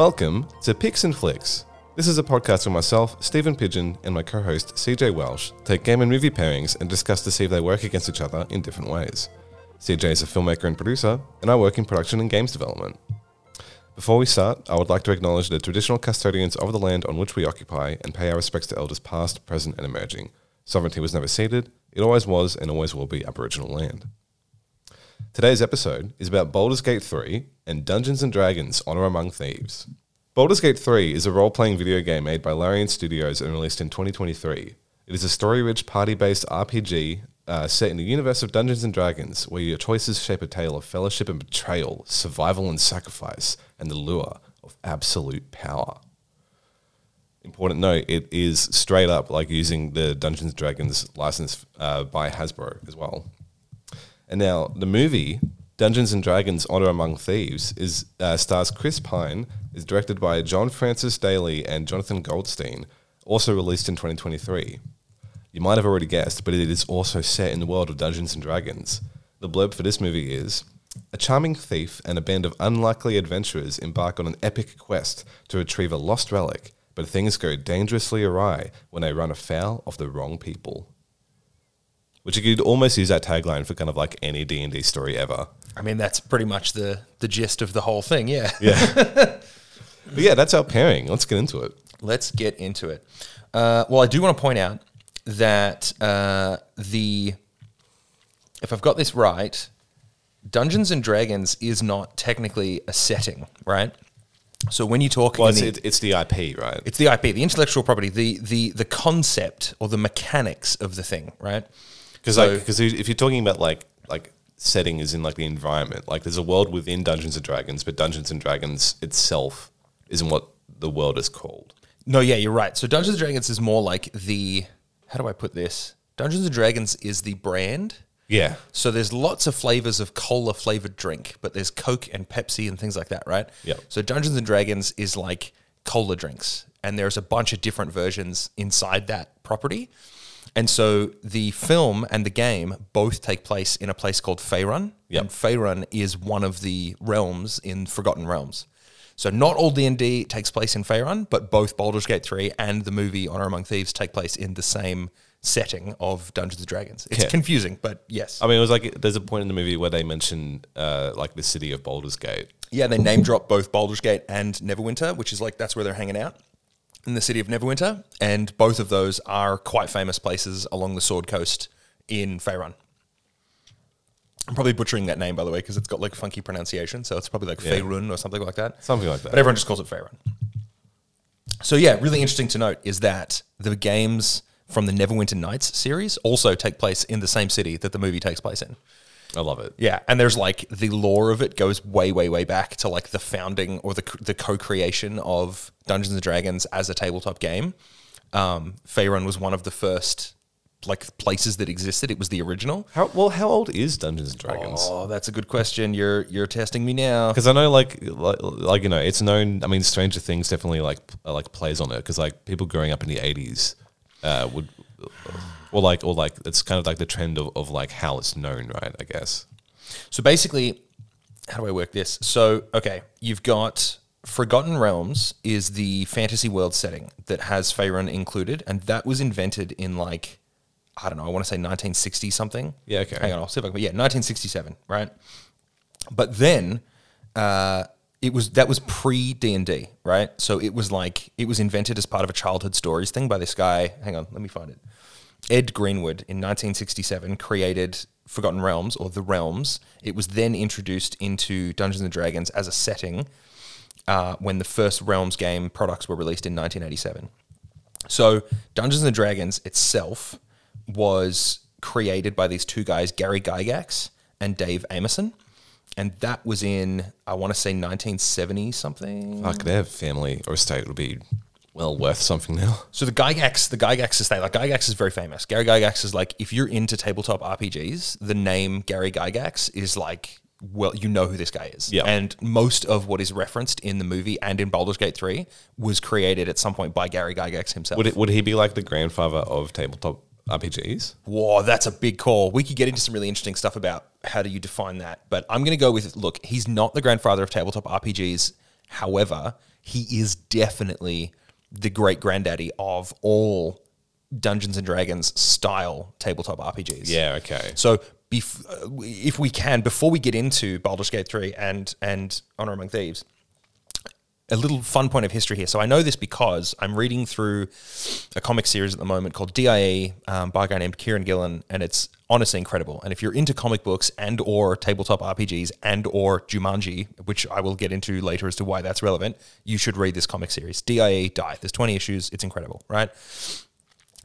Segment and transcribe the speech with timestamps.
[0.00, 1.66] Welcome to Picks and Flicks.
[1.94, 5.84] This is a podcast where myself, Stephen Pigeon, and my co host, CJ Welsh, take
[5.84, 8.62] game and movie pairings and discuss to see if they work against each other in
[8.62, 9.28] different ways.
[9.78, 12.98] CJ is a filmmaker and producer, and I work in production and games development.
[13.94, 17.18] Before we start, I would like to acknowledge the traditional custodians of the land on
[17.18, 20.30] which we occupy and pay our respects to elders past, present, and emerging.
[20.64, 24.08] Sovereignty was never ceded, it always was and always will be Aboriginal land.
[25.34, 29.86] Today's episode is about Baldur's Gate 3 and Dungeons and Dragons Honor Among Thieves.
[30.34, 33.80] Baldur's Gate 3 is a role playing video game made by Larian Studios and released
[33.80, 34.74] in 2023.
[35.06, 38.82] It is a story rich, party based RPG uh, set in the universe of Dungeons
[38.82, 43.56] and Dragons, where your choices shape a tale of fellowship and betrayal, survival and sacrifice,
[43.78, 46.00] and the lure of absolute power.
[47.44, 52.30] Important note: it is straight up like using the Dungeons and Dragons license uh, by
[52.30, 53.26] Hasbro as well.
[54.28, 55.40] And now the movie
[55.80, 60.68] Dungeons and Dragons: Honor Among Thieves is uh, stars Chris Pine, is directed by John
[60.68, 62.84] Francis Daley and Jonathan Goldstein,
[63.24, 64.78] also released in 2023.
[65.52, 68.34] You might have already guessed, but it is also set in the world of Dungeons
[68.34, 69.00] and Dragons.
[69.38, 70.64] The blurb for this movie is
[71.14, 75.56] a charming thief and a band of unlikely adventurers embark on an epic quest to
[75.56, 80.10] retrieve a lost relic, but things go dangerously awry when they run afoul of the
[80.10, 80.92] wrong people.
[82.22, 84.82] Which you could almost use that tagline for kind of like any D and D
[84.82, 85.46] story ever.
[85.76, 88.28] I mean, that's pretty much the the gist of the whole thing.
[88.28, 88.50] Yeah.
[88.60, 88.92] Yeah.
[88.94, 89.42] but
[90.16, 91.06] yeah, that's our pairing.
[91.06, 91.72] Let's get into it.
[92.02, 93.04] Let's get into it.
[93.54, 94.80] Uh, well, I do want to point out
[95.26, 97.34] that uh, the
[98.62, 99.68] if I've got this right,
[100.48, 103.94] Dungeons and Dragons is not technically a setting, right?
[104.70, 106.80] So when you talk, Well, it's, the- it, it's the IP, right?
[106.84, 111.02] it's the IP, the intellectual property, the the the concept or the mechanics of the
[111.02, 111.64] thing, right?
[112.14, 115.46] Because So- like, because if you're talking about like like setting is in like the
[115.46, 119.72] environment, like there's a world within Dungeons and Dragons, but Dungeons and Dragons itself
[120.10, 121.72] isn't what the world is called.
[122.06, 122.76] No, yeah, you're right.
[122.76, 124.64] So Dungeons and Dragons is more like the
[125.08, 125.94] how do I put this?
[126.16, 127.96] Dungeons and Dragons is the brand.
[128.28, 128.56] Yeah.
[128.70, 132.78] So there's lots of flavors of cola flavored drink, but there's Coke and Pepsi and
[132.78, 133.48] things like that, right?
[133.64, 133.80] Yep.
[133.88, 135.52] So Dungeons and Dragons is like
[135.84, 139.90] cola drinks, and there's a bunch of different versions inside that property.
[140.56, 144.92] And so the film and the game both take place in a place called Faerun,
[145.08, 145.20] Yep.
[145.22, 148.66] and Faerun is one of the realms in Forgotten Realms.
[149.16, 152.50] So not all D and D takes place in Faerun, but both Baldur's Gate three
[152.58, 155.10] and the movie Honor Among Thieves take place in the same
[155.42, 157.06] setting of Dungeons and Dragons.
[157.10, 157.28] It's Yeah.
[157.30, 158.40] confusing, but yes.
[158.42, 161.12] I mean, it was like there's a point in the movie where they mention uh,
[161.14, 162.48] like the city of Baldur's Gate.
[162.72, 165.94] Yeah, they name drop both Baldur's Gate and Neverwinter, which is like that's where they're
[165.94, 166.36] hanging out
[167.06, 171.00] in the city of Neverwinter, and both of those are quite famous places along the
[171.00, 171.68] Sword Coast
[172.08, 172.74] in Faerun.
[174.48, 177.16] I'm probably butchering that name by the way because it's got like funky pronunciation, so
[177.16, 177.72] it's probably like Yeah.
[177.78, 178.82] Faerun or something like that.
[178.84, 179.30] Something like that.
[179.30, 180.14] But everyone just calls it Faerun.
[181.62, 186.16] So yeah, really interesting to note is that the games from the Neverwinter Nights series
[186.18, 188.76] also take place in the same city that the movie takes place in.
[189.36, 189.74] I love it.
[189.78, 193.08] Yeah, and there's like the lore of it goes way, way, way back to like
[193.10, 197.74] the founding or the the co-creation of Dungeons and Dragons as a tabletop game.
[198.32, 200.34] Um, Faerun was one of the first
[200.86, 202.10] like places that existed.
[202.10, 202.88] It was the original.
[202.94, 203.30] How well?
[203.30, 204.80] How old is Dungeons and Dragons?
[204.82, 205.94] Oh, that's a good question.
[205.94, 207.28] You're you're testing me now.
[207.28, 209.62] Because I know, like, like, like, you know, it's known.
[209.62, 213.02] I mean, Stranger Things definitely like like plays on it because like people growing up
[213.02, 213.74] in the '80s
[214.22, 214.68] uh, would,
[215.72, 218.36] or like, or like, it's kind of like the trend of, of like how it's
[218.36, 218.94] known, right?
[218.98, 219.46] I guess.
[220.10, 220.82] So basically,
[221.48, 222.18] how do I work this?
[222.22, 228.62] So, okay, you've got Forgotten Realms is the fantasy world setting that has Faerun included,
[228.66, 230.38] and that was invented in like,
[231.02, 232.74] I don't know, I want to say 1960 something.
[232.86, 233.16] Yeah, okay.
[233.20, 233.78] Hang on, I'll see if I can.
[233.78, 235.10] Yeah, 1967, right?
[236.10, 236.80] But then,
[237.34, 237.84] uh,
[238.22, 240.28] it was that was pre D and D, right?
[240.38, 243.38] So it was like it was invented as part of a childhood stories thing by
[243.38, 243.94] this guy.
[244.04, 244.78] Hang on, let me find it.
[245.50, 249.80] Ed Greenwood in 1967 created Forgotten Realms or The Realms.
[250.02, 253.26] It was then introduced into Dungeons and Dragons as a setting
[254.06, 257.28] uh, when the first Realms game products were released in 1987.
[258.08, 258.42] So
[258.74, 260.38] Dungeons and Dragons itself
[260.86, 264.10] was created by these two guys, Gary Gygax
[264.40, 265.32] and Dave Arneson.
[265.96, 269.42] And that was in, I want to say 1970 something.
[269.42, 271.18] Fuck, their family or estate would be
[271.72, 272.82] well worth something now.
[272.90, 275.46] So the Gygax, the Gygax estate, like Gygax is very famous.
[275.46, 280.40] Gary Gygax is like, if you're into tabletop RPGs, the name Gary Gygax is like,
[280.72, 281.92] well, you know who this guy is.
[281.92, 282.02] Yeah.
[282.04, 285.46] And most of what is referenced in the movie and in Baldur's Gate 3
[285.78, 287.96] was created at some point by Gary Gygax himself.
[287.96, 291.14] Would it, would he be like the grandfather of tabletop RPGs?
[291.24, 292.50] Whoa, that's a big call.
[292.50, 295.20] We could get into some really interesting stuff about how do you define that.
[295.30, 298.52] But I'm going to go with look, he's not the grandfather of tabletop RPGs.
[298.88, 301.32] However, he is definitely
[301.72, 303.82] the great granddaddy of all
[304.38, 307.08] Dungeons and Dragons style tabletop RPGs.
[307.08, 307.72] Yeah, okay.
[307.74, 308.00] So
[308.30, 312.72] bef- uh, if we can, before we get into Baldur's Gate 3 and, and Honor
[312.72, 313.24] Among Thieves,
[314.50, 315.66] a little fun point of history here.
[315.66, 317.68] So I know this because I'm reading through
[318.36, 321.64] a comic series at the moment called DIE um, by a guy named Kieran Gillen,
[321.70, 323.00] and it's honestly incredible.
[323.02, 327.60] And if you're into comic books and or tabletop RPGs and or Jumanji, which I
[327.60, 330.80] will get into later as to why that's relevant, you should read this comic series.
[330.82, 331.56] DIE Die.
[331.60, 332.30] There's 20 issues.
[332.30, 333.10] It's incredible, right?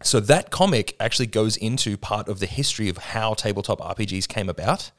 [0.04, 4.50] So that comic actually goes into part of the history of how tabletop RPGs came
[4.50, 4.92] about,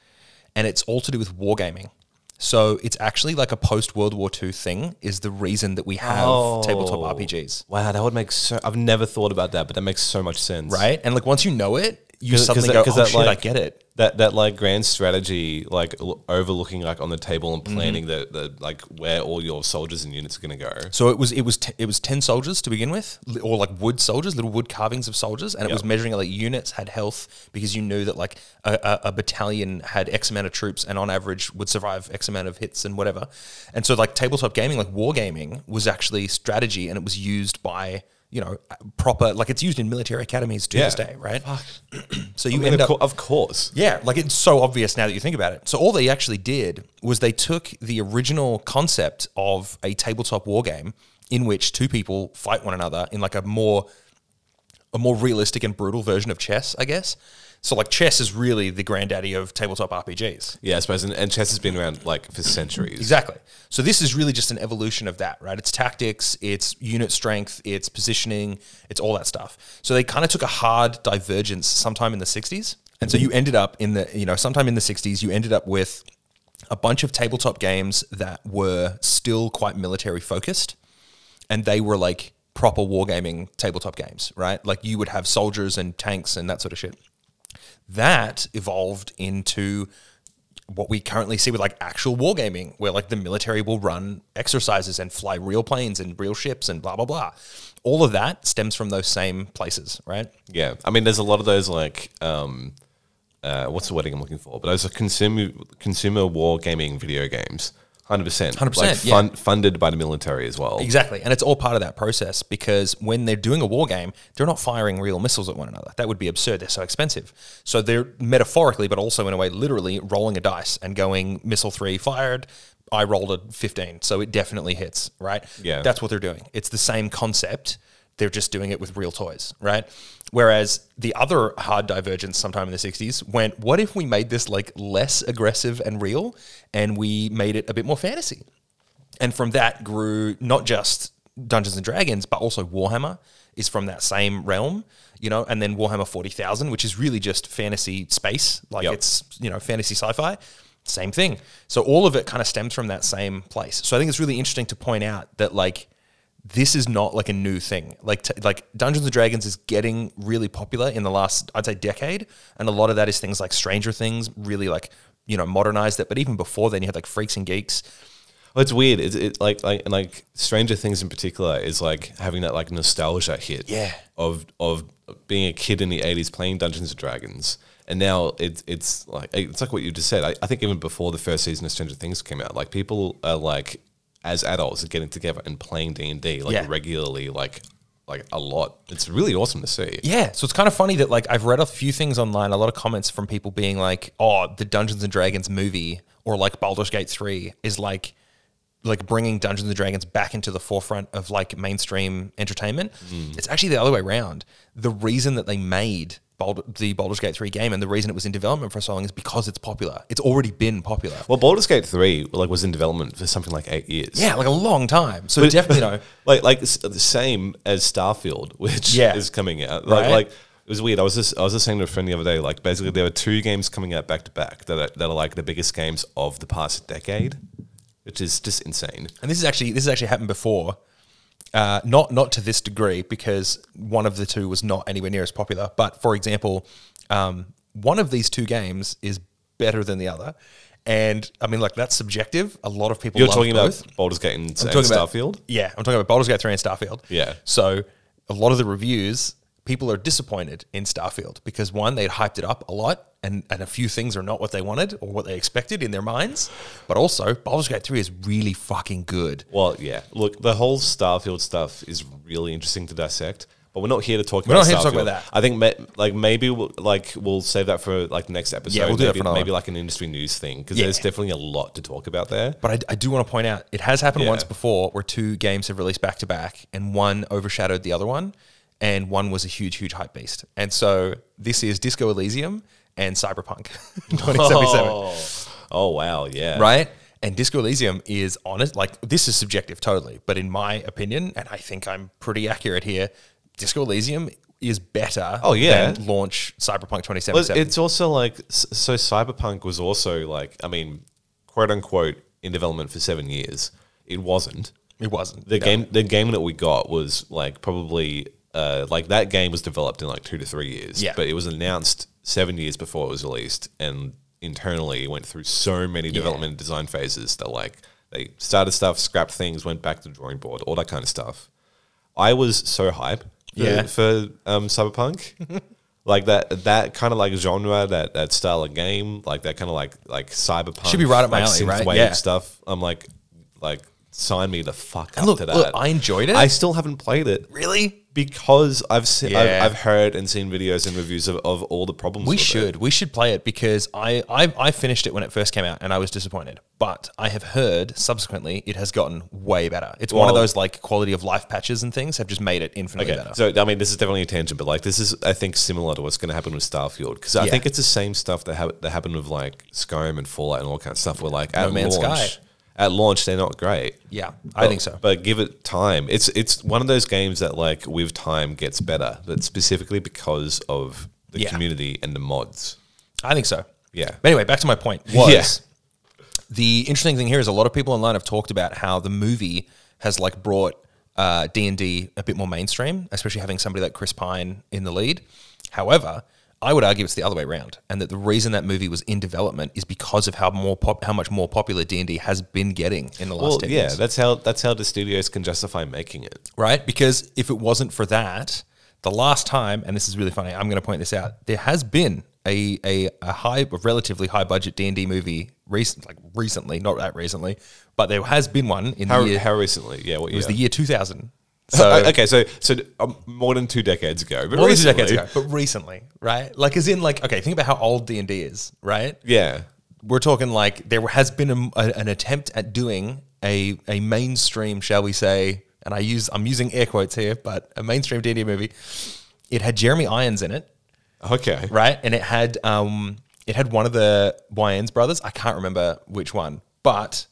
[0.55, 1.89] and it's all to do with wargaming.
[2.37, 4.95] So it's actually like a post World War II thing.
[5.01, 6.61] Is the reason that we have Oh.
[6.63, 8.59] tabletop RPGs, Wow, that would make so.
[8.63, 10.71] I've never thought about that, but that makes so much sense.
[10.71, 11.01] right?
[11.03, 13.07] And like once you know it, you 'Cause- 'cause suddenly that- go, 'cause "Oh that,
[13.09, 17.09] shit, I like- get it." That that like grand strategy, like l- overlooking like on
[17.09, 17.75] the table and Mm-hmm.
[17.75, 20.71] planning the, the like where all your soldiers and units are going to go.
[20.91, 23.71] So it was it was t- it was ten soldiers to begin with, or like
[23.81, 25.87] wood soldiers, little wood carvings of soldiers, and it was Yep.
[25.87, 30.09] measuring like units had health because you knew that like a, a, a battalion had
[30.09, 33.27] X amount of troops and on average would survive X amount of hits and whatever.
[33.73, 38.03] And so like tabletop gaming, like wargaming, was actually strategy, and it was used by
[38.29, 38.57] you know
[38.97, 40.85] proper like it's used in military academies to Yeah.
[40.85, 41.41] this day, right?
[42.35, 43.71] so you I mean, end of, up cour- of course.
[43.73, 45.67] yeah, like it's so obvious now that you think about it.
[45.69, 50.61] So all they actually did was they took the original concept of a tabletop war
[50.61, 50.93] game
[51.29, 53.85] in which two people fight one another in like a more
[54.93, 57.15] a more realistic and brutal version of chess, I guess.
[57.67, 60.59] So like chess is really the granddaddy of tabletop RPGs.
[60.61, 61.03] Yeah, I suppose.
[61.03, 62.97] And, and chess has been around like for centuries.
[62.97, 63.35] Exactly.
[63.69, 65.59] So this is really just an evolution of that, right?
[65.59, 68.59] It's tactics, it's unit strength, it's positioning,
[68.89, 69.57] it's all that stuff.
[69.81, 72.77] So they kind of took a hard divergence sometime in the 60s.
[73.01, 75.51] And so you ended up in the, you know, sometime in the 60s, you ended
[75.51, 76.05] up with
[76.71, 80.77] a bunch of tabletop games that were still quite military focused
[81.49, 84.65] and they were like proper wargaming tabletop games, right?
[84.65, 86.97] Like you would have soldiers and tanks and that sort of shit.
[87.89, 89.87] That evolved into
[90.67, 94.99] what we currently see with like actual wargaming, where like the military will run exercises
[94.99, 97.31] and fly real planes and real ships and blah blah blah.
[97.83, 100.27] All of that stems from those same places, right?
[100.47, 102.73] Yeah, I mean, there's a lot of those like, um,
[103.43, 104.59] uh, what's the wording I'm looking for?
[104.59, 105.49] But those are consumer
[105.79, 107.71] consumer war gaming video games,
[108.07, 109.35] hundred percent, 100%, yeah.
[109.35, 110.79] funded by the military as well.
[110.79, 111.21] Exactly.
[111.21, 114.47] And it's all part of that process because when they're doing a war game, they're
[114.47, 115.91] not firing real missiles at one another.
[115.97, 116.61] That would be absurd.
[116.61, 117.33] They're so expensive.
[117.63, 121.71] So they're metaphorically, but also in a way, literally rolling a dice and going, missile
[121.71, 122.47] three fired.
[122.91, 124.01] I rolled a 15.
[124.01, 125.43] So it definitely hits, right?
[125.61, 125.81] Yeah.
[125.81, 126.47] That's what they're doing.
[126.53, 127.77] It's the same concept.
[128.17, 129.87] They're just doing it with real toys, right?
[130.31, 134.49] Whereas the other hard divergence sometime in the 60s went, what if we made this
[134.49, 136.35] like less aggressive and real
[136.73, 138.41] and we made it a bit more fantasy?
[139.21, 141.13] And from that grew not just
[141.47, 143.19] Dungeons and Dragons, but also Warhammer
[143.55, 144.83] is from that same realm,
[145.19, 148.93] you know, and then Warhammer 40,000, which is really just fantasy space, like Yep.
[148.93, 150.37] it's, you know, fantasy sci fi.
[150.83, 151.39] Same thing.
[151.67, 153.81] So all of it kind of stems from that same place.
[153.83, 155.87] So I think it's really interesting to point out that, like,
[156.53, 157.95] this is not like a new thing.
[158.01, 161.75] Like t- like Dungeons and Dragons is getting really popular in the last I'd say
[161.75, 164.91] decade, and a lot of that is things like Stranger Things really like
[165.25, 166.09] you know modernized it.
[166.09, 167.83] But even before then, you had like Freaks and Geeks.
[168.53, 168.99] Well, it's weird.
[168.99, 173.37] It's it, like like like Stranger Things in particular is like having that like nostalgia
[173.37, 173.69] hit.
[173.69, 173.93] Yeah.
[174.17, 174.83] Of of
[175.27, 177.57] being a kid in the eighties playing Dungeons and Dragons,
[177.87, 180.23] and now it's it's like it's like what you just said.
[180.23, 183.17] I, I think even before the first season of Stranger Things came out, like people
[183.23, 183.81] are like
[184.23, 186.65] as adults getting together and playing D and D like Yeah.
[186.67, 187.61] regularly, like
[188.07, 188.77] like a lot.
[188.89, 189.99] It's really awesome to see.
[190.01, 192.57] Yeah, so it's kind of funny that like I've read a few things online, a
[192.57, 196.59] lot of comments from people being like, "Oh, the Dungeons and Dragons movie or like
[196.61, 198.13] Baldur's Gate 3 is like
[198.83, 203.31] like bringing Dungeons and Dragons back into the forefront of like mainstream entertainment." Hmm.
[203.37, 204.45] It's actually the other way around.
[204.73, 208.13] The reason that they made Bald- the Baldur's Gate 3 game and the reason it
[208.13, 210.03] was in development for so long is because it's popular.
[210.09, 211.17] It's already been popular.
[211.27, 214.21] Well, Baldur's Gate three like was in development for something like eight years.
[214.21, 215.29] Yeah, like a long time.
[215.29, 216.67] So definitely, you know, like like the
[216.99, 219.15] same as Starfield, which Yeah.
[219.15, 219.87] is coming out.
[219.87, 220.11] Like Right.
[220.11, 220.99] like it was weird.
[220.99, 222.39] I was just I was just saying to a friend the other day.
[222.39, 225.13] Like basically, there were two games coming out back to back that are, that are
[225.13, 227.35] like the biggest games of the past decade,
[228.03, 229.07] which is just insane.
[229.21, 230.77] and this is actually this has actually happened before.
[231.53, 235.23] Uh, not not to this degree because one of the two was not anywhere near
[235.23, 235.71] as popular.
[235.77, 236.65] But for example,
[237.09, 239.19] um, one of these two games is
[239.57, 240.35] better than the other,
[240.85, 242.57] and I mean like that's subjective.
[242.63, 243.81] A lot of people You're love talking both.
[243.81, 245.39] about Baldur's Gate and, and about- Starfield.
[245.47, 247.01] yeah, I'm talking about Baldur's Gate 3 and Starfield.
[247.09, 247.33] Yeah.
[247.45, 247.83] So
[248.29, 249.35] a lot of the reviews
[249.67, 253.61] people are disappointed in Starfield because one, they'd hyped it up a lot, and and
[253.61, 256.49] a few things are not what they wanted or what they expected in their minds.
[256.87, 259.43] But also, Baldur's Gate three is really fucking good.
[259.51, 260.01] Well, yeah.
[260.11, 264.23] Look, the whole Starfield stuff is really interesting to dissect, but we're not here to
[264.23, 265.23] talk We're about not here to talk about that.
[265.33, 268.77] I think ma- like maybe we'll, like we'll save that for like the next episode.
[268.79, 269.57] Yeah, we'll do that maybe, for another maybe one.
[269.59, 270.85] like an industry news thing because Yeah.
[270.85, 272.55] there's definitely a lot to talk about there.
[272.61, 274.29] But I, I do want to point out it has happened Yeah.
[274.31, 278.05] once before where two games have released back to back and one overshadowed the other
[278.07, 278.33] one
[278.81, 280.45] and one was a huge, huge hype beast.
[280.55, 282.63] And so this is Disco Elysium
[282.95, 283.65] and Cyberpunk
[284.09, 284.87] 2077.
[284.87, 286.59] Oh, oh wow, yeah.
[286.59, 286.89] Right?
[287.23, 291.47] And Disco Elysium is honest, like this is subjective totally, but in my opinion, and
[291.49, 293.09] I think I'm pretty accurate here,
[293.57, 294.29] Disco Elysium
[294.61, 295.91] is better Oh, yeah.
[295.91, 297.61] than launch Cyberpunk Well, 2077.
[297.61, 298.93] it's also like so.
[298.95, 301.05] Cyberpunk was also like, I mean,
[301.47, 303.71] quote unquote, in development for seven years.
[304.05, 304.71] It wasn't.
[304.99, 305.47] it wasn't.
[305.47, 305.65] The no.
[305.65, 310.01] game, the game that we got was like probably uh, like that game was developed
[310.01, 311.01] in like two to three years.
[311.01, 311.13] Yeah.
[311.15, 315.43] But it was announced seven years before it was released, and internally it went through
[315.43, 317.77] so many development and design phases that like
[318.11, 321.09] they started stuff, scrapped things, went back to the drawing board, all that kind of
[321.09, 321.49] stuff.
[322.15, 323.23] I was so hype
[323.55, 323.83] for, Yeah.
[323.83, 325.33] for um, Cyberpunk.
[326.05, 329.69] like that that kind of like genre, that that style of game, like that kind
[329.69, 331.85] of like like cyberpunk Should be right up my like alley, right?
[331.85, 332.13] synthwave Yeah.
[332.13, 332.59] stuff.
[332.65, 333.05] I'm like
[333.61, 333.81] like
[334.19, 335.55] sign me the fuck up look, to that.
[335.55, 336.35] look, I enjoyed it.
[336.35, 338.03] I still haven't played it really?
[338.13, 339.41] because I've seen, Yeah.
[339.61, 342.27] I've, I've heard and seen videos and reviews of, of all the problems.
[342.27, 342.75] We with should.
[342.75, 342.81] It.
[342.81, 345.77] We should play it because I, I I finished it when it first came out
[345.81, 346.59] and I was disappointed.
[346.79, 349.93] But I have heard subsequently it has gotten way better.
[349.99, 352.73] It's one of those like quality of life patches and things have just made it
[352.75, 353.35] infinitely Okay, better.
[353.35, 355.93] so I mean, this is definitely a tangent, but like this is, I think, similar
[355.93, 357.51] to what's going to happen with Starfield because I Yeah.
[357.51, 360.67] think it's the same stuff that ha- that happened with like Skyrim and Fallout and
[360.67, 361.21] all kinds of stuff.
[361.21, 362.41] Where like at Man's launch, Sky.
[362.77, 363.95] At launch they're not great.
[364.09, 364.97] yeah, I But- think so.
[365.01, 366.07] But give it time.
[366.09, 370.59] It's it's one of those games that like with time gets better, but specifically because
[370.69, 371.49] of the Yeah.
[371.49, 372.77] community and the mods.
[373.23, 373.65] I think so.
[373.93, 374.11] Yeah.
[374.21, 376.23] But anyway, back to my point was Yeah.
[376.49, 379.09] the interesting thing here is a lot of people online have talked about how the
[379.09, 379.67] movie
[379.99, 380.75] has like brought
[381.15, 384.83] uh, D and D a bit more mainstream, especially having somebody like Chris Pine in
[384.83, 385.21] the lead.
[385.71, 386.21] However,
[386.61, 389.01] I would argue it's the other way around, and that the reason that movie was
[389.03, 392.17] in development is because of how more pop, how much more popular D and D
[392.17, 393.97] has been getting in the last Well, 10 yeah, years.
[393.97, 396.49] that's how that's how the studios can justify making it.
[396.57, 396.83] right?
[396.85, 398.63] Because if it wasn't for that,
[399.03, 401.45] the last time, and this is really funny, I'm going to point this out.
[401.45, 405.51] There has been a a, a high, a relatively high budget D and D movie
[405.69, 407.57] recent, like recently, not that recently,
[407.95, 409.39] but there has been one in How, the year.
[409.39, 410.01] how recently?
[410.03, 410.35] Yeah, what year?
[410.35, 411.29] it was the year 2000.
[411.69, 415.03] So okay, so so um, more than two decades ago, but more than two recently-
[415.03, 416.57] decades ago, but recently, right?
[416.57, 419.17] Like, as in, like, okay, think about how old D and D is, right?
[419.25, 419.61] Yeah,
[420.01, 424.79] We're talking like there has been a, a- an attempt at doing a a mainstream,
[424.79, 428.29] shall we say, and I use I'm using air quotes here, but a mainstream D
[428.31, 428.71] and D movie.
[429.49, 430.73] It had Jeremy Irons in it,
[431.31, 431.99] okay, right?
[432.01, 435.19] And it had um it had one of the Wayans brothers.
[435.21, 437.25] I can't remember which one, but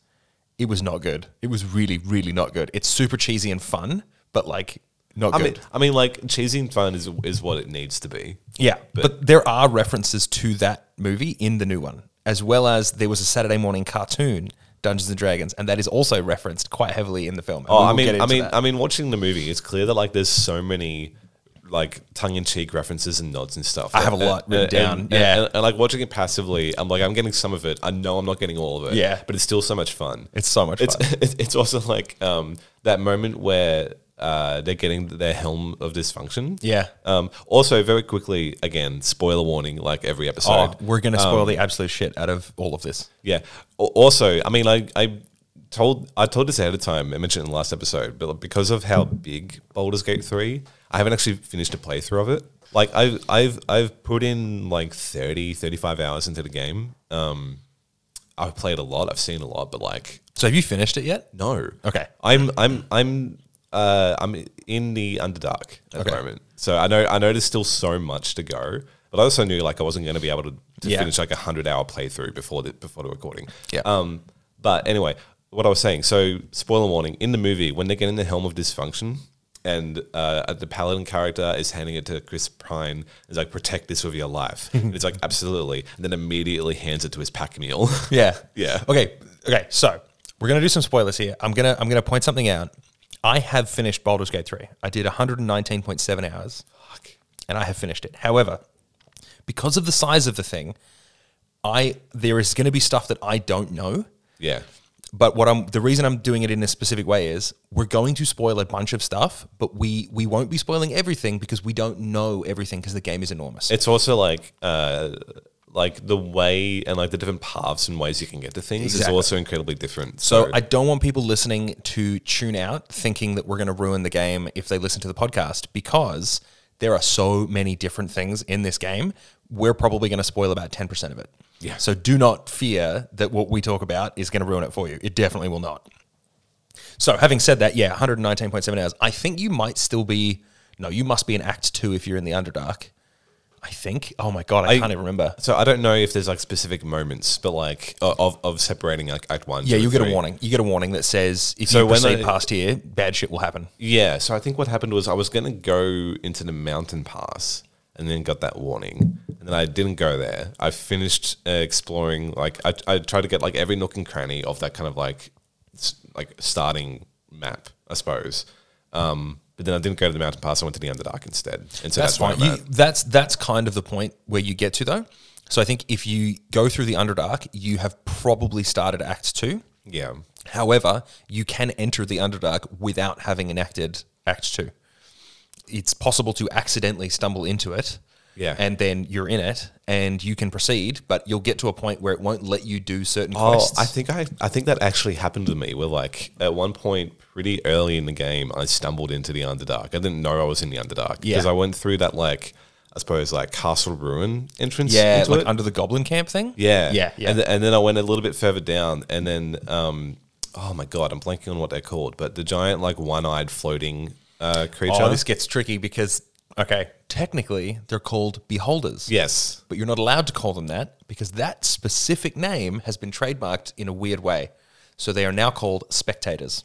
[0.58, 1.28] it was not good.
[1.42, 2.70] It was really, really not good.
[2.74, 4.04] It's super cheesy and fun,
[4.36, 4.82] but like
[5.16, 5.44] not I good.
[5.56, 8.38] mean, I mean, like cheesy and fun is is what it needs to be.
[8.60, 12.92] yeah, but, there are references to that movie in the new one, as well as
[12.92, 14.50] there was a Saturday morning cartoon,
[14.82, 17.62] Dungeons and Dragons, and that is also referenced quite heavily in the film.
[17.66, 18.54] And Oh, we I will mean, I into mean, that.
[18.56, 21.16] I mean, watching the movie, it's clear that like there's so many
[21.70, 23.96] like tongue in cheek references and nods and stuff.
[23.96, 25.38] I have a lot And- written down, and- yeah.
[25.46, 27.80] and, and, like watching it passively, I'm like, I'm getting some of it.
[27.82, 28.96] I know I'm not getting all of it.
[28.98, 29.22] Yeah.
[29.26, 30.28] but it's still so much fun.
[30.34, 31.18] it's so much It's fun.
[31.22, 36.58] it's, it's also like um, that moment where uh, they're getting their helm of disjunction.
[36.62, 36.88] Yeah.
[37.04, 40.76] Um, also, very quickly, again, spoiler warning, like every Oh, episode.
[40.82, 43.10] we're going to Um, spoil the absolute shit out of all of this.
[43.24, 43.40] Yeah.
[43.78, 45.20] Also, I mean, I, I
[45.70, 47.14] told I told this ahead of time.
[47.14, 50.64] I mentioned it in the last episode, but because of how big Baldur's Gate three,
[50.92, 52.44] I haven't actually finished a playthrough of it.
[52.74, 56.96] Like I've I've I've put in like 30, 35 hours into the game.
[57.12, 57.58] Um,
[58.38, 59.10] I've played a lot.
[59.12, 61.34] I've seen a lot, but like So have you finished it yet?
[61.34, 61.70] no.
[61.84, 62.06] Okay.
[62.24, 63.38] I'm I'm I'm
[63.76, 64.34] uh I'm
[64.68, 66.12] in the Underdark at the Okay.
[66.12, 66.42] moment.
[66.56, 68.80] So I know I know there's still so much to go.
[69.12, 71.00] But I also knew like I wasn't going to be able to, to Yeah.
[71.00, 73.48] finish like a hundred hour playthrough before the before the recording.
[73.72, 73.82] Yeah.
[73.86, 74.22] Um.
[74.62, 75.16] But anyway,
[75.52, 76.04] what I was saying.
[76.04, 79.20] So spoiler warning: in the movie, when they get in the helm of disjunction,
[79.64, 84.04] and uh, the paladin character is handing it to Chris Pine, is like protect this
[84.04, 84.70] with your life.
[84.74, 87.90] and it's like absolutely, and then immediately hands it to his pack mule.
[88.12, 88.36] Yeah.
[88.56, 88.84] Yeah.
[88.90, 89.14] Okay.
[89.48, 89.66] Okay.
[89.70, 90.02] So
[90.42, 91.36] we're gonna do some spoilers here.
[91.40, 92.70] I'm gonna I'm gonna point something out.
[93.24, 94.68] I have finished Baldur's Gate 3.
[94.84, 97.10] I did 119.7 hours, Fuck.
[97.50, 98.16] and I have finished it.
[98.18, 98.60] However,
[99.46, 100.76] because of the size of the thing,
[101.64, 104.06] I there is going to be stuff that I don't know,
[104.38, 104.60] Yeah.
[105.12, 108.14] but what I'm the reason I'm doing it in a specific way is we're going
[108.16, 111.74] to spoil a bunch of stuff, but we we won't be spoiling everything because we
[111.74, 113.72] don't know everything because the game is enormous.
[113.72, 115.16] It's also like uh,
[115.76, 118.96] like the way and like the different paths and ways you can get to things
[118.96, 120.22] is also incredibly different.
[120.22, 124.04] So I don't want people listening to tune out thinking that we're going to ruin
[124.04, 126.40] the game if they listen to the podcast because
[126.80, 129.14] there are so many different things in this game.
[129.50, 131.30] We're probably going to spoil about 10% of it.
[131.60, 131.76] Yeah.
[131.76, 134.88] So do not fear that what we talk about is going to ruin it for
[134.88, 134.98] you.
[135.02, 135.90] It definitely will not.
[136.98, 138.94] So having said that, yeah, 119.7 hours.
[139.02, 140.42] I think you might still be
[140.78, 142.90] no, you must be in Act 2 if you're in the Underdark.
[143.66, 144.14] I think.
[144.20, 145.34] Oh my god, I, I- can't even remember.
[145.40, 149.26] so I don't know if there's like specific moments, but like of, of separating like
[149.30, 149.66] Act One.
[149.66, 150.38] Yeah, you get a warning.
[150.42, 153.16] You get a warning that says if So you when proceed I- past here, bad
[153.16, 153.68] shit will happen.
[153.80, 157.04] Yeah, so I think what happened was I was going to go into the mountain
[157.04, 157.64] pass
[157.96, 159.20] and then got that warning.
[159.40, 160.52] And then I didn't go there.
[160.60, 164.44] I finished uh, exploring, like, I, I tried to get like every nook and cranny
[164.44, 165.32] of that kind of like,
[166.16, 168.46] like starting map, I suppose.
[168.94, 170.62] Um, but then I didn't go to the mountain pass.
[170.62, 171.62] I went to the Underdark instead.
[171.84, 172.40] And so That's, that's, fine.
[172.40, 175.06] You, that's that's kind of the point where you get to though.
[175.50, 179.62] So I think if you go through the Underdark, you have probably started Act Two.
[179.86, 180.14] Yeah.
[180.48, 184.72] However, you can enter the Underdark without having enacted Act Two.
[185.68, 187.98] It's possible to accidentally stumble into it,
[188.36, 188.56] Yeah.
[188.60, 192.02] and then you're in it, and you can proceed, but you'll get to a point
[192.02, 193.78] where it won't let you do certain Oh, quests.
[193.80, 195.74] I think I, I think that actually happened to me.
[195.74, 199.88] Where like at one point, pretty early in the game, I stumbled into the Underdark.
[199.88, 201.34] I didn't know I was in the Underdark Yeah.
[201.36, 202.54] because I went through that like
[202.96, 204.94] I suppose like Castle Ruin entrance.
[204.94, 205.48] yeah, into like it.
[205.48, 206.54] under the Goblin Camp thing.
[206.56, 207.30] yeah, yeah, yeah.
[207.32, 210.16] And, th- and then I went a little bit further down, and then um,
[210.56, 214.14] oh my god, I'm blanking on what they're called, but the giant like one-eyed floating
[214.40, 214.96] uh, creature.
[215.04, 216.22] oh, this gets tricky because
[216.58, 219.10] okay, technically they're called beholders.
[219.12, 223.12] yes, but you're not allowed to call them that because that specific name has been
[223.12, 224.52] trademarked in a weird way.
[224.96, 226.64] So they are now called spectators.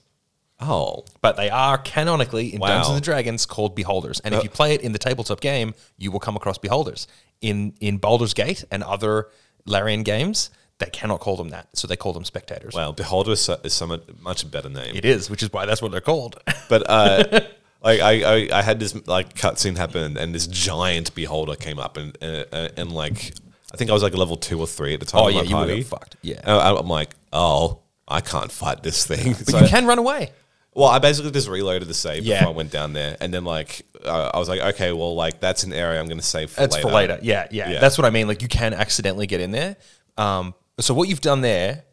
[0.60, 2.68] Oh, But they are canonically in Wow.
[2.68, 4.20] Dungeons and Dragons called beholders.
[4.20, 4.42] And if uh.
[4.44, 7.06] you play it in the tabletop game, you will come across beholders.
[7.40, 9.28] In in Baldur's Gate and other
[9.66, 11.68] Larian games, they cannot call them that.
[11.75, 12.75] So they call them spectators.
[12.75, 14.94] wow, Beholder is, so- is so much, much better name.
[14.96, 16.38] It is, which is why that's what they're called.
[16.68, 17.40] But uh,
[17.82, 21.96] like I, I, I had this like cutscene happen, and this giant beholder came up,
[21.96, 22.46] and and,
[22.76, 23.32] and like
[23.73, 25.23] I think I was like level two or three at the time.
[25.23, 25.82] Oh, of my yeah, you would've party.
[25.82, 26.40] fucked, yeah.
[26.44, 29.32] And I, I'm like, oh, I can't fight this thing.
[29.32, 30.30] but So- you can run away.
[30.75, 32.41] Well, I basically just reloaded the save Yeah.
[32.41, 35.41] before I went down there, and then like uh, I was like, okay, well, like
[35.41, 36.89] that's an area I'm going to save for It's later.
[36.89, 37.19] for later.
[37.23, 37.80] Yeah, yeah, Yeah.
[37.80, 38.28] That's what I mean.
[38.28, 39.76] Like you can accidentally get in there.
[40.17, 41.85] Um, so what you've done there,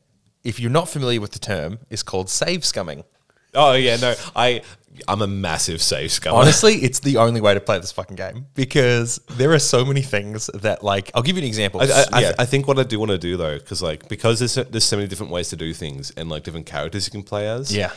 [0.43, 3.03] if you're not familiar with the term, is called save scumming.
[3.53, 4.61] Oh yeah, no, I
[5.07, 6.33] I'm a massive save scummer.
[6.33, 10.01] Honestly, it's the only way to play this fucking game because there are so many
[10.01, 11.81] things that like I'll give you an example.
[11.81, 12.33] I, I, I.
[12.39, 14.83] I think what I do want to do though, because like because there's so, there's
[14.85, 17.75] so many different ways to do things and like different characters you can play as.
[17.75, 17.91] yeah.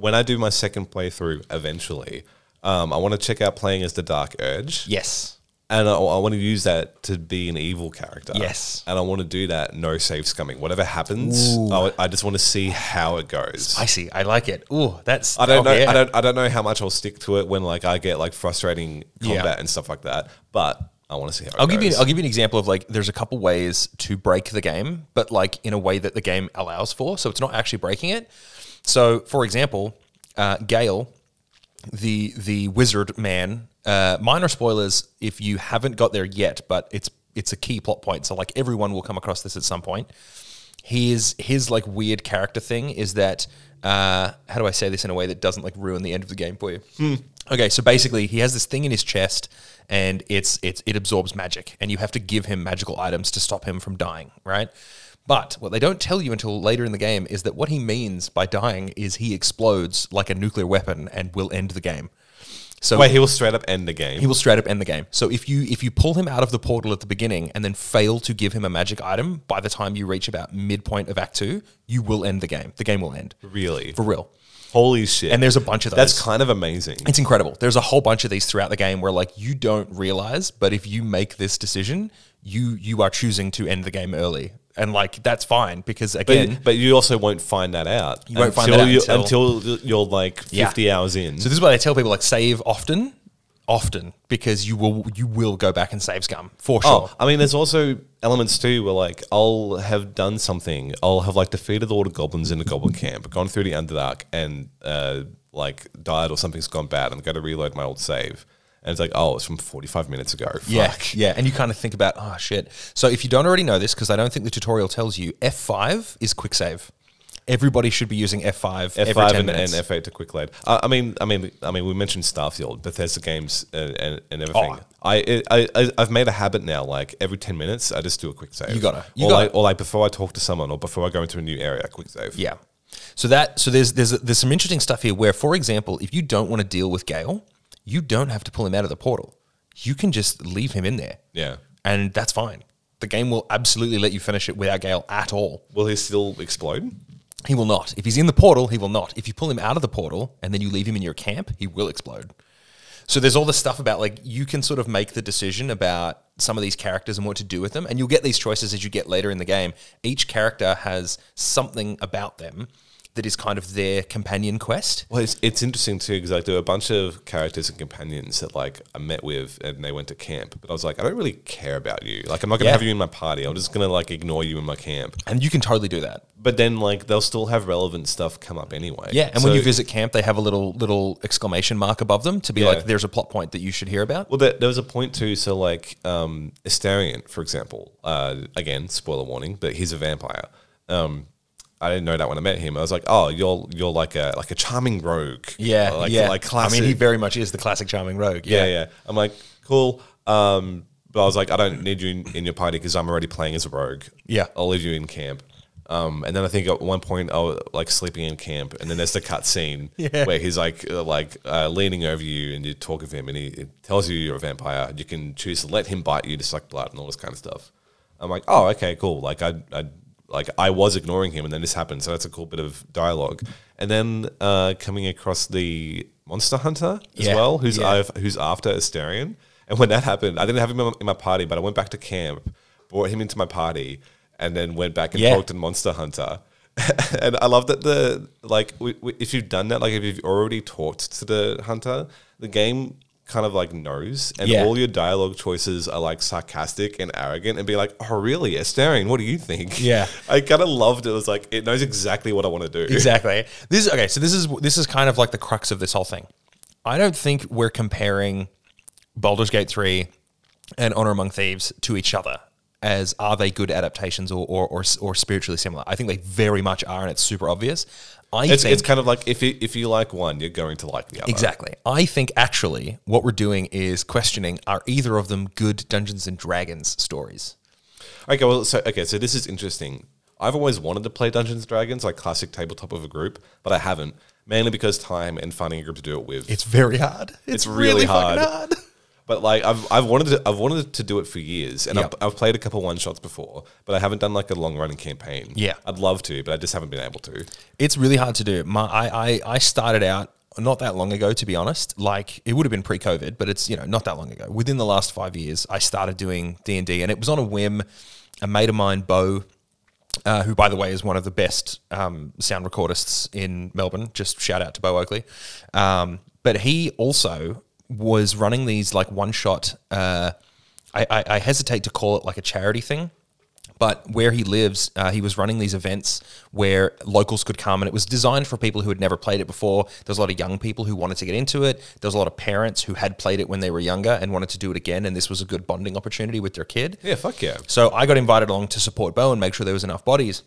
[0.00, 2.24] When I do my second playthrough eventually,
[2.62, 4.86] um, I want to check out playing as the Dark Urge.
[4.88, 5.38] Yes.
[5.70, 8.32] And I, I want to use that to be an evil character.
[8.36, 8.84] Yes.
[8.86, 10.58] And I want to do that no save scumming.
[10.58, 13.76] Whatever happens, I, I just want to see how it goes.
[13.78, 14.10] I see.
[14.10, 14.64] I like it.
[14.72, 15.86] Ooh, that's I don't oh, know.
[15.86, 16.10] I don't.
[16.14, 19.04] I don't know how much I'll stick to it when like I get like frustrating
[19.20, 19.36] Yeah.
[19.36, 20.28] combat and stuff like that.
[20.52, 21.52] But I want to see how.
[21.58, 21.92] I'll it give you.
[21.98, 25.06] I'll give you an example of like there's a couple ways to break the game,
[25.14, 27.16] but like in a way that the game allows for.
[27.18, 28.30] So it's not actually breaking it.
[28.84, 29.96] So for example,
[30.36, 31.08] uh, Gale,
[31.92, 33.68] the the wizard man.
[33.84, 38.02] Uh, minor spoilers if you haven't got there yet, but it's it's a key plot
[38.02, 38.24] point.
[38.26, 40.08] So like everyone will come across this at some point.
[40.82, 43.46] His his like weird character thing is that
[43.82, 46.22] uh, how do I say this in a way that doesn't like ruin the end
[46.22, 46.80] of the game for you?
[47.50, 49.52] Okay, so basically he has this thing in his chest
[49.90, 53.40] and it's it's it absorbs magic and you have to give him magical items to
[53.40, 54.70] stop him from dying, right?
[55.26, 57.78] But what they don't tell you until later in the game is that what he
[57.78, 62.10] means by dying is he explodes like a nuclear weapon and will end the game.
[62.82, 64.20] So Wait, he will straight up end the game.
[64.20, 65.06] he will straight up end the game.
[65.10, 67.64] So if you if you pull him out of the portal at the beginning and
[67.64, 71.08] then fail to give him a magic item by the time you reach about midpoint
[71.08, 72.74] of Act Two, you will end the game.
[72.76, 73.92] The game will end really.
[73.92, 74.28] for real.
[74.74, 75.32] Holy shit!
[75.32, 75.96] And there's a bunch of those.
[75.96, 76.98] That's kind of amazing.
[77.06, 77.56] It's incredible.
[77.58, 80.74] There's a whole bunch of these throughout the game where like you don't realize, but
[80.74, 82.10] if you make this decision,
[82.42, 86.54] you you are choosing to end the game early, and like that's fine because again,
[86.54, 88.28] But, but you also won't find that out.
[88.28, 90.66] You won't find that out you, until- until you're like Yeah.
[90.66, 91.38] 50 hours in.
[91.38, 93.12] so this is why I tell people like save often,
[93.66, 97.08] often because you will you will go back and save scum for sure.
[97.10, 100.92] Oh, I mean, there's also elements too where like I'll have done something.
[101.02, 104.22] I'll have like defeated all the goblins in the goblin camp, gone through the Underdark,
[104.32, 107.98] and uh, like died or something's gone bad, and I've got to reload my old
[108.00, 108.44] save.
[108.84, 110.46] And it's like, oh, it's from 45 minutes ago.
[110.66, 111.14] Yeah, Fuck.
[111.14, 112.70] yeah, and you kind of think about, oh shit.
[112.94, 115.32] So if you don't already know this, because I don't think the tutorial tells you,
[115.40, 116.92] F five is quick save.
[117.46, 119.70] Everybody should be using F5, F5 10 and, and.
[119.70, 120.50] F8 to quick load.
[120.66, 124.42] Uh, I mean, I mean, I mean, we mentioned Starfield, Bethesda games, and, and, and
[124.42, 124.78] everything.
[124.80, 124.80] Oh.
[125.02, 126.84] I, I, I, I've made a habit now.
[126.84, 128.74] Like every ten minutes, I just do a quick save.
[128.74, 129.04] You gotta.
[129.14, 129.44] You or gotta.
[129.44, 131.58] like, or like before I talk to someone, or before I go into a new
[131.58, 132.34] area, quick save.
[132.34, 132.54] Yeah.
[133.14, 136.22] So that so there's there's there's some interesting stuff here where, for example, if you
[136.22, 137.44] don't want to deal with Gale,
[137.84, 139.34] you don't have to pull him out of the portal.
[139.76, 141.56] You can just leave him in there, Yeah.
[141.84, 142.64] and that's fine.
[143.00, 145.64] The game will absolutely let you finish it without Gale at all.
[145.74, 146.94] Will he still explode?
[147.46, 147.92] He will not.
[147.98, 149.12] If he's in the portal, he will not.
[149.16, 151.12] If you pull him out of the portal and then you leave him in your
[151.12, 152.30] camp, he will explode.
[153.06, 156.22] So there's all this stuff about like you can sort of make the decision about
[156.38, 158.72] some of these characters and what to do with them, and you'll get these choices
[158.72, 159.74] as you get later in the game.
[160.02, 162.68] Each character has something about them
[163.14, 165.06] that is kind of their companion quest.
[165.08, 168.40] Well, it's, it's interesting too because like there were a bunch of characters and companions
[168.40, 171.04] that like I met with and they went to camp, but I was like, I
[171.04, 172.22] don't really care about you.
[172.26, 172.72] Like, I'm not gonna Yeah.
[172.72, 173.44] have you in my party.
[173.44, 175.16] I'm just gonna like ignore you in my camp.
[175.26, 176.24] And you can totally do that.
[176.36, 179.08] But then like they'll still have relevant stuff come up anyway.
[179.12, 182.40] Yeah, and when you visit camp, they have a little little exclamation mark above them
[182.42, 182.66] to be Yeah.
[182.68, 184.82] like, "There's a plot point that you should hear about." Well, there, there was a
[184.82, 185.36] point too.
[185.36, 190.48] So, like, um, Astarion, for example, uh, again, spoiler warning, but he's a vampire.
[190.90, 191.28] Um,
[191.84, 192.76] I didn't know that when I met him.
[192.76, 195.46] I was like, oh, you're you're like a like a charming rogue.
[195.58, 196.28] Yeah, like, yeah.
[196.28, 196.78] like classic.
[196.78, 198.46] I mean, he very much is the classic charming rogue.
[198.46, 198.86] yeah, yeah.
[199.06, 199.32] I'm like,
[199.64, 200.00] cool.
[200.26, 203.08] Um, but I was like, I don't need you in, in your party because I'm
[203.08, 204.02] already playing as a rogue.
[204.26, 204.46] Yeah.
[204.56, 205.44] I'll leave you in camp.
[205.88, 208.90] Um, and then I think at one point I was like sleeping in camp, and
[208.90, 210.24] then there's the cut scene Yeah.
[210.24, 213.36] where he's like uh, like uh, leaning over you, and you talk of him, and
[213.36, 214.92] he it tells you you're a vampire.
[214.96, 217.32] You can choose to let him bite you to suck blood and all this kind
[217.32, 217.70] of stuff.
[218.18, 219.20] I'm like, oh, okay, cool.
[219.20, 219.86] Like I, I
[220.28, 222.84] like I was ignoring him, and then this happened, so that's a cool bit of
[222.92, 223.42] dialogue.
[223.78, 228.02] And then uh, coming across the monster hunter as Yeah, well, who's yeah.
[228.18, 229.36] Who's after Astarion.
[229.68, 231.88] And when that happened, I didn't have him in my- party, but I went back
[231.90, 232.54] to camp,
[232.88, 234.00] brought him into my party,
[234.38, 235.34] and then went back and Yeah.
[235.34, 236.40] talked to Monster Hunter.
[237.22, 240.20] and I love that the like w- w- if you've done that, like if you've
[240.24, 242.08] already talked to the hunter,
[242.40, 244.64] the game kind of like knows, and Yeah.
[244.64, 249.06] all your dialogue choices are like sarcastic and arrogant, and be like, "Oh, really, Astarion?
[249.06, 250.06] What do you think?" Yeah.
[250.28, 251.10] I kind of loved it.
[251.10, 252.82] It was like it knows exactly what I want to do.
[252.92, 253.44] exactly.
[253.68, 254.08] This is okay.
[254.08, 256.26] So this is this is kind of like the crux of this whole thing.
[256.84, 258.48] I don't think we're comparing
[259.16, 260.08] Baldur's Gate three
[260.76, 262.40] and Honor Among Thieves to each other
[262.82, 265.82] as are they good adaptations or or, or, or spiritually similar.
[265.86, 267.86] I think they very much are, and it's super obvious.
[268.34, 270.76] I It's, think it's kind of like if you, if you like one, you're going
[270.78, 271.30] to like the other.
[271.30, 271.74] Exactly.
[271.86, 276.36] I think actually what we're doing is questioning are either of them good Dungeons and
[276.36, 277.56] Dragons stories?
[278.28, 280.06] Okay, well, so okay, so this is interesting.
[280.40, 283.72] I've always wanted to play Dungeons and Dragons, like classic tabletop of a group, but
[283.72, 284.14] I haven't,
[284.46, 286.50] mainly because time and finding a group to do it with.
[286.50, 287.32] It's very hard.
[287.46, 288.74] It's, really fucking hard.
[289.26, 292.14] But like I've I've wanted to I've wanted to do it for years, and Yep.
[292.20, 294.76] I've, I've played a couple one shots before, but I haven't done like a long
[294.76, 295.52] running campaign.
[295.54, 295.74] Yeah.
[295.86, 297.44] I'd love to, but I just haven't been able to.
[297.78, 298.64] It's really hard to do.
[298.64, 301.98] My, I, I, I started out not that long ago, to be honest.
[301.98, 304.50] Like it would have been pre-COVID, but it's you know not that long ago.
[304.50, 307.38] Within the last five years, I started doing D and D, and it was on
[307.38, 307.82] a whim.
[308.42, 309.44] A mate of mine, Bo,
[310.26, 314.10] uh, who by the way is one of the best um, sound recordists in Melbourne.
[314.12, 315.24] Just shout out to Bo Oakley.
[315.72, 319.74] Um, but he also was running these like one shot.
[319.90, 320.32] Uh,
[320.92, 323.10] I, I, I hesitate to call it like a charity thing,
[323.78, 327.88] but where he lives, uh, he was running these events where locals could come, and
[327.88, 329.86] it was designed for people who had never played it before.
[330.04, 331.78] There's a lot of young people who wanted to get into it.
[332.00, 334.32] There was a lot of parents who had played it when they were younger and
[334.32, 336.98] wanted to do it again, and this was a good bonding opportunity with their kid.
[337.02, 337.56] Yeah, fuck yeah.
[337.66, 340.42] So I got invited along to support Bo and make sure there was enough bodies.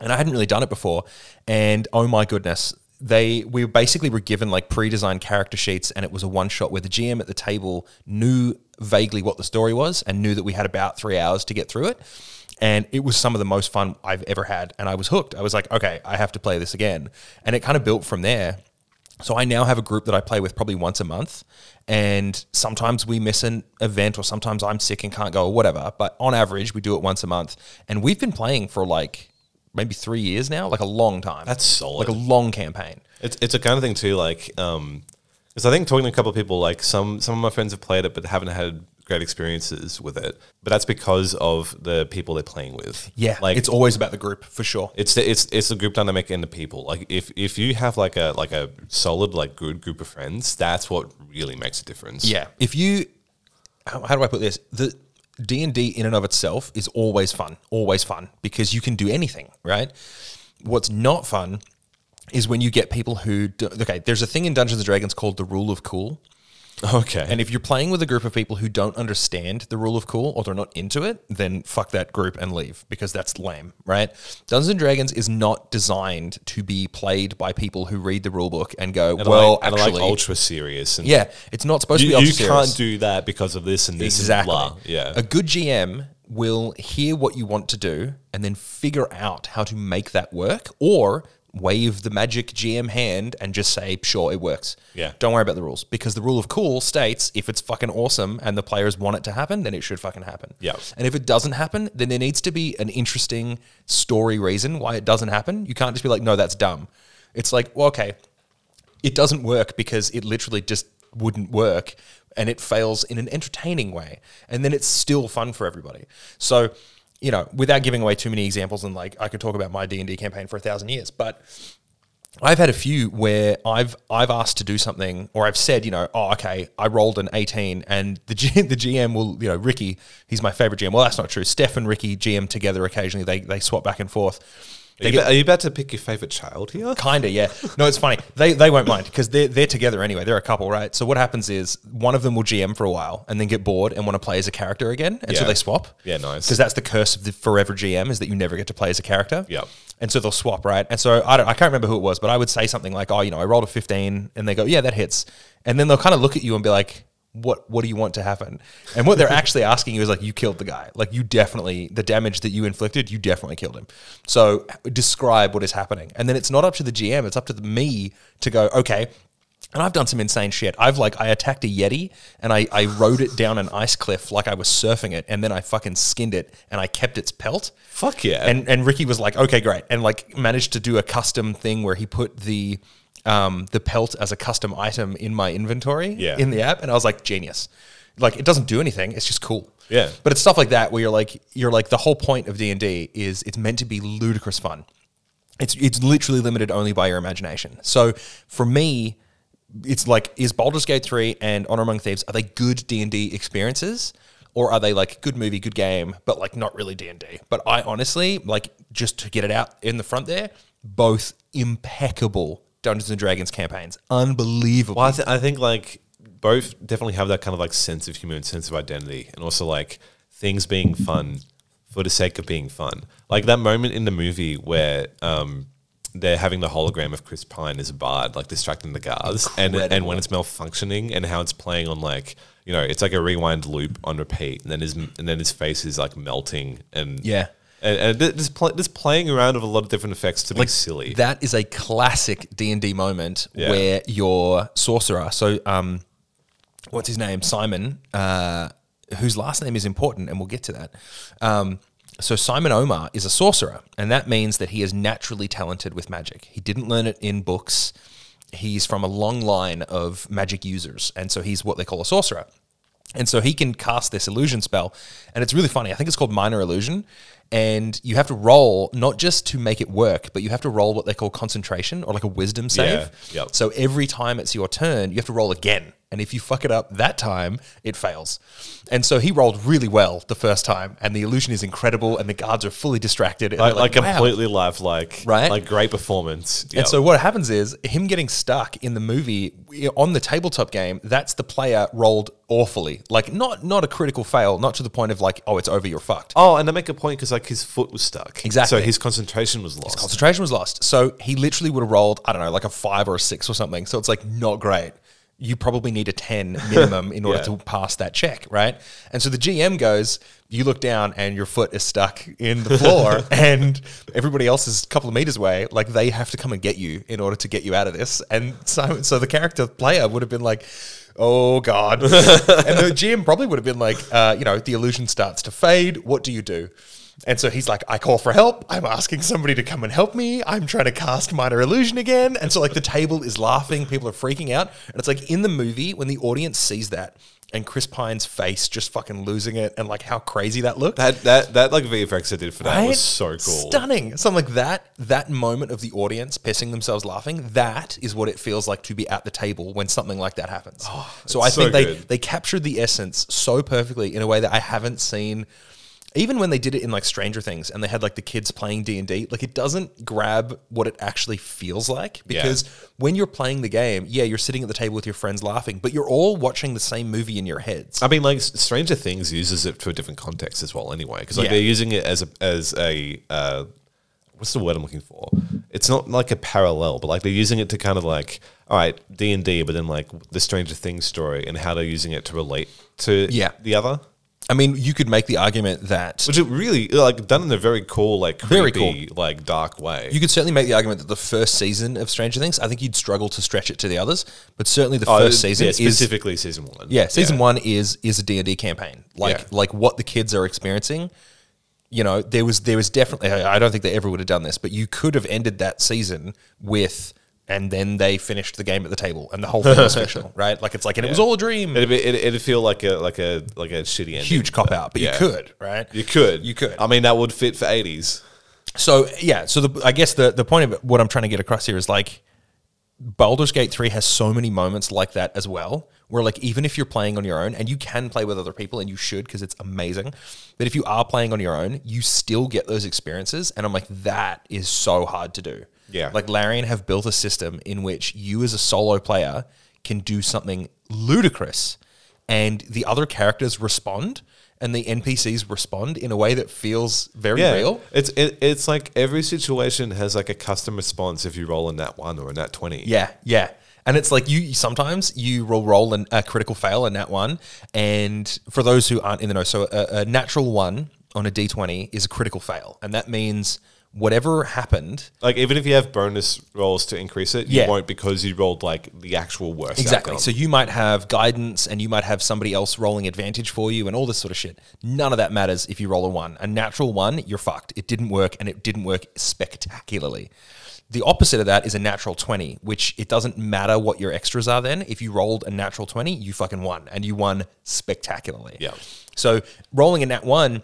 [0.00, 1.04] And I hadn't really done it before.
[1.46, 6.12] And oh my goodness, they we basically were given like pre-designed character sheets and it
[6.12, 9.72] was a one shot where the GM at the table knew vaguely what the story
[9.72, 12.00] was and knew that we had about three hours to get through it.
[12.60, 14.74] And it was some of the most fun I've ever had.
[14.78, 15.34] And I was hooked.
[15.34, 17.08] I was like, okay, I have to play this again.
[17.42, 18.58] And it kind of built from there.
[19.22, 21.44] So I now have a group that I play with probably once a month,
[21.86, 25.92] and sometimes we miss an event, or sometimes I'm sick and can't go, or whatever.
[25.98, 27.56] But on average, we do it once a month,
[27.88, 29.29] and we've been playing for like
[29.74, 31.46] maybe three years now, like a long time.
[31.46, 31.98] That's solid.
[31.98, 33.00] like a long campaign.
[33.20, 35.02] It's it's a kind of thing too, like um,
[35.48, 37.72] because I think talking to a couple of people, like some some of my friends
[37.72, 40.40] have played it but haven't had great experiences with it.
[40.62, 43.10] But that's because of the people they're playing with.
[43.16, 44.90] Yeah, like it's always about the group for sure.
[44.94, 46.84] It's the, it's it's the group dynamic and the people.
[46.84, 50.56] Like if if you have like a like a solid like good group of friends,
[50.56, 52.24] that's what really makes a difference.
[52.24, 52.46] Yeah.
[52.58, 53.06] If you,
[53.86, 54.58] how, how do I put this?
[54.72, 54.94] The
[55.46, 58.96] D and D in and of itself is always fun, always fun because you can
[58.96, 59.92] do anything, right?
[60.62, 61.60] What's not fun
[62.32, 63.98] is when you get people who do, okay.
[63.98, 66.20] There's a thing in Dungeons and Dragons called the rule of cool,
[66.82, 67.26] Okay.
[67.28, 70.06] And if you're playing with a group of people who don't understand the rule of
[70.06, 73.72] cool or they're not into it, then fuck that group and leave because that's lame,
[73.84, 74.10] right?
[74.46, 78.50] Dungeons and Dragons is not designed to be played by people who read the rule
[78.50, 80.98] book and go, and well, like, and actually, like ultra serious.
[80.98, 82.22] And yeah, it's not supposed you, to be.
[82.24, 82.74] you can't serious.
[82.74, 84.54] do that because of this and this Exactly.
[84.54, 84.78] and blah.
[84.84, 85.12] Yeah.
[85.16, 89.64] A good GM will hear what you want to do and then figure out how
[89.64, 94.40] to make that work or wave the magic GM hand and just say, sure, it
[94.40, 94.76] works.
[94.94, 95.12] Yeah.
[95.18, 98.40] Don't worry about the rules because the rule of cool states if it's fucking awesome
[98.42, 100.54] and the players want it to happen, then it should fucking happen.
[100.60, 100.76] Yeah.
[100.96, 104.96] And if it doesn't happen, then there needs to be an interesting story reason why
[104.96, 105.66] it doesn't happen.
[105.66, 106.88] You can't just be like, no, that's dumb.
[107.34, 108.14] It's like, well, okay,
[109.02, 111.94] it doesn't work because it literally just wouldn't work
[112.36, 116.04] and it fails in an entertaining way and then it's still fun for everybody
[116.38, 116.70] so
[117.20, 119.86] you know without giving away too many examples and like i could talk about my
[119.86, 121.42] d&d campaign for a thousand years but
[122.40, 125.90] I've had a few where I've I've asked to do something, or I've said, you
[125.90, 129.56] know, oh, okay, I rolled an eighteen, and the G, the GM will, you know,
[129.56, 130.92] Ricky, he's my favorite GM.
[130.92, 131.42] Well, that's not true.
[131.42, 133.24] Steph and Ricky GM together occasionally.
[133.24, 134.38] They they swap back and forth.
[135.02, 136.94] Are you, are you about to pick your favorite child here?
[136.94, 137.48] Kinda, yeah.
[137.78, 138.18] No, it's funny.
[138.36, 140.24] They they won't mind because they're they're together anyway.
[140.24, 140.94] They're a couple, right?
[140.94, 143.64] So what happens is one of them will GM for a while and then get
[143.64, 145.88] bored and want to play as a character again, and so they swap.
[146.04, 146.46] Yeah, nice.
[146.46, 148.90] Because that's the curse of the forever GM is that you never get to play
[148.90, 149.46] as a character.
[149.48, 149.68] Yep.
[150.02, 150.86] And so they'll swap, right?
[150.88, 152.92] And so I don't, I can't remember who it was, but I would say something
[152.92, 155.26] like, "Oh, you know, I rolled a 15," and they go, "Yeah, that hits,"
[155.64, 157.04] and then they'll kind of look at you and be like.
[157.32, 158.60] What what do you want to happen?
[158.96, 160.90] And what they're actually asking you is like you killed the guy.
[160.94, 163.86] Like you definitely the damage that you inflicted, you definitely killed him.
[164.26, 166.12] So describe what is happening.
[166.16, 168.68] And then it's not up to the GM, it's up to the, me to go,
[168.74, 169.08] okay,
[169.72, 170.74] and I've done some insane shit.
[170.78, 174.32] I've like I attacked a yeti and I, I rode it down an ice cliff
[174.32, 177.30] like I was surfing it, and then I fucking skinned it and I kept its
[177.30, 177.70] pelt.
[177.88, 178.44] Fuck yeah.
[178.44, 181.82] And and Ricky was like, okay, great, and like managed to do a custom thing
[181.82, 182.80] where he put the
[183.26, 186.36] um the pelt as a custom item in my inventory Yeah.
[186.38, 187.68] in the app, and I was like, genius.
[188.18, 189.72] Like it doesn't do anything; it's just cool.
[189.88, 190.08] Yeah.
[190.22, 192.70] But it's stuff like that where you're like you're like the whole point of D
[192.70, 194.84] and D is it's meant to be ludicrous fun.
[195.58, 197.78] It's it's literally limited only by your imagination.
[197.82, 198.12] So
[198.48, 199.18] for me,
[199.84, 204.12] it's like is Baldur's Gate 3 and Honor Among Thieves are they good D&D experiences
[204.54, 207.40] or are they like good movie, good game, but like not really D&D?
[207.48, 210.50] But I honestly, like just to get it out in the front there,
[210.82, 213.98] both impeccable Dungeons and Dragons campaigns.
[214.10, 215.00] Unbelievable.
[215.00, 216.02] Well, I, th- I think like
[216.40, 219.44] both definitely have that kind of like sense of humor and sense of identity, and
[219.44, 219.98] also like
[220.32, 221.40] things being fun
[221.90, 223.04] for the sake of being fun.
[223.28, 225.66] Like that moment in the movie where um,
[226.14, 229.74] they're having the hologram of Chris Pine as a bard, like distracting the guards, and
[229.76, 233.20] and when it's malfunctioning and how it's playing on like you know it's like a
[233.20, 237.20] rewind loop on repeat, and then his and then his face is like melting and
[237.24, 237.48] Yeah.
[237.82, 240.66] And, and just, pl- just playing around with a lot of different effects to be
[240.66, 241.14] silly.
[241.14, 243.70] That is a classic D and D moment Yeah.
[243.70, 245.30] where your sorcerer.
[245.30, 246.00] So, um,
[246.90, 247.40] what's his name?
[247.42, 248.68] Simon, uh,
[249.18, 250.92] whose last name is important, and we'll get to that.
[251.40, 251.80] Um,
[252.20, 256.10] so Simon Aumar is a sorcerer, and that means that he is naturally talented with
[256.10, 256.44] magic.
[256.50, 257.94] He didn't learn it in books.
[258.52, 262.04] He's from a long line of magic users, and so he's what they call a
[262.04, 262.44] sorcerer.
[263.14, 264.94] And so he can cast this illusion spell.
[265.34, 265.90] And it's really funny.
[265.90, 267.04] I think it's called minor illusion.
[267.52, 270.68] And you have to roll not just to make it work, but you have to
[270.68, 273.10] roll what they call concentration or like a wisdom save.
[273.32, 273.56] Yeah, yep.
[273.56, 275.92] So every time it's your turn, you have to roll again.
[276.12, 278.40] And if you fuck it up that time, it fails.
[278.90, 282.28] And so he rolled really well the first time, and the illusion is incredible, and
[282.28, 283.52] the guards are fully distracted.
[283.52, 285.48] And like, like "Wow." completely lifelike, Right?
[285.48, 286.66] Like great performance.
[286.74, 289.54] And so what happens is him getting stuck in the movie
[289.96, 291.00] on the tabletop game.
[291.04, 295.12] That's the player rolled awfully, like not not a critical fail, not to the point
[295.12, 296.32] of like oh it's over, you're fucked.
[296.34, 298.44] Oh, and I make a point because like his foot was stuck.
[298.44, 298.80] Exactly.
[298.80, 299.96] So his concentration was lost.
[299.98, 303.06] Concentration was lost, so he literally would have rolled I don't know like a five
[303.08, 303.86] or a six or something.
[303.86, 304.92] So it's like not great.
[305.42, 307.44] You probably need a ten minimum in order Yeah.
[307.44, 308.78] to pass that check, right?
[309.10, 312.76] And so the GM goes, you look down and your foot is stuck in the
[312.76, 313.80] floor, and
[314.14, 315.66] everybody else is a couple of meters away.
[315.70, 317.94] Like they have to come and get you in order to get you out of
[317.94, 318.20] this.
[318.30, 320.64] And so, so the character player would have been like,
[321.16, 325.06] "Oh God," and the GM probably would have been like, uh, "You know, the illusion
[325.06, 325.98] starts to fade.
[325.98, 326.68] What do you do?"
[327.26, 328.64] And so he's like, I call for help.
[328.68, 330.42] I'm asking somebody to come and help me.
[330.46, 332.36] I'm trying to cast minor illusion again.
[332.40, 334.68] And so like the table is laughing, people are freaking out.
[334.88, 337.16] And it's like in the movie when the audience sees that
[337.52, 340.98] and Chris Pine's face just fucking losing it and like how crazy that looked.
[340.98, 342.88] That that that like VFX I did for that Right?
[342.88, 343.38] was so cool.
[343.38, 344.16] Stunning.
[344.16, 348.38] Something like that, that moment of the audience pissing themselves laughing, that is what it
[348.38, 350.86] feels like to be at the table when something like that happens.
[350.88, 354.40] Oh, so I so think they, they captured the essence so perfectly in a way
[354.40, 355.46] that I haven't seen
[356.16, 358.50] even when they did it in like Stranger Things and they had like the kids
[358.50, 362.64] playing D and D, like it doesn't grab what it actually feels like because
[362.96, 365.78] when you're playing the game, yeah, you're sitting at the table with your friends laughing,
[365.78, 368.02] but you're all watching the same movie in your heads.
[368.02, 371.20] I mean, like Stranger Things uses it for a different context as well, anyway.
[371.20, 371.50] Because like Yeah.
[371.52, 373.64] they're using it as a as a uh,
[374.36, 375.28] what's the word I'm looking for?
[375.70, 378.76] It's not like a parallel, but like they're using it to kind of like all
[378.76, 382.10] right D and D, but then like the Stranger Things story and how they're using
[382.12, 382.68] it to relate
[382.98, 383.52] to Yeah.
[383.62, 384.00] the other.
[384.50, 387.56] I mean, you could make the argument that Which it really like done in a
[387.56, 390.08] very cool, like Very creepy, like dark way.
[390.12, 392.82] you could certainly make the argument that the first season of Stranger Things, I think
[392.82, 394.24] you'd struggle to stretch it to the others,
[394.56, 396.88] but certainly the Oh, first season yeah, is specifically season one.
[396.90, 399.04] Yeah, season one is is a D&D campaign.
[399.16, 399.44] Like Yeah.
[399.52, 401.10] like what the kids are experiencing.
[401.92, 404.26] You know, there was there was definitely I I don't think they ever would have
[404.26, 407.12] done this, but you could have ended that season with
[407.50, 410.32] and then they finished the game at the table and the whole thing was fictional,
[410.36, 410.62] right?
[410.62, 411.76] Like it's like and it was all a dream.
[411.76, 414.22] It'd, be, it'd, it'd feel like a like a like a shitty ending.
[414.22, 415.12] Huge cop out, but yeah.
[415.12, 415.92] you could, right?
[415.92, 416.44] You could.
[416.44, 416.76] You could.
[416.78, 418.22] I mean, that would fit for eighties.
[418.76, 421.40] So yeah, so the, I guess the the point of what I'm trying to get
[421.40, 422.22] across here is like
[423.00, 426.76] Baldur's Gate 3 has so many moments like that as well, where like even if
[426.76, 429.24] you're playing on your own, and you can play with other people, and you should
[429.24, 430.12] because it's amazing.
[430.56, 433.72] But if you are playing on your own, you still get those experiences, and I'm
[433.72, 435.64] like, that is so hard to do.
[435.92, 436.10] Yeah.
[436.12, 439.44] like Larian have built a system in which you as a solo player
[439.84, 441.78] can do something ludicrous,
[442.28, 444.22] and the other characters respond,
[444.60, 447.80] and the NPCs respond in a way that feels very Yeah, real.
[447.92, 451.72] it's it, it's like every situation has like a custom response if you roll a
[451.72, 452.82] nat one or a nat twenty.
[452.86, 453.50] Yeah, yeah.
[453.86, 457.38] And it's like you sometimes you will roll an, a critical fail in that one,
[457.72, 461.30] and for those who aren't in the know, so a, a natural one on a
[461.30, 463.58] d twenty is a critical fail, and that means
[463.92, 467.68] whatever happened Like even if you have bonus rolls to increase it, you Yeah.
[467.68, 469.80] won't because you rolled like the actual worst.
[469.80, 470.12] exactly.
[470.12, 470.22] outcome.
[470.22, 473.86] So you might have guidance, and you might have somebody else rolling advantage for you,
[473.88, 474.60] and all this sort of shit.
[474.82, 476.36] None of that matters if you roll a one.
[476.40, 477.72] A natural one, you're fucked.
[477.74, 480.30] It didn't work, and it didn't work spectacularly.
[480.88, 484.48] The opposite of that is a natural 20, which it doesn't matter what your extras
[484.48, 484.82] are then.
[484.88, 488.56] If you rolled a natural 20, you fucking won and you won spectacularly.
[488.60, 488.72] Yeah.
[489.16, 489.40] So
[489.72, 490.62] rolling a nat 1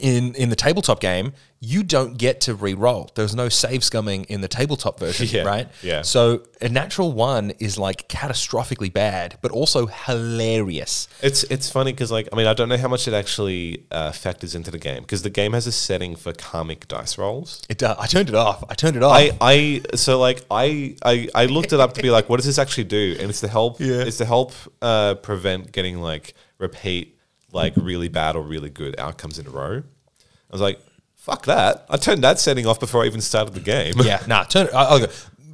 [0.00, 3.10] in in the tabletop game, you don't get to re-roll.
[3.14, 5.68] There's no save scumming in the tabletop version, Yeah, right?
[5.82, 6.02] yeah.
[6.02, 11.08] So a natural 1 is like catastrophically bad, but also hilarious.
[11.22, 14.12] It's it's funny because like I mean I don't know how much it actually uh,
[14.12, 17.62] factors into the game because the game has a setting for karmic dice rolls.
[17.68, 18.64] It uh, I turned it off.
[18.68, 19.16] I turned it off.
[19.16, 22.46] I, I so like I, I I looked it up to be like what does
[22.46, 24.02] this actually do and it's to help Yeah.
[24.02, 27.15] it's to help uh, prevent getting like repeat
[27.56, 29.78] like really bad or really good outcomes in a row.
[29.78, 30.78] I was like
[31.16, 33.94] fuck that I turned that setting off before I even started the game.
[34.04, 34.74] yeah, nah, turn it.
[34.74, 35.06] I'll go.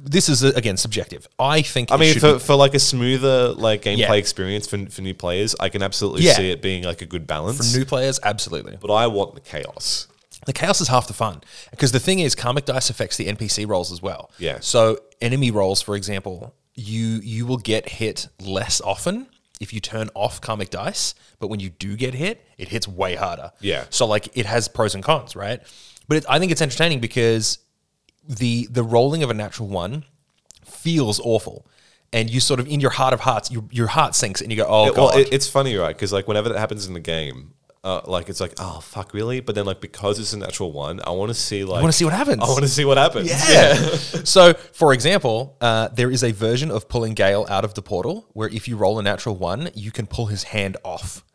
[0.05, 1.27] This is uh, again subjective.
[1.39, 1.89] I think.
[1.91, 4.13] I it mean, for, be- for like a smoother like gameplay Yeah.
[4.25, 6.33] experience for, for new players, I can absolutely Yeah.
[6.33, 7.57] see it being like a good balance.
[7.71, 8.77] for new players, absolutely.
[8.79, 10.07] but I want the chaos.
[10.45, 13.65] The chaos is half the fun because the thing is, karmic dice affects the NPC
[13.67, 14.29] rolls as well.
[14.37, 14.57] Yeah.
[14.59, 19.27] So enemy rolls, for example, you you will get hit less often
[19.59, 23.15] if you turn off karmic dice, but when you do get hit, it hits way
[23.15, 23.51] harder.
[23.61, 23.85] Yeah.
[23.89, 25.61] So like it has pros and cons, right?
[26.07, 27.59] But it, I think it's entertaining because
[28.27, 30.05] the the rolling of a natural one
[30.65, 31.65] feels awful.
[32.11, 34.57] And you sort of, in your heart of hearts, your, your heart sinks and you
[34.57, 34.97] go, oh, It- God.
[34.97, 35.95] well, it, it's funny, right?
[35.95, 39.41] Because like whenever that happens in the game, uh, like it's like, oh fuck, really?
[39.41, 41.91] But then like because it's a natural one, I want to see like I wanna
[41.91, 42.41] see what happens.
[42.41, 43.27] I want to see what happens.
[43.27, 43.73] Yeah.
[44.23, 48.29] so, for example, uh, there is a version of pulling Gale out of the portal
[48.31, 51.25] where if you roll a natural one, you can pull his hand off,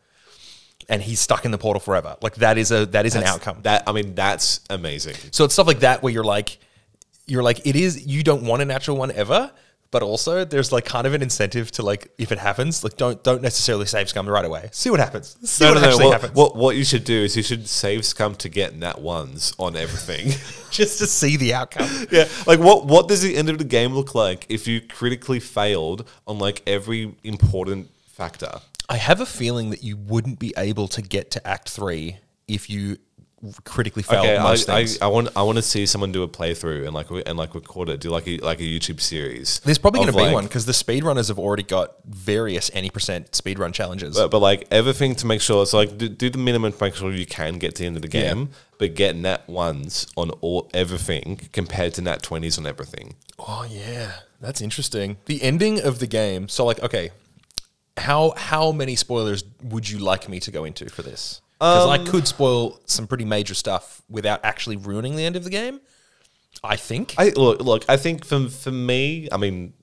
[0.87, 2.17] and he's stuck in the portal forever.
[2.21, 3.59] Like that is a that is an outcome.
[3.61, 5.15] That I mean, that's amazing.
[5.31, 6.57] so it's stuff like that where you're like,
[7.27, 9.51] you're like, it is you don't want a natural one ever.
[9.91, 13.23] But also, there's like kind of an incentive to like, if it happens, like don't
[13.23, 14.69] don't necessarily save scum right away.
[14.71, 15.35] See what happens.
[15.49, 15.87] See No, what no, no.
[15.87, 16.35] actually What, happens.
[16.35, 19.75] what what you should do is you should save scum to get nat ones on
[19.75, 20.27] everything.
[20.71, 21.89] Just to see the outcome.
[22.11, 25.39] yeah, like what what does the end of the game look like if you critically
[25.39, 28.59] failed on like every important factor?
[28.87, 32.69] I have a feeling that you wouldn't be able to get to Act Three if
[32.69, 32.97] you
[33.63, 35.01] critically failed Okay, I, most I, things.
[35.01, 37.89] I want I want to see someone do a playthrough and like and like record
[37.89, 39.59] it, do like a like a YouTube series.
[39.61, 42.89] There's probably going to be like- one because the speedrunners have already got various any
[42.89, 44.15] percent speedrun challenges.
[44.15, 46.95] But, but like everything to make sure, so like do, do the minimum to make
[46.95, 48.33] sure you can get to the end of the Yeah.
[48.33, 53.15] game, but get nat ones on all everything compared to nat twenties on everything.
[53.39, 54.11] oh yeah,
[54.41, 55.17] that's interesting.
[55.25, 56.49] The ending of the game.
[56.49, 57.11] So like, okay,
[57.97, 61.41] how how many spoilers would you like me to go into for this?
[61.59, 65.43] Because I Um, could spoil some pretty major stuff without actually ruining the end of
[65.43, 65.81] the game.
[66.63, 67.15] I think.
[67.17, 67.85] I look look.
[67.89, 69.73] I think for for me, I mean,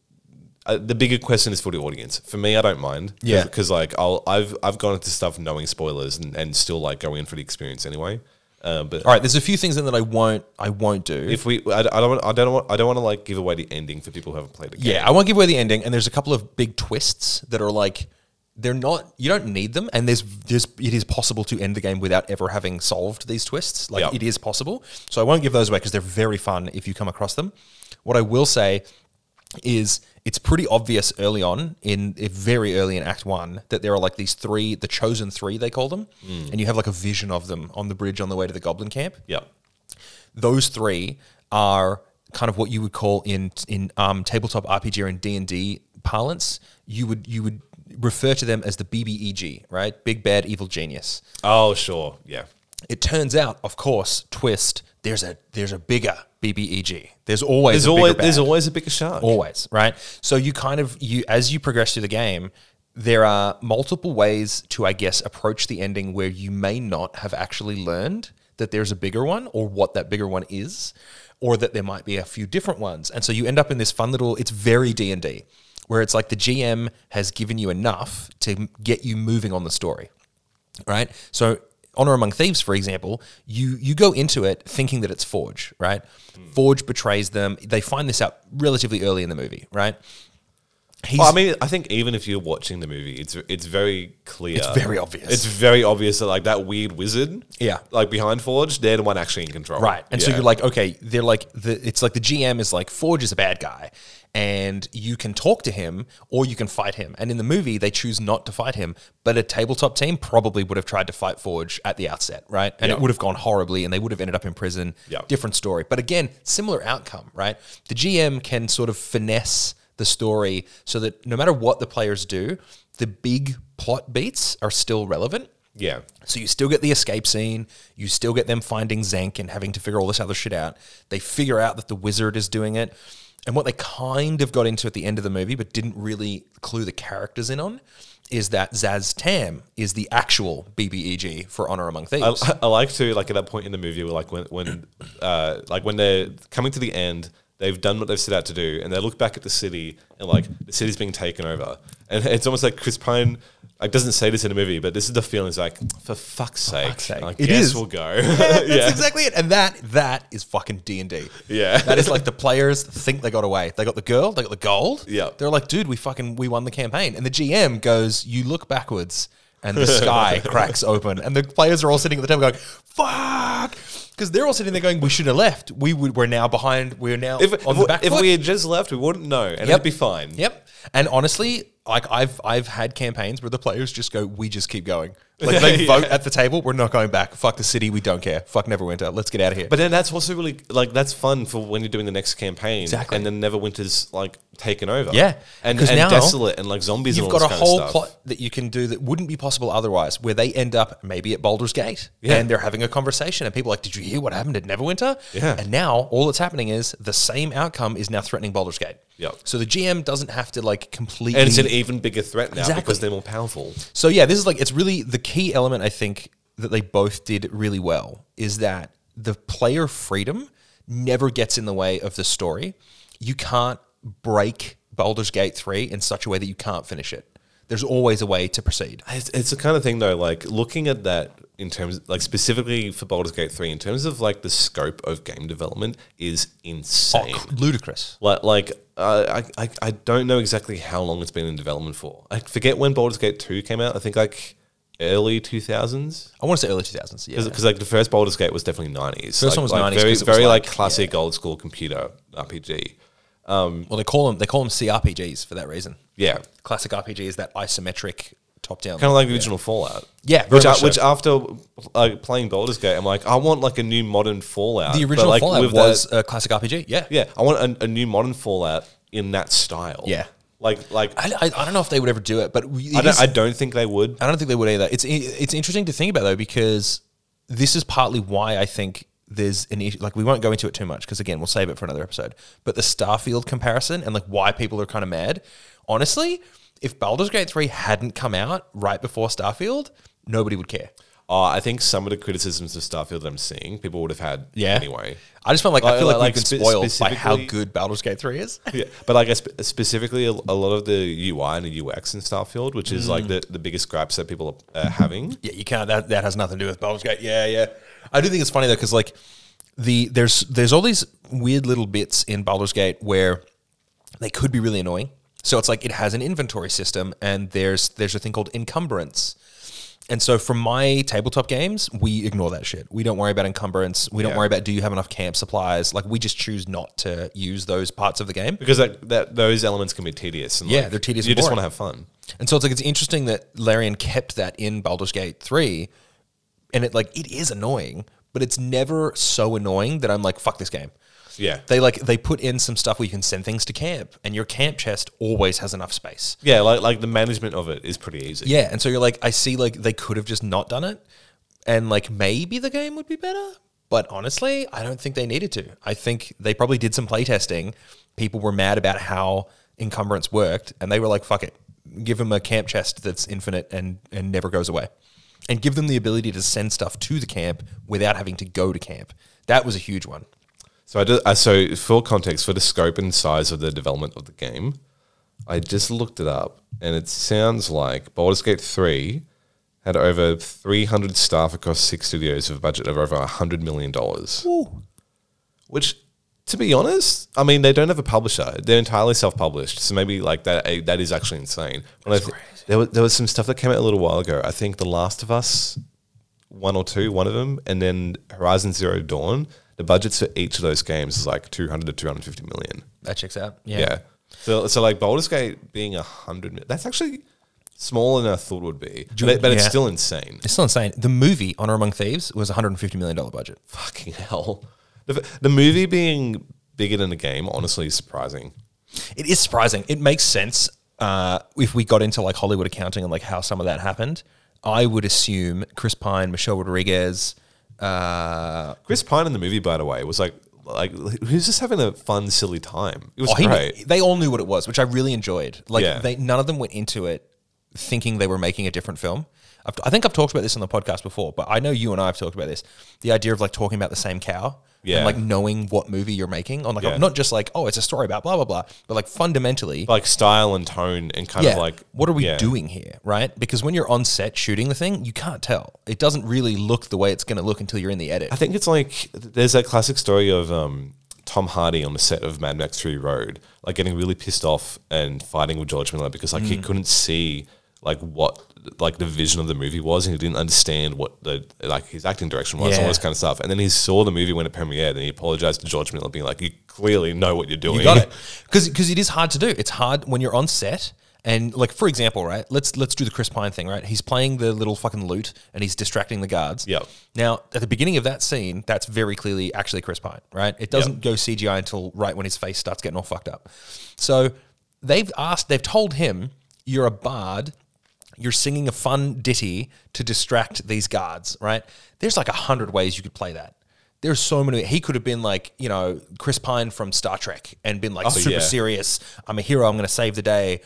[0.66, 2.18] uh, the bigger question is for the audience.
[2.20, 3.12] For me, I don't mind.
[3.22, 3.44] Yeah.
[3.44, 7.20] because like I'll I've I've gone into stuff knowing spoilers and, and still like going
[7.20, 8.20] in for the experience anyway.
[8.62, 11.14] Uh, but All right, there's a few things then that I won't I won't do.
[11.14, 13.38] if we, I, I don't, want, I don't want, I don't want to like give
[13.38, 14.92] away the ending for people who haven't played the game.
[14.94, 17.60] Yeah, I won't give away the ending, and there's a couple of big twists that
[17.60, 18.08] are like
[18.56, 19.12] they're not.
[19.18, 22.30] You don't need them, and there's there's it is possible to end the game without
[22.30, 23.90] ever having solved these twists.
[23.90, 24.10] Like Yeah.
[24.14, 24.82] it is possible.
[25.10, 27.52] So I won't give those away because they're very fun if you come across them.
[28.02, 28.82] What I will say
[29.62, 33.98] is it's pretty obvious early on in very early in act one that there are
[33.98, 37.30] like these three the chosen three they call them and you have like a vision
[37.30, 39.40] of them on the bridge on the way to the goblin camp yeah,
[40.34, 41.18] those three
[41.52, 42.02] are
[42.32, 45.80] kind of what you would call in in um, tabletop RPG and D and D
[46.02, 46.60] parlance.
[46.86, 47.60] You would you would
[48.00, 50.04] refer to them as the BBEG, right?
[50.04, 51.22] Big Bad Evil Genius.
[51.42, 52.18] Oh, sure.
[52.24, 52.44] Yeah.
[52.88, 54.82] It turns out, of course, twist.
[55.02, 57.10] There's a there's a bigger BBEG.
[57.24, 58.24] There's always There's a bigger always bad.
[58.24, 59.22] there's always a bigger shark.
[59.22, 59.94] Always, right?
[60.20, 62.50] So you kind of you as you progress through the game,
[62.94, 67.32] there are multiple ways to I guess approach the ending where you may not have
[67.34, 70.94] actually learned that there's a bigger one or what that bigger one is
[71.40, 73.10] or that there might be a few different ones.
[73.10, 75.44] And so you end up in this fun little it's very D&D
[75.86, 79.70] where it's like the GM has given you enough to get you moving on the
[79.70, 80.10] story
[80.86, 81.10] right?
[81.30, 81.58] So
[81.96, 86.02] Honor Among Thieves, for example, you you go into it thinking that it's Forge, right?
[86.34, 86.48] Hmm.
[86.50, 87.56] Forge betrays them.
[87.66, 89.96] They find this out relatively early in the movie, right?
[91.16, 94.56] Well, I mean, I think even if you're watching the movie, it's it's very clear.
[94.56, 95.30] It's very obvious.
[95.30, 97.78] It's very obvious that like that weird wizard, Yeah.
[97.92, 100.04] like behind Forge, they're the one actually in control, Right.
[100.10, 103.22] And so you're like, okay, they're like the it's like the GM is like Forge
[103.22, 103.92] is a bad guy
[104.36, 107.14] and you can talk to him or you can fight him.
[107.16, 110.62] And in the movie they choose not to fight him, but a tabletop team probably
[110.62, 112.74] would have tried to fight Forge at the outset, right?
[112.78, 112.96] And Yeah.
[112.96, 114.94] it would have gone horribly and they would have ended up in prison.
[115.08, 115.22] Yeah.
[115.26, 115.86] Different story.
[115.88, 117.56] But again, similar outcome, right?
[117.88, 122.26] The GM can sort of finesse the story so that no matter what the players
[122.26, 122.58] do,
[122.98, 125.48] the big plot beats are still relevant.
[125.78, 127.66] yeah, So you still get the escape scene.
[127.96, 130.76] You still get them finding Xenk and having to figure all this other shit out.
[131.08, 132.92] They figure out that the wizard is doing it.
[133.46, 135.94] And what they kind of got into at the end of the movie, but didn't
[135.96, 137.80] really clue the characters in on,
[138.30, 142.42] is that Szass Tam is the actual BBEG for Honor Among Thieves.
[142.42, 144.86] I, I like to like at that point in the movie, where like when when
[145.22, 148.54] uh, like when they're coming to the end, they've done what they've set out to
[148.54, 151.78] do, and they look back at the city and like the city's being taken over,
[152.10, 153.38] and it's almost like Chris Pine.
[153.78, 155.48] Like doesn't say this in the movie, but this is the feeling.
[155.48, 157.22] It's like, for fuck's sake, fuck's sake.
[157.22, 157.74] I It guess is.
[157.74, 158.22] we'll go.
[158.22, 159.34] That's yeah, exactly it.
[159.36, 161.28] And that that is fucking D and D.
[161.48, 161.76] Yeah.
[161.78, 163.72] that is like the players think they got away.
[163.76, 164.32] They got the girl.
[164.32, 165.04] They got the gold.
[165.06, 165.28] Yeah.
[165.36, 167.14] they're like, dude, we fucking we won the campaign.
[167.16, 169.28] And the GM goes, you look backwards,
[169.62, 172.54] and the sky cracks open, and the players are all sitting at the table going,
[172.54, 173.74] fuck.
[174.16, 175.70] Because they're all sitting there going, "We should have left.
[175.72, 176.16] We would.
[176.16, 176.94] We're now behind.
[176.98, 179.26] We're now if, on if, the back if foot." we had just left, we wouldn't
[179.26, 180.30] know, and it'd be fine.
[180.34, 180.66] Yep.
[180.94, 184.84] And honestly, like I've I've had campaigns where the players just go, we just keep
[184.84, 185.14] going.
[185.38, 185.86] Like they Yeah.
[185.86, 187.34] vote at the table, we're not going back.
[187.34, 188.40] Fuck the city, we don't care.
[188.46, 189.12] Fuck Neverwinter.
[189.14, 189.66] Let's get out of here.
[189.68, 192.84] But then that's also really like that's fun for when you're doing the next campaign,
[192.84, 193.16] Exactly.
[193.18, 197.18] And then Neverwinter's like taken over, Yeah, and, and now desolate and like zombies.
[197.18, 199.70] You've and all got a whole plot that you can do that wouldn't be possible
[199.70, 202.36] otherwise, where they end up maybe at Baldur's Gate Yeah.
[202.36, 204.64] and they're having a conversation, and people are like, "Did you hear what happened at
[204.64, 205.56] Neverwinter?" Yeah.
[205.58, 208.96] And now all that's happening is the same outcome is now threatening Baldur's Gate.
[209.18, 209.36] Yep.
[209.44, 211.40] So the GM doesn't have to like completely.
[211.40, 212.82] and it's an even bigger threat now Exactly.
[212.82, 213.72] because they're more powerful.
[213.92, 217.24] So yeah, this is like it's really the key element I think that they both
[217.24, 220.48] did really well is that the player freedom
[220.88, 222.74] never gets in the way of the story.
[223.18, 223.80] You can't
[224.22, 227.35] break Baldur's Gate 3 in such a way that you can't finish it.
[227.68, 229.02] There's always a way to proceed.
[229.08, 232.92] It's, it's the kind of thing though, like looking at that in terms, like specifically
[232.92, 237.34] for Baldur's Gate three, in terms of like the scope of game development is insane.
[237.34, 238.18] Oh, ludicrous.
[238.20, 241.96] Like, like uh, I, I, I don't know exactly how long it's been in development
[241.96, 242.24] for.
[242.30, 243.96] I forget when Baldur's Gate two came out.
[243.96, 244.54] I think like
[245.00, 246.32] early two thousands.
[246.40, 247.28] I want to say early 2000s.
[247.28, 247.42] Yeah.
[247.42, 249.40] Because like the first Baldur's Gate was definitely nineties.
[249.40, 252.10] First one was 90s very 'cause it was very like, like- classic old school computer
[252.34, 252.94] RPG.
[253.46, 255.96] Um, well, they call them they call them CRPGs for that reason.
[256.16, 258.32] Yeah, Classic RPG is that isometric
[258.62, 258.98] top down.
[258.98, 260.08] kind of like the original Fallout.
[260.24, 260.84] Yeah, which I, so.
[260.86, 261.38] which after
[261.94, 264.94] like playing Baldur's Gate, I'm like, I want like a new modern Fallout.
[264.94, 266.86] the but, original like, Fallout with was that- a classic RPG.
[266.88, 267.06] Yeah.
[267.10, 270.02] yeah, I want a, a new modern Fallout in that style.
[270.06, 270.26] Yeah.
[270.58, 272.64] like like I, I, I, I don't know if they would ever do it, but
[272.64, 274.16] it don't, is- I don't think they would.
[274.20, 274.88] I don't think they would either.
[274.90, 277.02] It's it's interesting to think about though because
[277.46, 279.98] this is partly why I think there's an issue.
[280.00, 282.02] Like we won't go into it too much because again we'll save it for another
[282.02, 282.34] episode.
[282.64, 285.42] But the Starfield comparison and like why people are kind of mad.
[285.88, 286.42] Honestly,
[286.82, 289.90] if Baldur's Gate three hadn't come out right before Starfield,
[290.26, 290.90] nobody would care.
[291.28, 294.20] Oh, I think some of the criticisms of Starfield that I'm seeing, people would have
[294.20, 294.74] had Yeah.
[294.76, 295.16] anyway.
[295.44, 297.72] I just felt like I feel like, like we've been spe- spoiled by how good
[297.72, 298.60] Baldur's Gate three is.
[298.72, 302.20] Yeah, but like spe- specifically, a, a lot of the UI and the UX in
[302.20, 305.36] Starfield, which is like the, the biggest gripes that people are uh, having.
[305.42, 305.88] Yeah, you can't.
[305.88, 307.20] That that has nothing to do with Baldur's Gate.
[307.20, 307.66] Yeah, yeah.
[308.12, 309.14] I do think it's funny though because like
[309.78, 313.42] the there's there's all these weird little bits in Baldur's Gate where
[314.20, 315.10] they could be really annoying.
[315.42, 319.36] So it's like it has an inventory system, and there's there's a thing called encumbrance.
[320.08, 322.86] And so from my tabletop games, we ignore that shit.
[322.92, 324.08] We don't worry about encumbrance.
[324.12, 324.38] We don't Yeah.
[324.38, 325.92] worry about do you have enough camp supplies.
[325.92, 328.54] Like we just choose not to use those parts of the game.
[328.54, 330.60] Because that, that those elements can be tedious.
[330.60, 331.56] And Yeah, like, they're tedious You and just boring.
[331.56, 332.06] want to have fun.
[332.38, 335.88] And so it's like it's interesting that Larian kept that in Baldur's Gate 3
[336.76, 340.58] and it like it is annoying, but it's never so annoying that I'm like fuck
[340.58, 340.90] this game.
[341.38, 341.60] Yeah.
[341.66, 344.34] They like they put in some stuff where you can send things to camp and
[344.34, 346.36] your camp chest always has enough space.
[346.42, 348.46] Yeah, like like the management of it is pretty easy.
[348.46, 351.04] Yeah, and so you're like I see like they could have just not done it
[351.66, 353.52] and like maybe the game would be better,
[353.88, 355.76] but honestly, I don't think they needed to.
[355.82, 357.74] I think they probably did some playtesting.
[358.16, 359.48] People were mad about how
[359.78, 361.54] encumbrance worked and they were like fuck it.
[362.04, 364.88] Give them a camp chest that's infinite and and never goes away.
[365.48, 368.72] And give them the ability to send stuff to the camp without having to go
[368.72, 369.12] to camp.
[369.46, 370.24] That was a huge one.
[370.86, 374.14] So I did, uh, so for context, for the scope and size of the development
[374.16, 374.74] of the game,
[375.46, 379.22] I just looked it up, and it sounds like Baldur's Gate three
[379.84, 383.92] had over three hundred staff across six studios with a budget of over hundred million
[383.92, 384.44] dollars.
[385.68, 385.96] Which,
[386.46, 389.80] to be honest, I mean they don't have a publisher; they're entirely self-published.
[389.80, 391.82] So maybe like that eh, that is actually insane.
[392.04, 392.20] Thi-
[392.66, 394.40] there was there was some stuff that came out a little while ago.
[394.44, 395.78] I think The Last of Us
[396.48, 399.46] one or two, one of them, and then Horizon Zero Dawn.
[399.76, 402.44] The budgets for each of those games is like two hundred to two hundred fifty
[402.44, 402.82] million.
[403.02, 403.58] That checks out.
[403.64, 403.98] Yeah.
[404.30, 407.22] So so like Baldur's Gate being a hundred, that's actually
[407.76, 410.40] smaller than I thought it would be, but, but it's still insane.
[410.42, 410.92] It's still insane.
[410.96, 413.58] The movie Honor Among Thieves was a $150 million budget.
[413.66, 414.64] Fucking hell.
[415.06, 416.44] The, the movie being
[416.76, 418.52] bigger than the game, honestly, is surprising.
[419.16, 419.84] It is surprising.
[419.88, 423.60] It makes sense uh, if we got into like Hollywood accounting and like how some
[423.60, 424.22] of that happened.
[424.64, 427.36] I would assume Chris Pine, Michelle Rodriguez.
[427.78, 430.34] Uh, Chris Pine in the movie, by the way, was like
[430.64, 433.12] like he was just having a fun, silly time.
[433.16, 433.86] It was oh, great.
[433.86, 435.62] they all knew what it was, which I really enjoyed.
[435.68, 436.00] Like Yeah.
[436.00, 437.30] they, none of them went into it
[437.74, 439.26] thinking they were making a different film.
[439.66, 441.92] I've, I think I've talked about this on the podcast before, but I know you
[441.92, 442.62] and I have talked about this.
[443.02, 444.58] The idea of like talking about the same cow.
[444.82, 444.98] Yeah.
[444.98, 446.96] And like knowing what movie you're making on like Yeah.
[446.96, 450.06] not just like oh it's a story about blah blah blah but like fundamentally like
[450.06, 452.36] style and tone and kind yeah, of like what are we yeah.
[452.36, 453.36] doing here, right?
[453.36, 455.80] Because when you're on set shooting the thing, you can't tell.
[455.88, 458.28] It doesn't really look the way it's going to look until you're in the edit.
[458.30, 460.94] I think it's like there's that classic story of um,
[461.24, 464.78] Tom Hardy on the set of Mad Max Fury Road, like getting really pissed off
[464.88, 466.46] and fighting with George Miller because like Mm.
[466.46, 467.46] he couldn't see
[467.86, 468.42] like what
[468.80, 472.04] like the vision of the movie was and he didn't understand what the like his
[472.04, 472.88] acting direction was and all Yeah.
[472.88, 473.38] this kind of stuff.
[473.40, 476.08] And then he saw the movie when it premiered and he apologized to George Miller,
[476.08, 478.10] being like, "You clearly know what you're doing." You got it.
[478.44, 479.48] Because because it is hard to do.
[479.56, 480.92] It's hard when you're on set
[481.24, 482.44] and like for example, right?
[482.50, 483.84] Let's let's do the Chris Pine thing, right?
[483.84, 486.66] He's playing the little fucking lute and he's distracting the guards.
[486.66, 486.88] Yep.
[487.14, 490.54] Now at the beginning of that scene, that's very clearly actually Chris Pine, right?
[490.58, 493.48] It doesn't go CGI until right when his face starts getting all fucked up.
[493.96, 494.32] So
[494.82, 496.30] they've asked, they've told him,
[496.64, 497.52] "You're a bard."
[498.18, 501.62] You're singing a fun ditty to distract these guards, right?
[501.98, 503.54] There's like a hundred ways you could play that.
[504.02, 504.62] There's so many.
[504.62, 508.06] He could have been like, you know, Chris Pine from Star Trek and been like
[508.06, 508.38] oh, super yeah.
[508.40, 509.00] serious.
[509.26, 509.66] I'm a hero.
[509.66, 510.60] I'm going to save the day.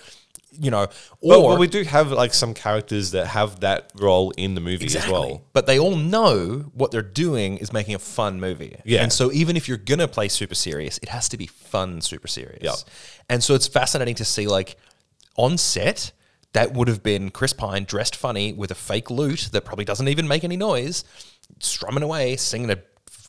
[0.53, 0.89] You know,
[1.21, 4.87] or but we do have like some characters that have that role in the movie
[4.87, 5.45] as well.
[5.53, 8.77] But they all know what they're doing is making a fun movie.
[8.85, 9.05] Yeah.
[9.05, 12.27] And so even if you're gonna play super serious, it has to be fun super
[12.27, 12.63] serious.
[12.63, 12.75] Yep.
[13.29, 14.77] And so it's fascinating to see like
[15.37, 16.11] on set,
[16.53, 20.09] that would have been Chris Pine dressed funny with a fake lute that probably doesn't
[20.09, 21.05] even make any noise,
[21.61, 22.79] strumming away, singing a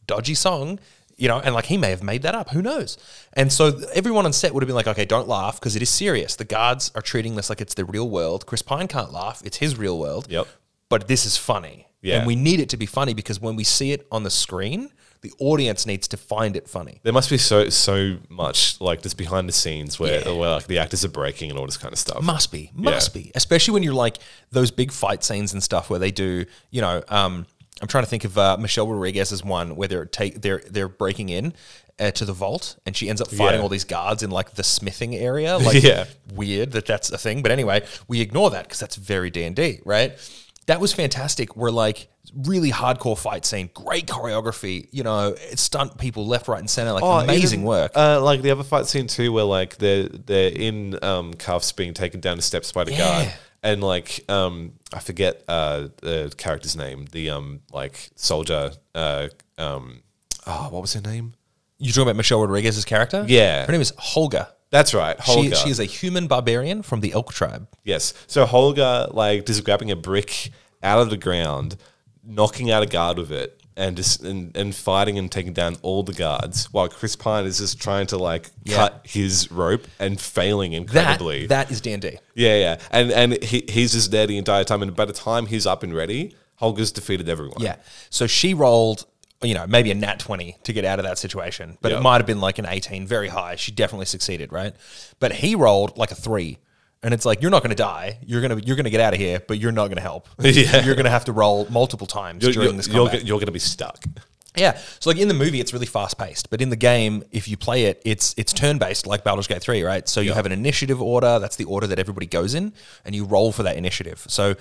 [0.07, 0.79] dodgy song.
[1.17, 2.49] You know, and like he may have made that up.
[2.49, 2.97] Who knows?
[3.33, 5.89] And so everyone on set would have been like, okay, don't laugh because it is
[5.89, 6.35] serious.
[6.35, 8.47] The guards are treating this like it's the real world.
[8.47, 9.39] Chris Pine can't laugh.
[9.45, 10.47] It's his real world Yep.
[10.89, 11.87] but this is funny.
[12.01, 12.17] Yeah.
[12.19, 14.89] And we need it to be funny because when we see it on the screen,
[15.21, 16.99] the audience needs to find it funny.
[17.03, 20.31] There must be so so much like this behind the scenes where, Yeah.
[20.33, 22.23] where like the actors are breaking and all this kind of stuff.
[22.23, 23.31] Must be, must be.
[23.35, 24.17] Especially when you're like
[24.51, 27.45] those big fight scenes and stuff where they do, you know, um,
[27.81, 31.29] I'm trying to think of uh, Michelle Rodriguez's one where they're take they're they're breaking
[31.29, 31.53] in
[31.99, 33.61] uh, to the vault and she ends up fighting Yeah.
[33.61, 35.57] all these guards in like the smithing area.
[35.57, 36.05] Like Yeah.
[36.33, 39.55] weird that that's a thing, but anyway, we ignore that because that's very D and
[39.55, 40.17] D, right?
[40.67, 41.55] That was fantastic.
[41.55, 44.87] We're like really hardcore fight scene, great choreography.
[44.91, 46.93] You know, stunt people left, right, and center.
[46.93, 47.91] Like amazing even, work.
[47.95, 51.93] Uh, like the other fight scene too, where like they're they're in um, cuffs being
[51.93, 53.31] taken down the steps by the guard,
[53.63, 58.71] and like um, I forget uh, the character's name, the um, like soldier.
[58.95, 59.27] Uh,
[59.57, 60.01] um,
[60.47, 61.33] oh, what was her name?
[61.77, 63.25] You talking about Michelle Rodriguez's character?
[63.27, 63.65] Yeah.
[63.65, 64.49] Her name is Holga.
[64.69, 67.67] That's right, She, she is a human barbarian from the Elk tribe.
[67.83, 68.13] Yes.
[68.27, 70.51] So Holga like just grabbing a brick
[70.81, 71.75] out of the ground,
[72.31, 76.03] knocking out a guard with it, and just and, and fighting and taking down all
[76.03, 78.75] the guards, while Chris Pine is just trying to like Yeah.
[78.75, 81.47] cut his rope and failing That incredibly.
[81.47, 82.17] that is D and D.
[82.35, 82.77] yeah, yeah.
[82.91, 84.81] And and he, he's just there the entire time.
[84.81, 87.61] And by the time he's up and ready, Holga's defeated everyone.
[87.61, 87.77] Yeah.
[88.09, 89.05] So she rolled,
[89.41, 91.97] you know, maybe a nat 20 to get out of that situation, but Yeah.
[91.99, 93.55] it might have been like an 18, very high.
[93.55, 94.75] She definitely succeeded, right?
[95.19, 96.59] But he rolled like a three.
[97.03, 98.19] And it's like you're not going to die.
[98.25, 100.27] You're gonna you're gonna get out of here, but you're not going to help.
[100.41, 100.85] Yeah.
[100.85, 103.47] You're going to have to roll multiple times You're, during you're, this you're, you're going
[103.47, 104.03] to be stuck.
[104.55, 104.77] Yeah.
[104.99, 107.55] So like in the movie, it's really fast paced, but in the game, if you
[107.57, 110.07] play it, it's it's turn based like Baldur's Gate three, right?
[110.07, 111.39] So you have an initiative order.
[111.39, 112.73] That's the order that everybody goes in,
[113.05, 114.25] and you roll for that initiative.
[114.27, 114.55] So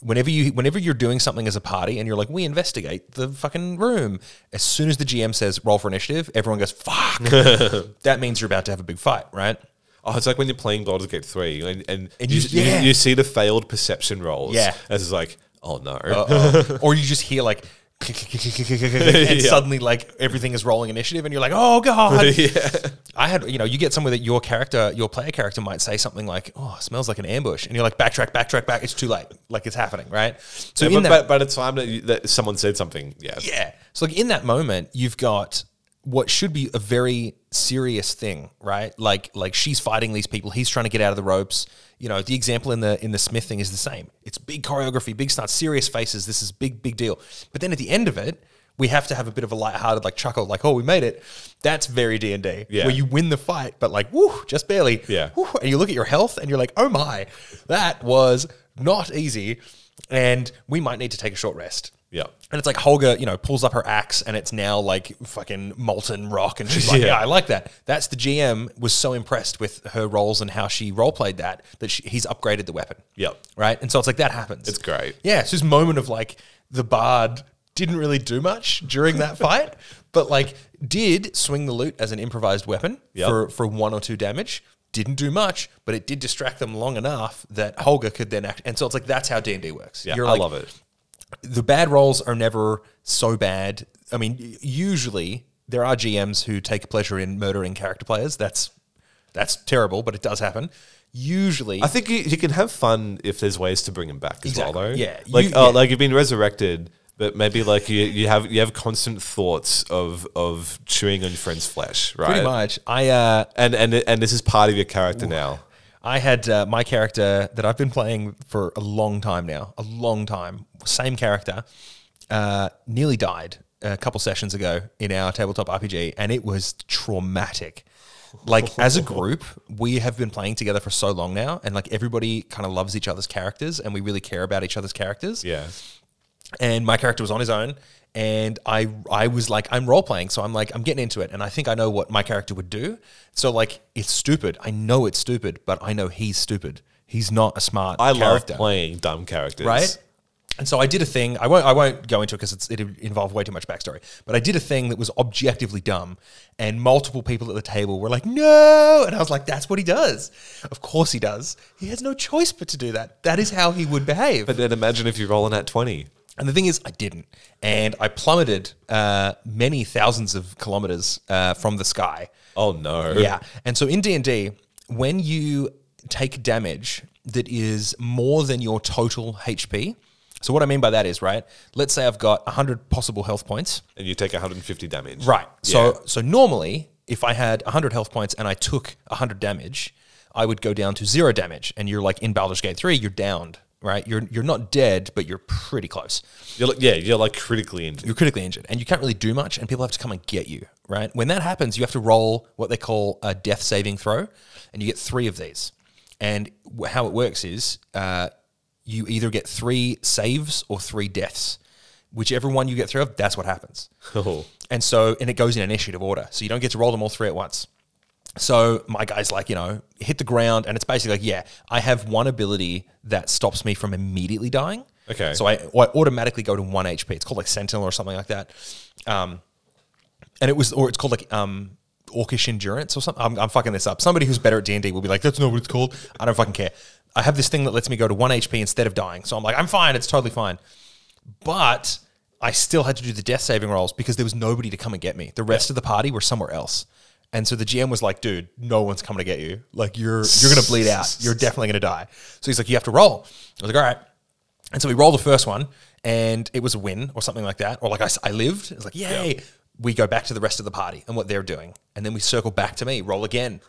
[0.00, 3.28] whenever you whenever you're doing something as a party and you're like, we investigate the
[3.28, 4.20] fucking room.
[4.52, 7.20] As soon as the GM says roll for initiative, everyone goes fuck.
[8.02, 9.58] that means you're about to have a big fight, right?
[10.04, 12.66] Oh, it's like when you're playing Baldur's Gate 3 and, and, And you, you- you,
[12.66, 12.80] yeah.
[12.80, 14.54] you see the failed perception rolls.
[14.54, 14.74] Yeah.
[14.88, 15.92] As it's like, oh no.
[15.92, 16.24] Uh,
[16.72, 17.64] uh, or you just hear like.
[18.08, 19.40] and Yeah.
[19.40, 22.68] suddenly, like everything is rolling initiative, and you're like, "Oh god!" yeah.
[23.16, 25.96] I had, you know, you get somewhere that your character, your player character might say
[25.96, 28.94] something like, "Oh, it smells like an ambush," and you're like, "Backtrack, backtrack, back." It's
[28.94, 29.26] too late.
[29.48, 30.36] Like it's happening, right?
[30.74, 33.36] So Yeah, but that, by, by the time that, you, that someone said something, yeah.
[33.40, 33.72] yeah.
[33.94, 35.64] So like in that moment, you've got
[36.10, 38.98] what should be a very serious thing, right?
[38.98, 41.66] Like like she's fighting these people, he's trying to get out of the ropes.
[41.98, 44.10] You know, the example in the in the Smith thing is the same.
[44.22, 46.24] It's big choreography, big starts, serious faces.
[46.24, 47.18] This is big big deal.
[47.52, 48.42] But then at the end of it,
[48.78, 51.02] we have to have a bit of a lighthearted like chuckle, like oh we made
[51.02, 51.22] it.
[51.62, 55.02] That's very D and D, where you win the fight, but like woo, just barely.
[55.08, 55.30] Yeah.
[55.36, 57.26] Woo, and you look at your health and you're like, oh my,
[57.66, 58.46] that was
[58.78, 59.60] not easy,
[60.08, 61.92] and we might need to take a short rest.
[62.50, 65.74] And it's like Holga, you know, pulls up her axe and it's now like fucking
[65.76, 66.60] molten rock.
[66.60, 67.08] And she's like, Yeah.
[67.08, 67.70] yeah, I like that.
[67.84, 71.62] That's the GM was so impressed with her rolls and how she role played that
[71.80, 72.96] that she, he's upgraded the weapon.
[73.16, 73.36] Yep.
[73.56, 73.80] Right.
[73.82, 74.66] And so it's like that happens.
[74.66, 75.16] It's great.
[75.22, 75.40] Yeah.
[75.40, 76.36] It's this moment of like
[76.70, 77.42] the bard
[77.74, 79.74] didn't really do much during that fight,
[80.12, 80.54] but like
[80.86, 83.28] did swing the lute as an improvised weapon Yep.
[83.28, 84.64] for, for one or two damage.
[84.92, 88.62] Didn't do much, but it did distract them long enough that Holga could then act.
[88.64, 90.06] And so it's like that's how D and D works.
[90.06, 90.74] Yeah, You're I love it.
[91.42, 93.86] The bad rolls are never so bad.
[94.12, 98.36] I mean, usually there are GMs who take pleasure in murdering character players.
[98.36, 98.70] That's
[99.34, 100.70] that's terrible, but it does happen.
[101.12, 104.38] Usually, I think you, you can have fun if there's ways to bring him back
[104.44, 104.74] as Exactly.
[104.74, 104.94] well, though.
[104.94, 105.20] Yeah.
[105.28, 105.72] Like, You- oh, yeah.
[105.72, 110.26] like you've been resurrected, but maybe like you, you have you have constant thoughts of
[110.36, 112.26] of chewing on your friend's flesh, right?
[112.28, 112.78] pretty much.
[112.86, 115.60] I uh, And and and this is part of your character now.
[116.08, 119.82] I had uh, my character that I've been playing for a long time now, a
[119.82, 120.64] long time.
[120.86, 121.64] Same character,
[122.30, 127.84] uh, nearly died a couple sessions ago in our tabletop RPG, and it was traumatic.
[128.46, 131.88] Like as a group, we have been playing together for so long now, and like
[131.92, 135.44] everybody kind of loves each other's characters, and we really care about each other's characters
[135.44, 135.66] Yeah.
[136.60, 137.74] and my character was on his own
[138.14, 141.30] and I I was like I'm role playing so I'm like I'm getting into it
[141.32, 142.98] and I think I know what my character would do.
[143.32, 144.58] So like it's stupid.
[144.60, 146.80] I know it's stupid but I know he's stupid.
[147.06, 148.52] He's not a smart I character.
[148.52, 149.66] love playing dumb characters.
[149.66, 149.98] right?
[150.58, 152.80] And so I did a thing I won't I won't go into it because it
[152.80, 156.18] involved way too much backstory but I did a thing that was objectively dumb
[156.58, 159.04] and multiple people at the table were like no!
[159.06, 160.32] And I was like that's what he does.
[160.72, 161.56] Of course he does.
[161.78, 163.22] He has no choice but to do that.
[163.22, 164.46] That is how he would behave.
[164.46, 166.06] But then imagine if you're rolling at 20.
[166.38, 167.26] And the thing is, I didn't.
[167.62, 172.30] And I plummeted uh, many thousands of kilometers uh, from the sky.
[172.56, 173.12] Oh no.
[173.12, 173.40] Yeah.
[173.64, 174.50] And so in D&D,
[174.88, 175.70] when you
[176.08, 179.96] take damage that is more than your total HP,
[180.40, 183.46] so what I mean by that is, right, let's say I've got 100 possible health
[183.46, 183.82] points.
[183.96, 185.26] And you take 150 damage.
[185.26, 185.46] Right.
[185.62, 185.92] So Yeah.
[186.06, 189.94] so normally, if I had 100 health points and I took 100 damage,
[190.34, 191.72] I would go down to zero damage.
[191.76, 194.06] And you're like in Baldur's Gate 3, you're downed, right?
[194.08, 196.22] You're, you're not dead, but you're pretty close.
[196.56, 198.06] You're like, yeah, you're like critically injured.
[198.06, 200.24] you're critically injured and you can't really do much and people have to come and
[200.26, 203.60] get you right when that happens you have to roll what they call a death
[203.62, 204.26] saving throw
[204.72, 205.70] and you get three of these
[206.20, 206.50] and
[206.88, 208.28] how it works is uh,
[208.84, 211.58] you either get three saves or three deaths
[212.12, 214.44] whichever one you get through of that's what happens Oh.
[214.70, 217.02] and so and it goes in initiative order so you don't get to roll them
[217.02, 217.66] all three at once
[218.38, 221.80] so my guy's like, you know, hit the ground, and it's basically like, yeah, I
[221.80, 224.84] have one ability that stops me from immediately dying.
[225.10, 225.34] Okay.
[225.34, 227.10] So I, I automatically go to one HP.
[227.10, 228.50] It's called like Sentinel or something like that.
[229.06, 229.40] Um,
[230.40, 233.22] and it was, or it's called like um, orcish endurance or something.
[233.22, 234.00] I'm, I'm fucking this up.
[234.00, 235.94] Somebody who's better at D and D will be like, "That's not what it's called."
[236.20, 236.70] I don't fucking care.
[237.16, 239.36] I have this thing that lets me go to one HP instead of dying, so
[239.36, 239.96] I'm like, I'm fine.
[239.96, 240.58] It's totally fine.
[241.44, 241.98] But
[242.40, 244.92] I still had to do the death saving rolls because there was nobody to come
[244.92, 245.32] and get me.
[245.34, 246.86] The rest of the party were somewhere else.
[247.32, 249.62] And so the GM was like, dude, no one's coming to get you.
[249.74, 251.16] Like you're you're gonna bleed out.
[251.20, 252.06] You're definitely gonna die.
[252.40, 253.26] So he's like, you have to roll.
[253.60, 253.98] I was like, all right.
[254.72, 255.68] And so we rolled the first one,
[256.04, 257.78] and it was a win or something like that.
[257.82, 258.72] Or like I, I lived.
[258.72, 259.40] It's like, yay.
[259.80, 261.72] We go back to the rest of the party and what they're doing.
[261.94, 263.60] And then we circle back to me, roll again.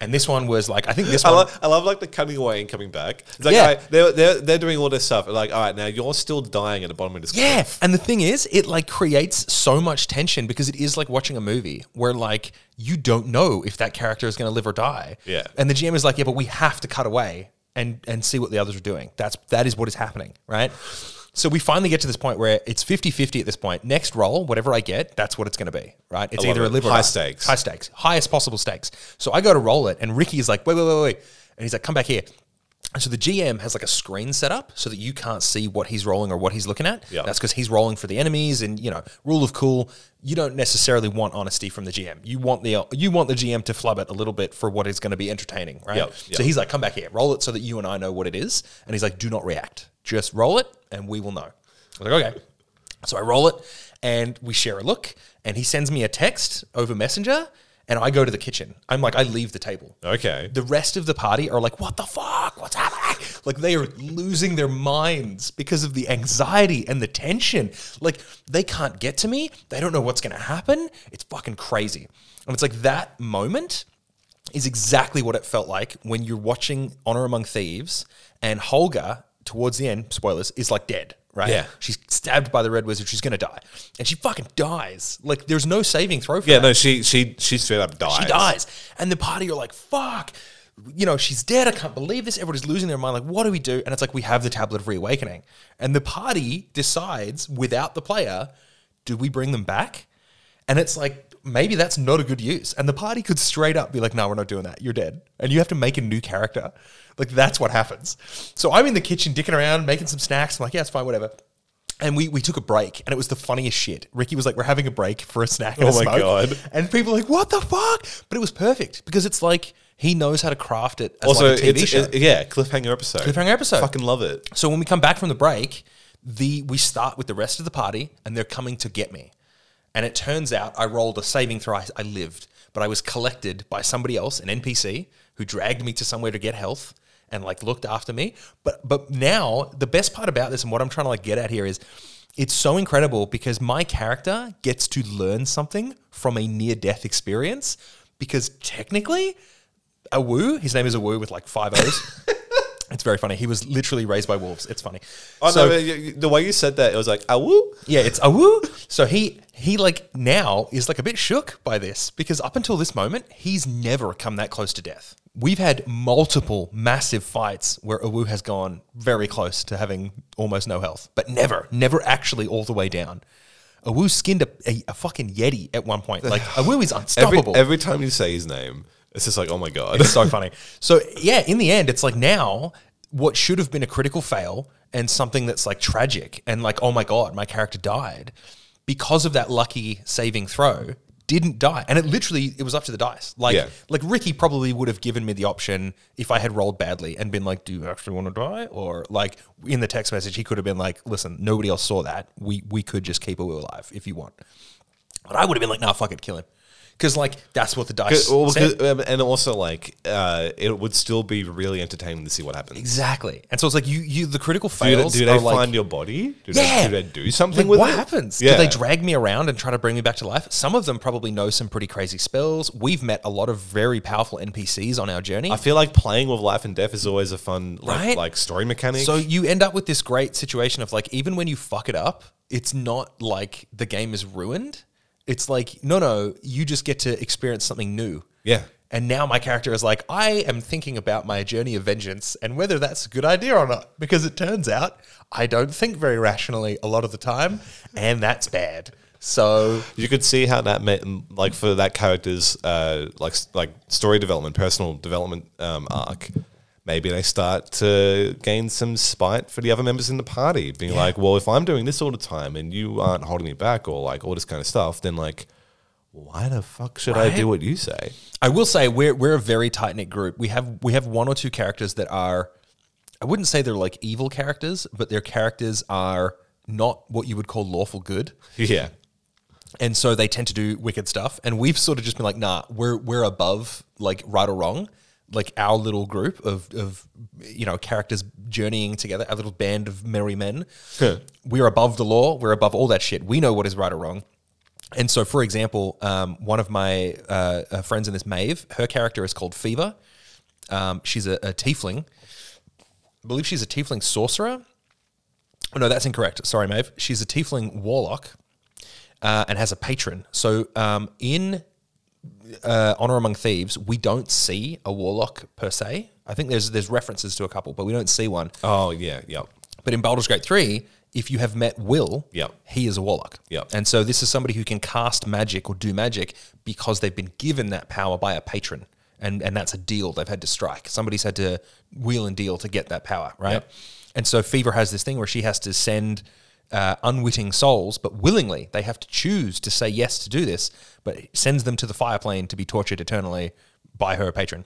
[0.00, 1.38] And this one was like, I think this I one.
[1.38, 3.22] love, I love like the cutting away and coming back.
[3.36, 3.66] It's like, Yeah.
[3.66, 5.26] right, they're, they're, they're doing all this stuff.
[5.28, 7.78] Like, all right, now you're still dying at the bottom of this Yeah, cliff.
[7.82, 11.36] and the thing is, it like creates so much tension because it is like watching
[11.36, 14.72] a movie where like you don't know if that character is going to live or
[14.72, 15.16] die.
[15.24, 15.44] Yeah.
[15.56, 18.38] and the GM is like, yeah, but we have to cut away and and see
[18.38, 19.10] what the others are doing.
[19.16, 20.70] That's that is what is happening, right?
[21.36, 23.84] So we finally get to this point where it's 50-50 at this point.
[23.84, 26.32] Next roll, whatever I get, that's what it's going to be, right?
[26.32, 26.72] It's either a it.
[26.72, 27.46] live or High stakes.
[27.46, 28.90] High stakes, highest possible stakes.
[29.18, 31.16] So I go to roll it, and Ricky is like, wait, wait, wait, wait,
[31.58, 32.22] and he's like, come back here.
[32.94, 35.68] And so the GM has like a screen set up so that you can't see
[35.68, 37.04] what he's rolling or what he's looking at.
[37.10, 37.22] Yeah.
[37.22, 39.90] That's because he's rolling for the enemies, and you know, rule of cool.
[40.22, 42.20] You don't necessarily want honesty from the GM.
[42.24, 44.86] You want the you want the GM to flub it a little bit for what
[44.86, 45.98] is going to be entertaining, right?
[45.98, 48.12] Yep, So he's like, come back here, roll it so that you and I know
[48.12, 48.62] what it is.
[48.86, 51.42] And he's like, do not react, just roll it, and we will know.
[51.42, 52.40] I was like, okay.
[53.04, 53.56] So I roll it,
[54.02, 57.48] and we share a look, and he sends me a text over Messenger,
[57.88, 58.74] and I go to the kitchen.
[58.88, 59.96] I'm like, I leave the table.
[60.04, 60.50] Okay.
[60.52, 62.60] The rest of the party are like, what the fuck?
[62.60, 63.26] What's happening?
[63.44, 67.70] Like they are losing their minds because of the anxiety and the tension.
[68.00, 68.18] Like
[68.50, 69.52] they can't get to me.
[69.68, 70.88] They don't know what's going to happen.
[71.12, 72.08] It's fucking crazy.
[72.46, 73.84] And it's like that moment
[74.52, 78.04] is exactly what it felt like when you're watching Honor Among Thieves
[78.42, 81.48] and Holga towards the end, spoilers, is like dead, right?
[81.48, 81.66] Yeah.
[81.78, 83.08] She's stabbed by the Red Wizard.
[83.08, 83.60] She's going to die.
[83.98, 85.18] And she fucking dies.
[85.22, 86.52] Like there's no saving throw for her.
[86.52, 86.68] Yeah, that.
[86.68, 88.18] no, she she she straight up dies.
[88.18, 88.66] She dies.
[88.98, 90.32] And the party are like, fuck.
[90.94, 91.66] You know, she's dead.
[91.66, 92.36] I can't believe this.
[92.36, 93.14] Everybody's losing their mind.
[93.14, 93.82] Like, what do we do?
[93.86, 95.42] And it's like, we have the tablet of reawakening.
[95.78, 98.50] And the party decides without the player,
[99.06, 100.06] do we bring them back?
[100.68, 102.74] And it's like, maybe that's not a good use.
[102.74, 104.82] And the party could straight up be like, no, we're not doing that.
[104.82, 105.22] You're dead.
[105.38, 106.72] And you have to make a new character.
[107.18, 108.16] Like, that's what happens.
[108.54, 110.60] So I'm in the kitchen dicking around, making some snacks.
[110.60, 111.30] I'm like, yeah, it's fine, whatever.
[111.98, 114.06] And we, we took a break, and it was the funniest shit.
[114.12, 116.18] Ricky was like, "We're having a break for a snack and Oh a my smoke."
[116.18, 116.58] God.
[116.70, 120.14] And people are like, "What the fuck?" But it was perfect because it's like he
[120.14, 122.00] knows how to craft it as Also, like a TV it's show.
[122.00, 123.22] it- yeah, cliffhanger episode.
[123.22, 123.80] Cliffhanger episode.
[123.80, 124.46] Fucking love it.
[124.52, 125.84] So when we come back from the break,
[126.22, 129.30] the we start with the rest of the party, and they're coming to get me.
[129.94, 131.78] And it turns out I rolled a saving throw.
[131.78, 135.06] I, I lived, but I was collected by somebody else, an NPC,
[135.36, 136.92] who dragged me to somewhere to get health
[137.30, 138.34] and like looked after me.
[138.64, 141.38] But but now the best part about this and what I'm trying to like get
[141.38, 141.80] at here is
[142.36, 147.76] it's so incredible because my character gets to learn something from a near death experience
[148.18, 149.36] because technically
[150.12, 152.24] Awu, his name is Awu with like five O's.
[152.96, 153.36] it's very funny.
[153.36, 154.66] He was literally raised by wolves.
[154.66, 155.00] It's funny.
[155.40, 157.72] Oh So- no, you- the way you said that, it was like, ah woo.
[157.86, 158.66] yeah, it's Awu.
[158.90, 162.76] So he he like now is like a bit shook by this because up until
[162.76, 165.14] this moment, he's never come that close to death.
[165.38, 170.80] We've had multiple massive fights where Awu has gone very close to having almost no
[170.80, 173.20] health, but never, never actually all the way down.
[173.84, 176.24] Awu skinned a, a, a fucking Yeti at one point.
[176.24, 177.56] Like Awu is Every, unstoppable.
[177.56, 180.00] every time you say his name, it's just like, oh my god.
[180.00, 180.50] It's so funny.
[180.80, 182.72] So yeah, in the end, it's like now
[183.16, 186.92] what should have been a critical fail and something that's like tragic and like, oh
[186.92, 188.32] my god, my character died
[188.84, 190.90] because of that lucky saving throw
[191.26, 191.84] didn't die.
[191.88, 193.34] And it literally it was up to the dice.
[193.36, 193.68] Like Yeah.
[193.88, 197.32] like ricky probably would have given me the option if i had rolled badly and
[197.32, 198.66] been like do you actually want to die?
[198.66, 202.02] Or like in the text message he could have been like listen nobody else saw
[202.04, 202.28] that.
[202.38, 204.34] We we could just keep Awu alive if you want.
[205.26, 206.44] But i would have been like nah fuck it kill him
[206.98, 208.50] because like that's what the dice Well,
[208.90, 212.78] um, and also like uh, it would still be really entertaining to see what happens.
[212.78, 213.42] Exactly.
[213.50, 215.12] And so it's like you, you the critical Do, they- fails.
[215.12, 216.28] do they are like, find your body?
[216.44, 216.88] Do Yeah.
[216.88, 217.96] they, do they do something like, with what it?
[217.96, 218.40] What happens?
[218.40, 218.52] Yeah.
[218.52, 220.46] Do they drag me around and try to bring me back to life?
[220.50, 222.74] Some of them probably know some pretty crazy spells.
[222.74, 225.50] We've met a lot of very powerful NPCs on our journey.
[225.50, 228.16] I feel like playing with life and death is always a fun like, Right?
[228.16, 229.02] like story mechanic.
[229.02, 231.94] so you end up with this great situation of like even when you fuck it
[231.94, 234.84] up, it's not like the game is ruined.
[235.26, 238.22] It's like no, no, you just get to experience something new.
[238.44, 238.62] yeah.
[238.88, 242.56] And now my character is like, I am thinking about my journey of vengeance and
[242.56, 243.98] whether that's a good idea or not.
[243.98, 245.00] Because it turns out
[245.32, 247.60] I don't think very rationally a lot of the time,
[247.96, 248.92] and that's bad.
[249.18, 254.20] So You could see how that meant, like for that character's uh, like like story
[254.20, 256.30] development, personal development um, arc.
[256.86, 260.94] Maybe they start to gain some spite for the other members in the party, being
[260.94, 263.88] like, "Well, if I'm doing this all the time and you aren't holding me back,
[263.88, 265.46] or like all this kind of stuff, then like,
[266.12, 268.12] why the fuck should I do what you say?
[268.40, 270.38] I will say we're we're a very tight knit group.
[270.38, 272.50] We have we have one or two characters that are
[273.20, 277.48] I wouldn't say they're like evil characters, but their characters are not what you would
[277.48, 278.32] call lawful good.
[278.56, 278.88] Yeah.
[279.80, 281.38] And so they tend to do wicked stuff.
[281.44, 284.88] And we've sort of just been like, nah, we're we're above like right or wrong.
[285.32, 287.06] Like our little group of of
[287.40, 290.66] you know characters journeying together, our little band of merry men.
[291.44, 292.38] We're above the law.
[292.38, 293.24] We're above all that shit.
[293.24, 294.22] We know what is right or wrong.
[294.94, 298.86] And so, for example, um, one of my uh, uh, friends in this, Maeve, her
[298.86, 299.96] character is called Fever.
[300.70, 302.04] Um, she's a, a tiefling.
[303.24, 304.62] I believe she's a tiefling sorcerer.
[305.74, 306.46] Oh, no, that's incorrect.
[306.46, 306.92] Sorry, Maeve.
[306.96, 308.30] She's a tiefling warlock
[309.22, 310.24] uh, and has a patron.
[310.30, 311.64] So um, in
[312.64, 316.10] uh, Honor Among Thieves, we don't see a warlock per se.
[316.26, 318.50] I think there's there's references to a couple, but we don't see one.
[318.64, 319.20] Oh yeah.
[319.26, 319.46] Yep.
[319.84, 322.52] But in Baldur's Gate 3, if you have met Will, Yep.
[322.66, 323.38] he is a warlock.
[323.50, 323.68] Yep.
[323.72, 327.30] And so this is somebody who can cast magic or do magic because they've been
[327.38, 328.86] given that power by a patron.
[329.20, 330.88] And, and that's a deal they've had to strike.
[330.88, 331.58] Somebody's had to
[331.96, 333.52] wheel and deal to get that power, right?
[333.54, 333.70] Yep.
[334.16, 336.22] And so Fever has this thing where she has to send
[336.72, 340.70] uh, unwitting souls, but willingly they have to choose to say yes to do this,
[341.04, 343.52] but sends them to the fire plane to be tortured eternally
[343.96, 344.64] by her patron.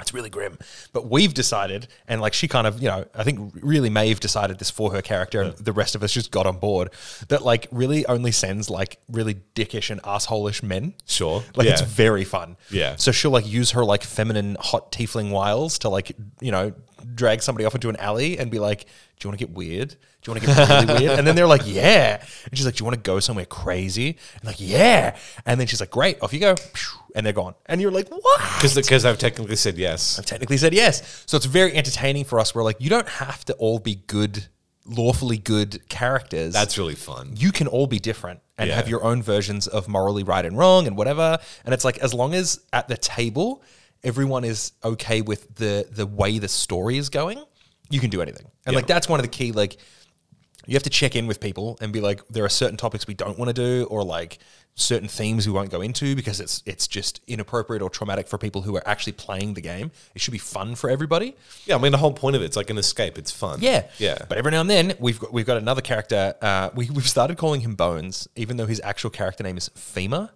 [0.00, 0.58] It's really grim.
[0.92, 4.58] But we've decided, and like she kind of, you know, I think really Maeve decided
[4.58, 6.90] this for her character, and the rest of us just got on board
[7.28, 10.94] that like really only sends like really dickish and assholish men.
[11.06, 11.44] Sure.
[11.54, 12.56] Like it's very fun.
[12.70, 12.96] Yeah.
[12.96, 16.10] So she'll like use her like feminine hot tiefling wiles to like,
[16.40, 16.72] you know,
[17.14, 18.88] drag somebody off into an alley and be like, Do
[19.22, 19.94] you want to get weird?
[20.24, 21.18] Do you want to get really weird?
[21.18, 22.18] And then they're like, Yeah.
[22.46, 24.16] And she's like, Do you want to go somewhere crazy?
[24.36, 25.16] And like, Yeah.
[25.46, 26.54] And then she's like, Great, off you go.
[27.14, 27.54] And they're gone.
[27.66, 28.40] And you're like, What?
[28.62, 30.18] Because I've technically said yes.
[30.18, 31.22] I've technically said yes.
[31.26, 32.54] So it's very entertaining for us.
[32.54, 34.46] We're like, you don't have to all be good,
[34.86, 36.52] lawfully good characters.
[36.54, 37.34] That's really fun.
[37.36, 38.76] you can all be different and Yeah.
[38.76, 41.38] have your own versions of morally right and wrong and whatever.
[41.66, 43.62] And it's like as long as at the table
[44.02, 47.42] everyone is okay with the the way the story is going,
[47.90, 48.46] you can do anything.
[48.66, 48.78] And Yeah.
[48.78, 49.76] like that's one of the key like
[50.66, 53.14] you have to check in with people and be like, there are certain topics we
[53.14, 54.38] don't want to do, or like
[54.76, 58.62] certain themes we won't go into because it's it's just inappropriate or traumatic for people
[58.62, 59.90] who are actually playing the game.
[60.14, 61.36] It should be fun for everybody.
[61.64, 63.16] Yeah, I mean the whole point of it, it's like an escape.
[63.18, 63.58] It's fun.
[63.60, 64.18] Yeah, Yeah.
[64.28, 66.34] But every now and then we've got, we've got another character.
[66.42, 70.30] Uh, we we've started calling him Bones, even though his actual character name is Fema.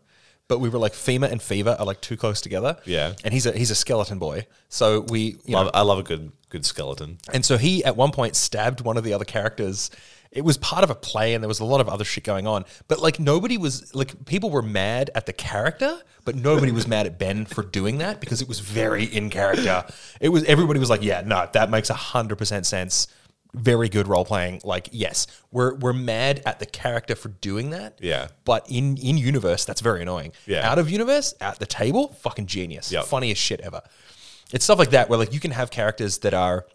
[0.46, 2.78] But we were like Fema and Fever are like too close together.
[2.86, 3.12] Yeah.
[3.24, 4.46] and he's a he's a skeleton boy.
[4.70, 7.18] So we you know, I love a good good skeleton.
[7.32, 9.90] and so he at one point stabbed one of the other characters.
[10.30, 12.46] It was part of a play and there was a lot of other shit going
[12.46, 12.64] on.
[12.86, 17.06] But like nobody was like people were mad at the character, but nobody was mad
[17.06, 19.84] at Ben for doing that because it was very in character.
[20.20, 23.08] It was everybody was like, Yeah, no, that makes a hundred percent sense.
[23.54, 24.60] Very good role playing.
[24.62, 27.98] Like, yes, we're we're mad at the character for doing that.
[28.02, 28.28] Yeah.
[28.44, 30.32] But in in universe, that's very annoying.
[30.44, 30.70] Yeah.
[30.70, 32.92] Out of universe, at the table, fucking genius.
[32.92, 33.06] Yep.
[33.06, 33.80] Funniest shit ever.
[34.52, 36.66] It's stuff like that where like you can have characters that are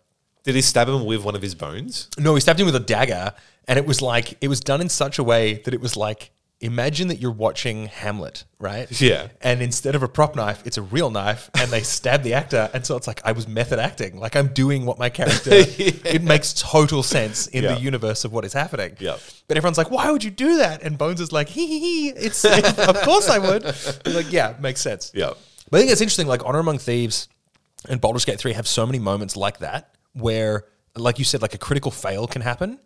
[0.43, 2.09] Did he stab him with one of his bones?
[2.17, 3.33] no, he stabbed him with a dagger,
[3.67, 6.31] and it was like it was done in such a way that it was like
[6.59, 8.89] imagine that you're watching Hamlet, right?
[9.01, 9.27] Yeah.
[9.41, 12.69] And instead of a prop knife, it's a real knife, and they stab the actor,
[12.73, 15.49] and so it's like I was method acting, like I'm doing what my character.
[16.05, 17.75] It makes total sense in Yeah.
[17.75, 18.95] the universe of what is happening.
[18.99, 19.19] Yep.
[19.47, 22.09] But everyone's like, "Why would you do that?" And Bones is like, "Hee hee hee."
[22.09, 23.63] It's of course I would.
[24.05, 25.11] Like, yeah, makes sense.
[25.13, 25.31] Yeah.
[25.69, 26.27] But I think it's interesting.
[26.27, 27.27] Like Honor Among Thieves
[27.89, 31.53] and Baldur's Gate 3 have so many moments like that where, like you said, like
[31.53, 32.79] a critical fail can happen,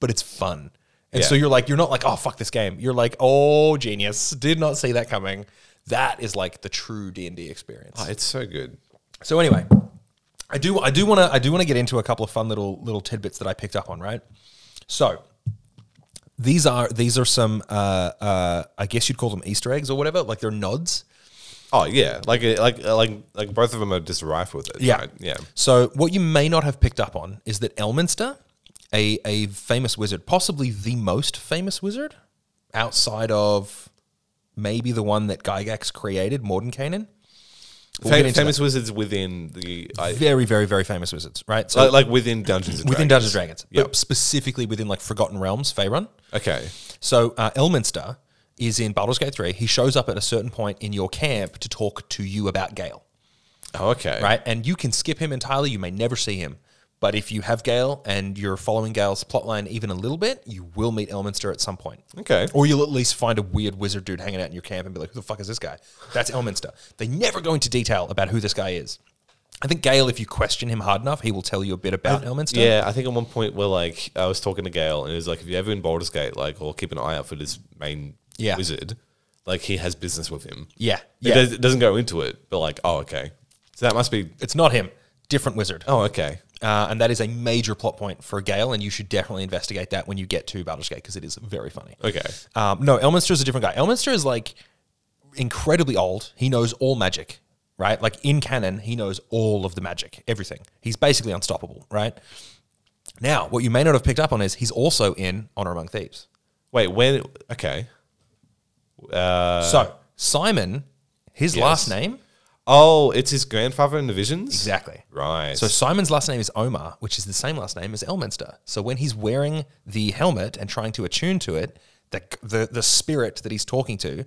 [0.00, 0.70] but it's fun.
[1.12, 1.28] And Yeah.
[1.28, 2.78] so you're like, you're not like, oh, fuck this game.
[2.80, 4.30] You're like, oh, genius.
[4.30, 5.44] Did not see that coming.
[5.88, 7.96] That is like the true D&D experience.
[7.98, 8.78] Oh, it's so good.
[9.22, 9.66] So anyway,
[10.48, 12.30] I do I do want to I do want to get into a couple of
[12.30, 14.20] fun little little tidbits that I picked up on, right?
[14.86, 15.22] So
[16.38, 19.98] these are these are some uh, uh, I guess you'd call them Easter eggs or
[19.98, 21.04] whatever, like they're nods.
[21.72, 24.80] Oh yeah, like like like like both of them are just rife with it.
[24.80, 24.96] Yeah.
[24.98, 25.10] right?
[25.18, 25.36] yeah.
[25.54, 28.36] So what you may not have picked up on is that Elminster,
[28.92, 32.16] a a famous wizard, possibly the most famous wizard
[32.74, 33.88] outside of
[34.56, 37.06] maybe the one that Gygax created, Mordenkainen.
[38.02, 41.70] We'll Fam- famous wizards within the I, Very, very, very famous wizards, right?
[41.70, 43.32] So like, like within Dungeons and within Dragons.
[43.32, 43.96] Dungeons and Dragons, Yep.
[43.96, 46.08] specifically within like Forgotten Realms, Faerun.
[46.32, 46.68] Okay.
[47.00, 48.16] So uh, Elminster
[48.60, 49.52] is in Baldur's Gate 3.
[49.52, 52.74] He shows up at a certain point in your camp to talk to you about
[52.74, 53.04] Gale.
[53.74, 54.20] Oh, okay.
[54.22, 54.42] right?
[54.46, 55.70] And you can skip him entirely.
[55.70, 56.58] You may never see him.
[57.00, 60.68] But if you have Gale and you're following Gale's plotline even a little bit, you
[60.74, 62.02] will meet Elminster at some point.
[62.18, 62.46] Okay.
[62.52, 64.94] Or you'll at least find a weird wizard dude hanging out in your camp and
[64.94, 65.78] be like, who the fuck is this guy?
[66.12, 66.72] That's Elminster.
[66.98, 68.98] They never go into detail about who this guy is.
[69.62, 71.94] I think Gale, if you question him hard enough, he will tell you a bit
[71.94, 72.56] about Elminster.
[72.56, 75.16] Yeah, I think at one point where like I was talking to Gale and it
[75.16, 77.34] was like if you ever in Baldur's Gate, like or keep an eye out for
[77.34, 78.56] this main Yeah.
[78.56, 78.96] wizard,
[79.46, 80.68] like he has business with him.
[80.76, 81.34] Yeah, It, yeah.
[81.34, 83.32] does, it doesn't go into it, but like, oh, okay.
[83.76, 84.30] So that must be.
[84.40, 84.90] It's not him.
[85.28, 85.84] Different wizard.
[85.86, 86.40] Oh, okay.
[86.62, 89.90] Uh, and that is a major plot point for Gale, and you should definitely investigate
[89.90, 91.94] that when you get to Baldur's Gate because it is very funny.
[92.04, 92.20] Okay.
[92.54, 93.74] Um, no, Elminster is a different guy.
[93.74, 94.54] Elminster is like
[95.36, 96.32] incredibly old.
[96.36, 97.40] He knows all magic,
[97.78, 98.00] right?
[98.02, 100.60] Like in canon, he knows all of the magic, everything.
[100.82, 102.16] He's basically unstoppable, right?
[103.22, 105.88] Now, what you may not have picked up on is he's also in Honor Among
[105.88, 106.26] Thieves.
[106.72, 107.22] Wait, when?
[107.50, 107.88] Okay.
[109.12, 110.84] Uh, so Simon,
[111.32, 111.62] his yes.
[111.62, 112.18] last name,
[112.66, 114.50] oh, it's his grandfather in the visions?
[114.50, 115.02] exactly.
[115.10, 115.56] Right.
[115.56, 118.56] So Simon's last name is Aumar, which is the same last name as Elminster.
[118.64, 121.78] So when he's wearing the helmet and trying to attune to it,
[122.10, 124.24] the the, the spirit that he's talking to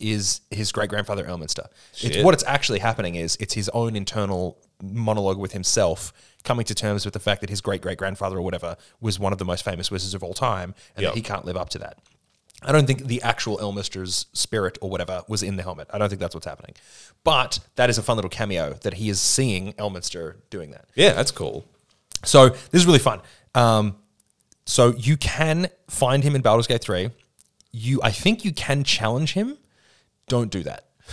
[0.00, 1.66] is his great grandfather Elminster.
[2.00, 6.12] It's, what it's actually happening is it's his own internal monologue with himself,
[6.42, 9.32] coming to terms with the fact that his great great grandfather or whatever was one
[9.32, 11.12] of the most famous wizards of all time, and Yep.
[11.12, 11.98] that he can't live up to that.
[12.62, 15.88] I don't think the actual Elminster's spirit or whatever was in the helmet.
[15.92, 16.74] I don't think that's what's happening.
[17.24, 20.86] But that is a fun little cameo that he is seeing Elminster doing that.
[20.94, 21.64] yeah, that's cool.
[22.24, 23.20] So this is really fun.
[23.54, 23.96] Um,
[24.66, 27.10] so you can find him in Baldur's Gate 3.
[27.72, 29.56] You, I think you can challenge him.
[30.28, 30.86] Don't do that.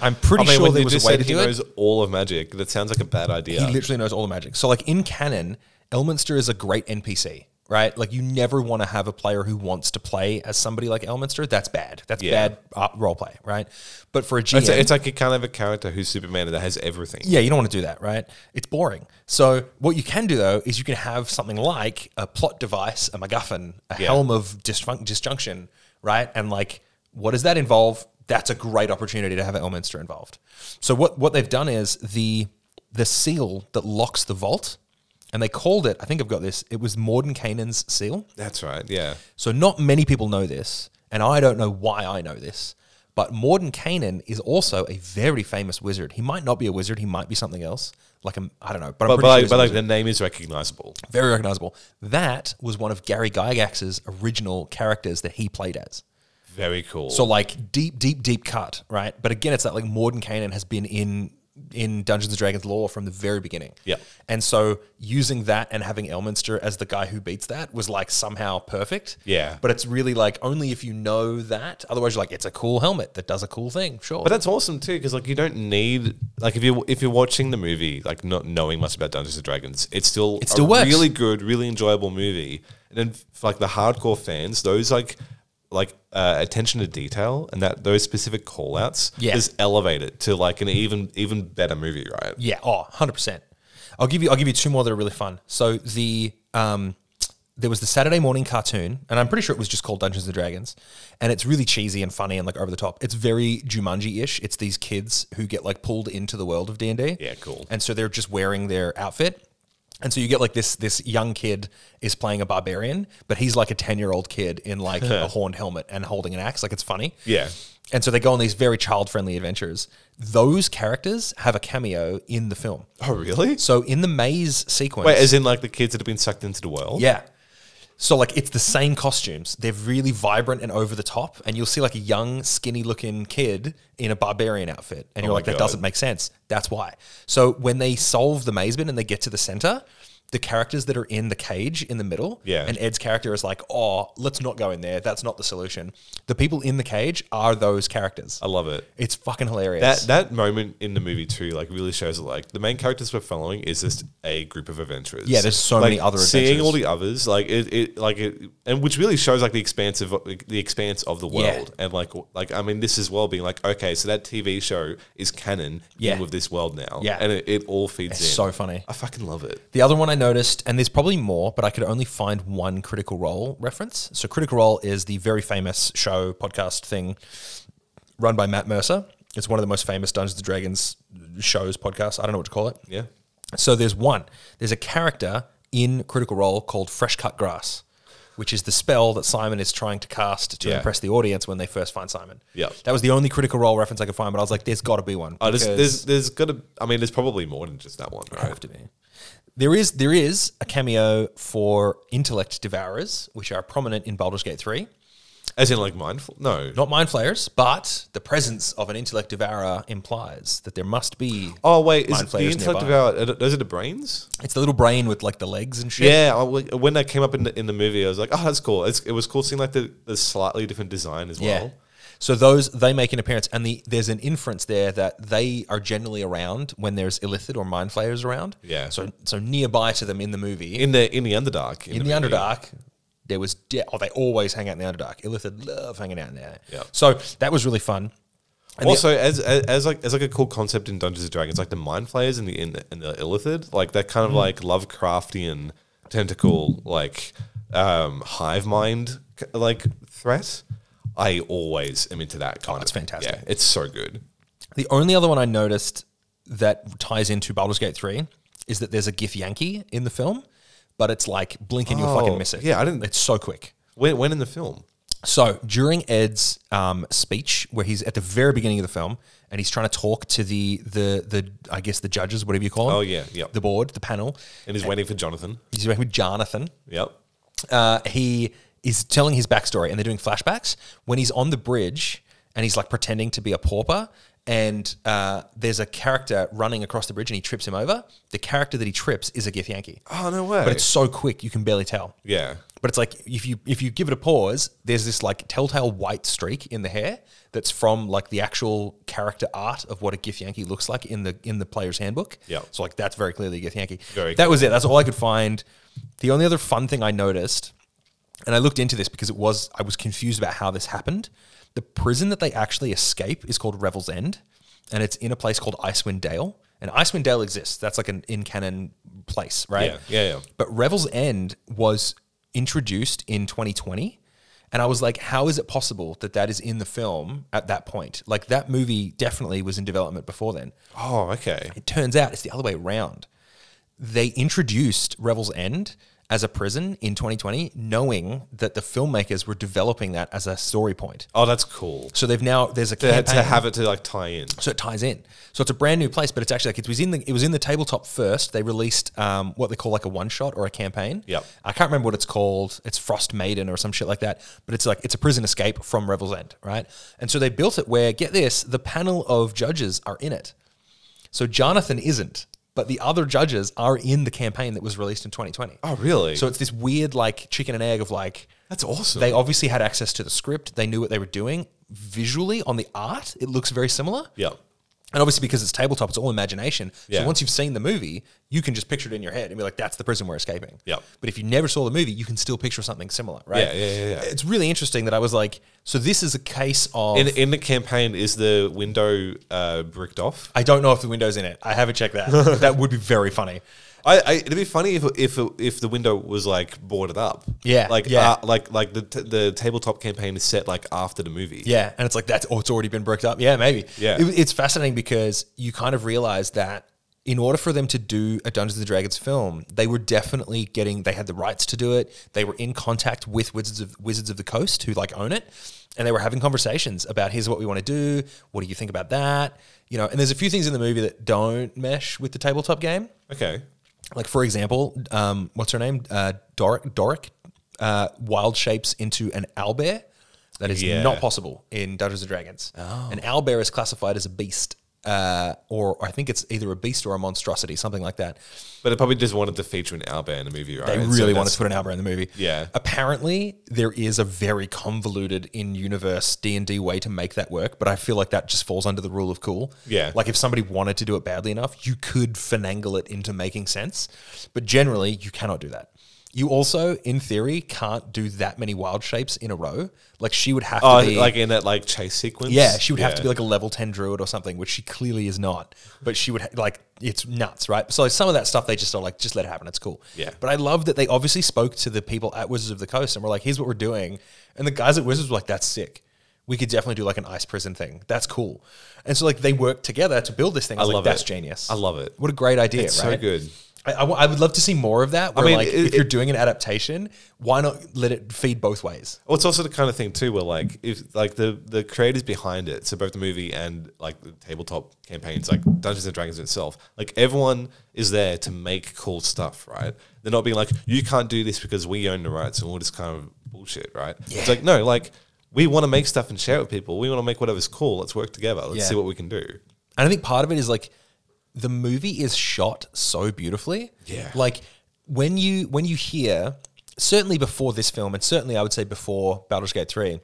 [0.00, 1.40] I'm pretty I mean, sure there was a way to do it.
[1.40, 3.66] He knows all of magic, that sounds like a bad idea.
[3.66, 4.56] He literally knows all the magic.
[4.56, 5.58] So, like in canon,
[5.92, 7.96] Elminster is a great NPC, right?
[7.96, 11.02] Like you never want to have a player who wants to play as somebody like
[11.02, 11.48] Elminster.
[11.48, 12.02] That's bad.
[12.06, 12.48] That's Yeah.
[12.48, 13.66] bad uh, role play, right?
[14.12, 16.60] But for a GM, it's, it's like you can't have a character who's Superman that
[16.60, 17.22] has everything.
[17.24, 18.26] Yeah, you don't want to do that, right?
[18.52, 19.06] It's boring.
[19.26, 23.08] So what you can do though is you can have something like a plot device,
[23.14, 24.06] a MacGuffin, a Yeah.
[24.08, 25.68] helm of disfun- disjunction,
[26.02, 26.30] right?
[26.34, 28.04] And like, what does that involve?
[28.26, 30.38] That's a great opportunity to have Elminster involved.
[30.80, 32.46] So what what they've done is the
[32.92, 34.76] the seal that locks the vault,
[35.34, 35.96] and they called it.
[36.00, 36.64] I think I've got this.
[36.70, 38.26] It was Mordenkainen's seal.
[38.36, 38.88] That's right.
[38.88, 39.14] Yeah.
[39.36, 42.76] So not many people know this, and I don't know why I know this.
[43.16, 46.12] But Mordenkainen is also a very famous wizard.
[46.12, 46.98] He might not be a wizard.
[47.00, 47.92] He might be something else.
[48.22, 48.94] Like a, I don't know.
[48.96, 50.94] But, I'm But, but, sure like, but like the name is recognizable.
[51.10, 51.74] very recognizable.
[52.00, 56.02] That was one of Gary Gygax's original characters that he played as.
[56.46, 57.10] Very cool.
[57.10, 59.14] So like deep, deep, deep cut, right?
[59.20, 61.30] But again, it's that like Mordenkainen has been in
[61.72, 63.72] in Dungeons and Dragons lore from the very beginning.
[63.84, 64.00] Yep.
[64.28, 68.10] And so using that and having Elminster as the guy who beats that was like
[68.10, 69.18] somehow perfect.
[69.24, 69.58] Yeah.
[69.60, 71.84] But it's really like only if you know that.
[71.88, 74.00] Otherwise, you're like, it's a cool helmet that does a cool thing.
[74.02, 74.22] Sure.
[74.22, 77.50] But that's awesome too, because like you don't need like if you if you're watching
[77.52, 80.68] the movie like not knowing much about Dungeons and Dragons, it's still It still a
[80.68, 80.88] works.
[80.88, 82.62] really good, really enjoyable movie.
[82.90, 85.16] And then for like the hardcore fans, those like
[85.74, 89.34] like uh, attention to detail and that those specific call outs Yeah.
[89.34, 92.34] just elevate it to like an even even better movie, right?
[92.38, 93.40] Yeah, oh, 100%.
[93.98, 95.40] I'll give you I'll give you two more that are really fun.
[95.46, 96.96] So the um
[97.56, 100.24] there was the Saturday morning cartoon, and I'm pretty sure it was just called Dungeons
[100.24, 100.74] and Dragons,
[101.20, 102.98] and it's really cheesy and funny and like over the top.
[103.00, 104.40] It's very Jumanji-ish.
[104.40, 107.16] It's these kids who get like pulled into the world of D and D.
[107.20, 107.64] Yeah, cool.
[107.70, 109.46] And so they're just wearing their outfit,
[110.02, 111.68] and so you get like this this young kid
[112.00, 115.28] is playing a barbarian, but he's like a ten year old kid in like a
[115.28, 116.62] horned helmet and holding an axe.
[116.62, 117.14] Like it's funny.
[117.24, 117.48] Yeah.
[117.92, 119.88] And so they go on these very child friendly adventures.
[120.18, 122.86] Those characters have a cameo in the film.
[123.06, 123.58] Oh really?
[123.58, 126.44] So in the maze sequence, Wait, as in like the kids that have been sucked
[126.44, 127.00] into the world?
[127.02, 127.22] yeah.
[127.96, 129.56] So like it's the same costumes.
[129.56, 133.24] They're really vibrant and over the top, and you'll see like a young, skinny looking
[133.24, 135.58] kid in a barbarian outfit, and you're oh my like, that God.
[135.58, 136.30] doesn't make sense.
[136.48, 136.94] That's why.
[137.26, 139.82] So when they solve the maze bit and they get to the center.
[140.34, 142.64] The characters that are in the cage in the middle, Yeah.
[142.66, 144.98] and Ed's character is like, "Oh, let's not go in there.
[144.98, 145.92] That's not the solution."
[146.26, 148.40] The people in the cage are those characters.
[148.42, 148.82] I love it.
[148.96, 149.82] It's fucking hilarious.
[149.82, 153.12] That that moment in the movie too, like really shows that like the main characters
[153.12, 155.28] we're following is just a group of adventurers.
[155.28, 156.64] Yeah, there's so Like, many other Seeing adventures.
[156.66, 158.34] all the others, like it, it, like it,
[158.66, 160.10] and which really shows like the expanse of
[160.48, 161.38] the expanse of the Yeah.
[161.58, 164.60] world, and like like I mean, this as well being like okay, so that TV
[164.60, 166.14] show is canon Yeah.
[166.14, 167.18] in with this world now, Yeah.
[167.20, 168.34] and it, it all feeds It's in.
[168.34, 168.82] so funny.
[168.88, 169.60] I fucking love it.
[169.72, 172.80] The other one I noticed, and there's probably more, but I could only find one
[172.82, 174.10] Critical Role reference.
[174.12, 177.16] So, Critical Role is the very famous show podcast thing
[178.18, 179.04] run by Matt Mercer.
[179.36, 180.96] It's one of the most famous Dungeons and Dragons
[181.40, 182.18] shows, podcasts.
[182.18, 182.76] I don't know what to call it.
[182.88, 183.02] Yeah,
[183.56, 184.24] So, there's one.
[184.58, 187.82] There's a character in Critical Role called Fresh Cut Grass,
[188.36, 190.76] which is the spell that Simon is trying to cast to Yeah.
[190.76, 192.40] impress the audience when they first find Simon.
[192.54, 192.72] Yep.
[192.84, 194.80] That was the only Critical Role reference I could find, but I was like, there's
[194.80, 195.36] got to be one.
[195.40, 196.62] oh, there's, because- there's there's got to.
[196.80, 198.48] I mean, there's probably more than just that one, right?
[198.48, 198.78] have to be.
[199.56, 204.58] There is there is a cameo for intellect devourers, which are prominent in Baldur's Gate
[204.58, 204.88] 3.
[205.56, 206.34] As in like mindful?
[206.40, 211.16] No, Not mind flayers, but the presence of an intellect devourer implies that there must
[211.18, 211.52] be.
[211.62, 212.96] Oh wait, is Mind the flayers intellect nearby.
[213.20, 213.26] our?
[213.36, 214.28] Those are the brains.
[214.42, 216.10] It's the little brain with like the legs and shit.
[216.10, 218.42] Yeah, I- when that came up in the, in the movie, I was like, oh,
[218.42, 218.84] that's cool.
[218.86, 221.60] It's, it was cool seeing like the, the slightly different design as Yeah.
[221.60, 221.72] well.
[222.18, 225.80] So those they make an appearance, and the there's an inference there that they are
[225.80, 228.56] generally around when there's illithid or mind flayers around.
[228.62, 228.88] Yeah.
[228.88, 231.86] So so nearby to them in the movie, in the in the Underdark.
[231.88, 232.28] in the, movie.
[232.28, 232.70] Underdark,
[233.26, 235.20] there was de- oh they always hang out in the Underdark.
[235.22, 236.58] Illithid love hanging out in there.
[236.72, 236.84] Yeah.
[236.92, 238.12] So that was really fun.
[238.78, 241.30] And the- Also, as, as as like as like a cool concept in Dungeons and
[241.32, 244.24] Dragons, like the mind flayers and the in the, and the illithid, like that kind
[244.26, 244.36] of Mm.
[244.36, 245.70] like Lovecraftian
[246.08, 247.32] tentacle, like
[247.72, 249.18] um, hive mind
[249.52, 250.62] like threat.
[251.16, 252.94] I always am into that kind it's of.
[252.94, 253.34] fantastic.
[253.34, 254.22] Yeah, it's so good.
[254.76, 256.04] The only other one I noticed
[256.46, 258.26] that ties into Baldur's Gate 3
[258.66, 260.42] is that there's a githyanki in the film,
[260.98, 262.62] but it's like blink and you'll Oh, fucking miss it.
[262.62, 263.74] yeah, I didn't- It's so quick.
[263.94, 264.84] When when in the film?
[265.24, 269.16] So during Ed's um, speech, where he's at the very beginning of the film,
[269.50, 272.70] and he's trying to talk to the the the I guess the judges, whatever you
[272.70, 272.96] call them.
[272.96, 273.52] Oh, yeah, yep.
[273.52, 274.36] The board, the panel.
[274.66, 275.60] And he's waiting for Jonathan.
[275.72, 276.68] He's waiting for Jonathan.
[276.88, 277.12] Yep.
[277.70, 278.52] uh, he
[278.84, 280.76] is telling his backstory and they're doing flashbacks
[281.06, 282.22] when he's on the bridge
[282.54, 284.08] and he's like pretending to be a pauper
[284.46, 288.04] and uh, there's a character running across the bridge and he trips him over.
[288.30, 290.00] The character that he trips is a githyanki.
[290.10, 290.62] Oh no way.
[290.64, 292.14] but it's so quick you can barely tell.
[292.24, 292.56] Yeah.
[292.82, 295.90] but it's like if you if you give it a pause there's this like telltale
[295.90, 297.20] white streak in the hair
[297.52, 301.34] that's from like the actual character art of what a githyanki looks like in the
[301.42, 302.36] in the player's handbook.
[302.46, 302.60] Yeah.
[302.70, 304.02] so like that's very clearly a githyanki.
[304.12, 304.68] Very that was it.
[304.68, 305.64] That's all i could find.
[306.20, 307.72] The only other fun thing i noticed
[308.46, 311.28] and I looked into this because it was I was confused about how this happened.
[311.74, 314.38] The prison that they actually escape is called Revel's End,
[314.92, 316.58] and it's in a place called Icewind Dale.
[316.80, 317.76] And Icewind Dale exists.
[317.78, 318.92] That's like an in canon
[319.26, 319.92] place, right?
[319.92, 320.40] Yeah, yeah, yeah.
[320.56, 322.14] But Revel's End was
[322.52, 324.20] introduced in 2020.
[324.72, 327.68] And I was like, how is it possible that that is in the film at
[327.68, 328.24] that point?
[328.26, 330.72] Like that movie definitely was in development before then.
[330.98, 331.70] Oh, okay.
[331.76, 333.28] It turns out it's the other way around.
[334.00, 335.94] They introduced Revel's End
[336.34, 340.94] as a prison in 2020, knowing that the filmmakers were developing that as a story
[340.94, 341.28] point.
[341.32, 342.10] Oh, that's cool.
[342.12, 344.48] So they've now there's a To, campaign, to have it to like tie in.
[344.48, 345.22] so it ties in.
[345.52, 347.32] So it's a brand new place, but it's actually like it was in the it
[347.32, 348.52] was in the tabletop first.
[348.52, 351.22] They released um, what they call like a one shot or a campaign.
[351.28, 351.46] Yep.
[351.64, 352.80] I can't remember what it's called.
[352.84, 354.40] It's Frost Maiden or some shit like that.
[354.66, 356.86] But it's like it's a prison escape from Revel's End, right?
[357.20, 360.52] And so they built it where get this, the panel of judges are in it.
[361.30, 365.30] So Jonathan isn't, but the other judges are in the campaign that was released in
[365.30, 365.78] 2020.
[365.82, 366.36] Oh, really?
[366.36, 369.20] So it's this weird like chicken and egg of like that's awesome.
[369.20, 370.76] they obviously had access to the script.
[370.76, 371.66] They knew what they were doing.
[371.90, 374.24] Visually on the art, it looks very similar.
[374.36, 374.58] Yep.
[375.14, 376.92] And obviously, because it's tabletop, it's all imagination.
[377.08, 377.20] Yeah.
[377.20, 379.56] So once you've seen the movie, you can just picture it in your head and
[379.56, 381.02] be like, "That's the prison we're escaping." Yep.
[381.20, 383.62] But if you never saw the movie, you can still picture something similar, right?
[383.62, 384.20] Yeah, yeah, yeah, yeah.
[384.24, 387.50] It's really interesting that I was like, "So this is a case of." In, in
[387.50, 390.50] the campaign, is the window uh, bricked off?
[390.54, 391.58] I don't know if the window's in it.
[391.62, 392.30] I haven't checked that.
[392.60, 393.60] that would be very funny.
[394.06, 397.44] I, I, it'd be funny if if if the window was like boarded up.
[397.62, 398.32] Yeah, like yeah.
[398.32, 401.62] Uh, like like the t- the tabletop campaign is set like after the movie.
[401.64, 403.40] Yeah, and it's like that's oh, it's already been bricked up.
[403.40, 403.84] Yeah, maybe.
[403.96, 404.20] Yeah.
[404.20, 406.88] It- it's fascinating because you kind of realize that
[407.24, 411.04] in order for them to do a Dungeons and Dragons film, they were definitely getting
[411.04, 412.12] they had the rights to do it.
[412.34, 415.48] They were in contact with Wizards of Wizards of the Coast who like own it,
[415.96, 418.28] and they were having conversations about here's what we want to do.
[418.50, 419.56] What do you think about that?
[419.88, 422.38] You know, and there's a few things in the movie that don't mesh with the
[422.38, 423.08] tabletop game.
[423.32, 423.62] Okay.
[424.14, 426.02] Like for example, um, what's her name?
[426.10, 426.94] Uh, Doric.
[426.94, 427.30] Doric
[427.80, 430.02] uh, wild shapes into an owlbear.
[430.60, 431.02] That is Yeah.
[431.02, 432.72] not possible in Dungeons and Dragons.
[432.76, 437.06] An owlbear is classified as a beast, uh, or I think it's either a beast
[437.06, 438.38] or a monstrosity, something like that.
[438.82, 440.86] But it probably just wanted to feature an owlbear in the movie, right?
[440.86, 442.28] They So really wanted to put an owlbear in the movie.
[442.36, 442.66] Yeah.
[442.74, 447.78] Apparently, there is a very convoluted in-universe D and D way to make that work,
[447.78, 449.72] but I feel like that just falls under the rule of cool.
[449.86, 450.12] Yeah.
[450.14, 453.66] Like if somebody wanted to do it badly enough, you could finagle it into making
[453.66, 454.08] sense,
[454.52, 455.90] but generally, you cannot do that.
[456.36, 459.88] You also, in theory, can't do that many wild shapes in a row.
[460.18, 462.52] Like she would have Oh, to be like in that like chase sequence.
[462.52, 464.82] yeah, she would have to be like a level 10 druid or something, which she
[464.82, 465.76] clearly is not.
[466.02, 467.90] But she would, ha- like, it's nuts, right?
[467.92, 469.68] So some of that stuff, they just are like, just let it happen.
[469.68, 470.02] It's cool.
[470.16, 470.30] Yeah.
[470.40, 473.14] But I love that they obviously spoke to the people at Wizards of the Coast
[473.14, 474.18] and were like, here's what we're doing.
[474.56, 476.02] And the guys at Wizards were like, that's sick.
[476.46, 478.02] We could definitely do like an ice prison thing.
[478.06, 478.62] That's cool.
[479.06, 480.78] And so, like, they worked together to build this thing.
[480.78, 481.70] I, was love like, that's genius.
[481.70, 482.12] I love it.
[482.18, 483.12] What a great idea, It's right?
[483.12, 483.50] so good.
[483.86, 485.34] I, I w- I would love to see more of that.
[485.34, 488.82] Where, mean, like, it- if you're doing an adaptation, why not let it feed both
[488.82, 489.20] ways?
[489.26, 492.22] Well, it's also the kind of thing too, where like if like the the creators
[492.22, 496.38] behind it, so both the movie and like the tabletop campaigns, like Dungeons and Dragons
[496.38, 499.94] itself, like everyone is there to make cool stuff, right?
[500.22, 502.78] They're not being like, you can't do this because we own the rights and all
[502.78, 504.16] this kind of bullshit, right?
[504.30, 505.10] It's like no, like
[505.52, 506.98] we want to make stuff and share it with people.
[506.98, 507.98] We want to make whatever's cool.
[507.98, 508.62] Let's work together.
[508.62, 508.84] Let's Yeah.
[508.84, 509.42] see what we can do.
[509.96, 510.90] And I think part of it is like
[511.54, 513.92] the movie is shot so beautifully.
[514.06, 514.30] Yeah.
[514.34, 514.60] Like
[515.06, 516.56] when you when you hear
[516.98, 520.20] certainly before this film and certainly I would say before Baldur's Gate 3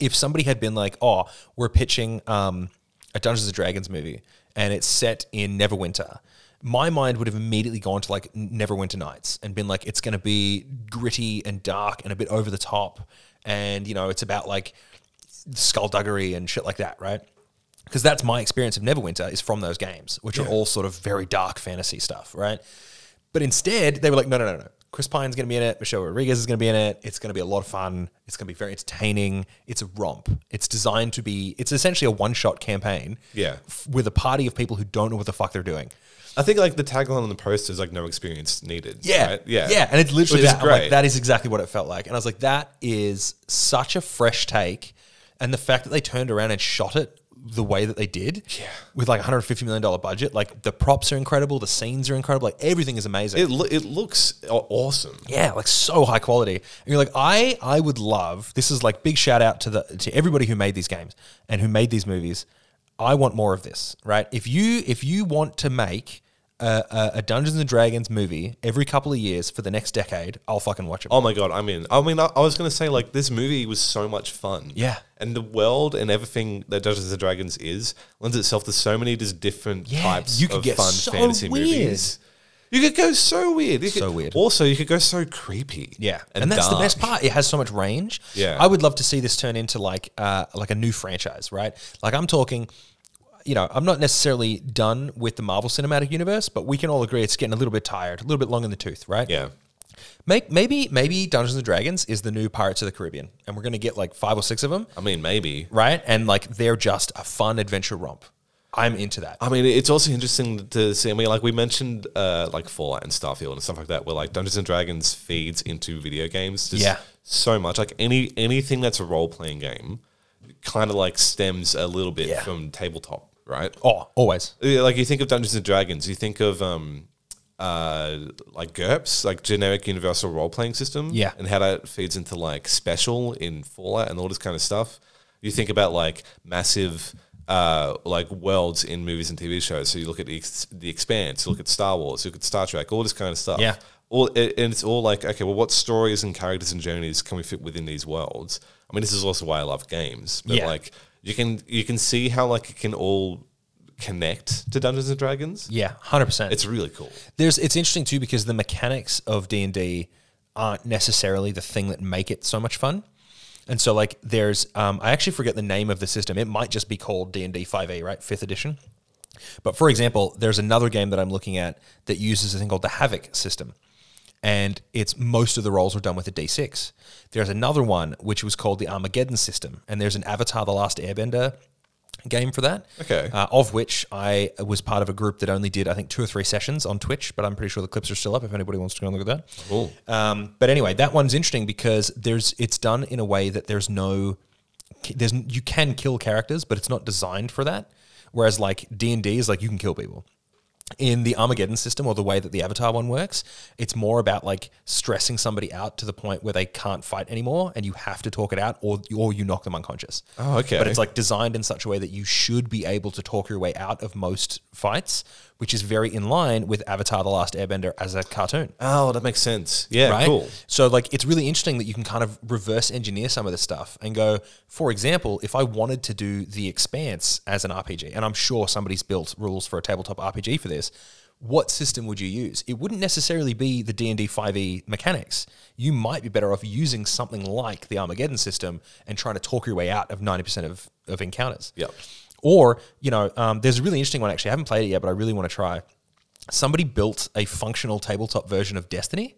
[0.00, 1.24] if somebody had been like, "Oh,
[1.56, 2.70] we're pitching um,
[3.14, 4.22] a Dungeons and Dragons movie,
[4.56, 6.18] and it's set in Neverwinter,"
[6.62, 10.12] my mind would have immediately gone to like Neverwinter Nights and been like, "It's going
[10.12, 13.08] to be gritty and dark and a bit over the top,
[13.44, 14.74] and you know, it's about like
[15.54, 17.22] skullduggery and shit like that, right?"
[17.88, 20.96] Because that's my experience of Neverwinter is from those games, which are all sort of
[20.98, 22.60] very dark fantasy stuff, right?
[23.32, 24.68] But instead, they were like, no, no, no, no.
[24.90, 25.78] Chris Pine's going to be in it.
[25.80, 27.00] Michelle Rodriguez is going to be in it.
[27.02, 28.08] It's going to be a lot of fun.
[28.26, 29.44] It's going to be very entertaining.
[29.66, 30.30] It's a romp.
[30.50, 31.54] It's designed to be.
[31.58, 33.18] It's essentially a one-shot campaign.
[33.34, 33.56] Yeah.
[33.66, 35.90] f- with a party of people who don't know what the fuck they're doing.
[36.38, 39.00] I think like the tagline on the poster is like no experience needed.
[39.02, 39.42] Yeah, right?
[39.44, 39.88] yeah, yeah.
[39.90, 40.62] And it's literally Which is that.
[40.62, 42.06] I'm like, that is exactly what it felt like.
[42.06, 44.94] And I was like, that is such a fresh take.
[45.40, 48.42] And the fact that they turned around and shot it the way that they did,
[48.58, 48.66] Yeah.
[48.94, 52.14] with like hundred fifty million dollar budget, like the props are incredible, the scenes are
[52.14, 53.40] incredible, like everything is amazing.
[53.40, 55.16] It lo- it looks awesome.
[55.28, 56.56] Yeah, like so high quality.
[56.56, 58.52] And you're like, I I would love.
[58.54, 61.16] This is like big shout out to the to everybody who made these games
[61.48, 62.44] and who made these movies.
[62.98, 64.26] I want more of this, right?
[64.32, 66.22] If you if you want to make
[66.60, 70.60] a, a, Dungeons and Dragons movie every couple of years for the next decade, I'll
[70.60, 71.08] fucking watch it.
[71.12, 71.50] Oh my god!
[71.52, 74.32] I mean, I mean, I, I was gonna say like this movie was so much
[74.32, 74.72] fun.
[74.74, 74.96] Yeah.
[75.18, 79.16] and the world and everything that Dungeons and Dragons is lends itself to so many
[79.16, 81.66] just different Yeah, types you could of get fun so fantasy weird.
[81.66, 82.18] movies.
[82.70, 83.82] You could go so weird.
[83.82, 84.34] You So could- weird.
[84.34, 85.94] Also, you could go so creepy.
[85.98, 86.84] Yeah, and, that's the dark.
[86.84, 87.24] best part.
[87.24, 88.20] It has so much range.
[88.34, 88.58] Yeah.
[88.60, 91.72] I would love to see this turn into like uh, like a new franchise, right?
[92.02, 92.68] Like I'm talking,
[93.48, 97.02] you know, I'm not necessarily done with the Marvel Cinematic Universe, but we can all
[97.02, 99.28] agree it's getting a little bit tired, a little bit long in the tooth, right?
[99.28, 99.48] Yeah.
[100.26, 103.62] Make maybe maybe Dungeons and Dragons is the new Pirates of the Caribbean, and we're
[103.62, 105.66] gonna get like five or six of them, I mean, maybe.
[105.70, 106.02] right?
[106.06, 108.24] And like they're just a fun adventure romp.
[108.74, 109.38] I'm into that.
[109.40, 111.10] I mean, it's also interesting to see.
[111.10, 114.14] I mean, like we mentioned, uh, like Fallout and Starfield and stuff like that, where
[114.14, 116.68] like Dungeons and Dragons feeds into video games.
[116.68, 116.98] Just Yeah.
[117.22, 117.78] so much.
[117.78, 120.00] Like any anything that's a role playing game,
[120.62, 122.42] kind of like stems a little bit Yeah.
[122.42, 123.74] from tabletop, right?
[123.82, 124.54] Oh, always.
[124.60, 127.08] Yeah, Like you think of Dungeons and Dragons, you think of um,
[127.58, 128.18] uh,
[128.52, 131.32] like GURPS, like generic universal role playing system, Yeah.
[131.38, 135.00] and how that feeds into like special in Fallout and all this kind of stuff.
[135.40, 137.14] You think about like massive.
[137.48, 139.88] Uh, like worlds in movies and TV shows.
[139.88, 142.36] So you look at the, Ex- the Expanse, you look at Star Wars, you look
[142.36, 143.58] at Star Trek, all this kind of stuff.
[143.58, 143.76] Yeah.
[144.10, 147.42] All and it's all like, okay, well, what stories and characters and journeys can we
[147.42, 148.60] fit within these worlds?
[148.90, 150.42] I mean, this is also why I love games.
[150.44, 150.66] But Yeah.
[150.66, 150.90] like,
[151.28, 153.44] you can you can see how like it can all
[154.00, 155.68] connect to Dungeons and Dragons.
[155.70, 156.52] Yeah, hundred percent.
[156.52, 157.12] It's really cool.
[157.36, 160.08] There's it's interesting too because the mechanics of D and D
[160.56, 163.04] aren't necessarily the thing that make it so much fun.
[163.68, 166.38] And so like there's um, I actually forget the name of the system.
[166.38, 168.22] It might just be called D and D five A, right?
[168.22, 168.78] Fifth edition.
[169.62, 172.82] But for example, there's another game that I'm looking at that uses a thing called
[172.82, 173.74] the Havoc system.
[174.42, 176.92] And it's most of the rolls were done with a D6.
[177.32, 179.82] There's another one which was called the Armageddon system.
[179.88, 181.56] And there's an Avatar The Last Airbender
[182.28, 182.86] game for that.
[183.00, 183.30] Okay.
[183.32, 186.22] Uh, of which I was part of a group that only did, I think, two
[186.22, 188.52] or three sessions on Twitch, but I'm pretty sure the clips are still up if
[188.52, 189.64] anybody wants to go and look at that.
[189.68, 189.92] Cool.
[190.06, 193.88] Um, but anyway, that one's interesting because there's it's done in a way that there's
[193.88, 194.36] no
[195.14, 197.90] there's you can kill characters, but it's not designed for that.
[198.32, 200.26] Whereas like D and D is like you can kill people.
[200.96, 203.44] In the Armageddon system or the way that the Avatar one works,
[203.76, 207.72] it's more about like stressing somebody out to the point where they can't fight anymore,
[207.76, 210.22] and you have to talk it out, or or you knock them unconscious.
[210.38, 210.78] Oh, okay.
[210.78, 213.48] But it's like designed in such a way that you should be able to talk
[213.48, 215.24] your way out of most fights,
[215.58, 219.22] which is very in line with Avatar: The Last Airbender as a cartoon Oh, that
[219.22, 219.86] makes sense.
[219.90, 220.26] Yeah, right?
[220.26, 220.48] cool.
[220.66, 223.62] So like it's really interesting that you can kind of reverse engineer some of this
[223.62, 228.12] stuff and go, for example, if I wanted to do The Expanse as an RPG,
[228.14, 230.90] and I'm sure somebody's built rules for a tabletop RPG for this,
[231.40, 232.64] what system would you use?
[232.66, 235.46] It wouldn't necessarily be the D&D 5e mechanics.
[235.76, 239.66] You might be better off using something like the Armageddon system and trying to talk
[239.66, 241.72] your way out of 90% of, of encounters.
[241.76, 241.94] Yep.
[242.42, 244.50] Or, you know, um, there's a really interesting one actually.
[244.50, 245.82] I haven't played it yet, but I really want to try.
[246.50, 249.36] Somebody built a functional tabletop version of Destiny.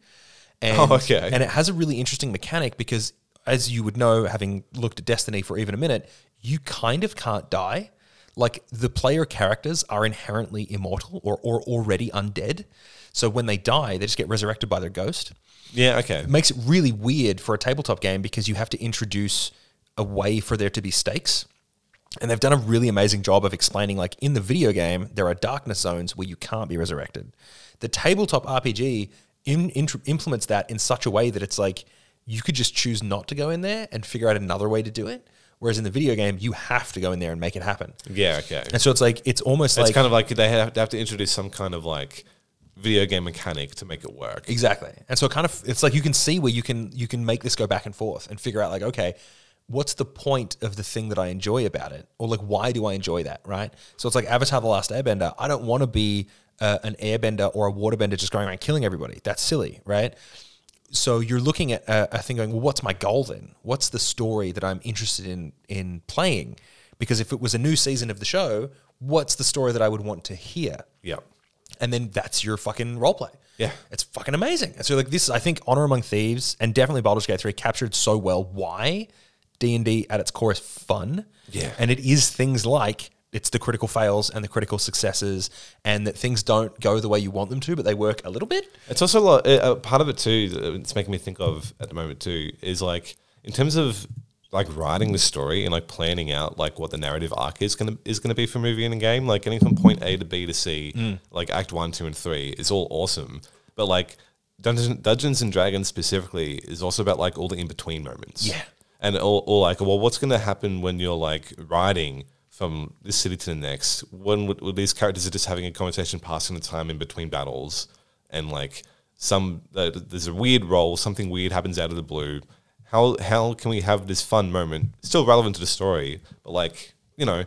[0.63, 1.31] And, Oh, okay.
[1.33, 3.13] And it has a really interesting mechanic because,
[3.47, 6.09] as you would know, having looked at Destiny for even a minute,
[6.41, 7.91] you kind of can't die.
[8.37, 12.65] Like the player characters are inherently immortal or, or already undead.
[13.13, 15.33] So when they die, they just get resurrected by their ghost
[15.73, 16.21] Yeah, okay.
[16.21, 19.51] it makes it really weird for a tabletop game because you have to introduce
[19.99, 21.47] a way for there to be stakes.
[22.21, 25.27] And they've done a really amazing job of explaining like in the video game, there
[25.29, 27.33] are darkness zones where you can't be resurrected.
[27.79, 29.11] The tabletop RPG
[29.45, 31.85] in, intr- implements that in such a way that it's like
[32.27, 34.91] you could just choose not to go in there and figure out another way to
[34.91, 35.29] do it.
[35.61, 37.93] Whereas in the video game, you have to go in there and make it happen.
[38.09, 38.65] Yeah, okay.
[38.73, 39.95] And so it's like, it's almost It's like.
[39.95, 42.25] kind of like they have, they have to introduce some kind of like
[42.77, 44.49] video game mechanic to make it work.
[44.49, 44.93] Exactly.
[45.09, 47.25] And so it kind of it's like you can see where you can you can
[47.25, 49.15] make this go back and forth and figure out like okay,
[49.71, 52.09] what's the point of the thing that I enjoy about it?
[52.19, 53.41] Or like, why do I enjoy that?
[53.47, 53.73] Right.
[53.97, 55.33] So it's like Avatar: The Last Airbender.
[55.39, 56.29] I don't want to be
[56.61, 59.21] uh, an airbender or a waterbender just going around killing everybody.
[59.23, 60.15] That's silly, right?
[60.91, 63.55] So you're looking at a, a thing going, well, what's my goal then?
[63.63, 66.57] What's the story that I'm interested in in playing?
[66.99, 69.89] Because if it was a new season of the show, what's the story that I
[69.89, 70.81] would want to hear?
[71.03, 71.17] Yeah.
[71.81, 73.31] and then that's your fucking role play.
[73.57, 73.71] Yeah.
[73.91, 74.75] It's fucking amazing.
[74.77, 77.95] And so like this, I think Honor Among Thieves and definitely Baldur's Gate 3 captured
[77.95, 79.09] so well why
[79.61, 81.25] D&D at its core is fun.
[81.51, 81.73] Yeah.
[81.79, 85.51] And it is things like it's the critical fails and the critical successes
[85.85, 88.31] and that things don't go the way you want them to, but they work a
[88.31, 88.67] little bit.
[88.89, 90.51] It's also a lot, uh, part of it too.
[90.83, 94.05] It's making me think of at the moment too is like in terms of
[94.53, 97.97] like writing the story and like planning out like what the narrative arc is gonna
[98.05, 99.27] is gonna be for a movie and a game.
[99.27, 102.49] Like getting from point A to B to C, like Act One, Two, and Three
[102.59, 103.43] is all awesome.
[103.77, 104.17] But like
[104.61, 108.45] Dungeons, Dungeons and Dragons specifically is also about like all the in between moments.
[108.45, 108.63] Yeah.
[109.01, 113.37] And all, all like well, what's gonna happen when you're like riding from this city
[113.37, 114.01] to the next?
[114.13, 117.29] When would, would these characters are just having a conversation, passing the time in between
[117.29, 117.89] battles,
[118.29, 118.83] and like
[119.15, 122.41] some uh, there's a weird roll, something weird happens out of the blue.
[122.85, 126.95] How how can we have this fun moment still relevant to the story, but like
[127.17, 127.45] you know,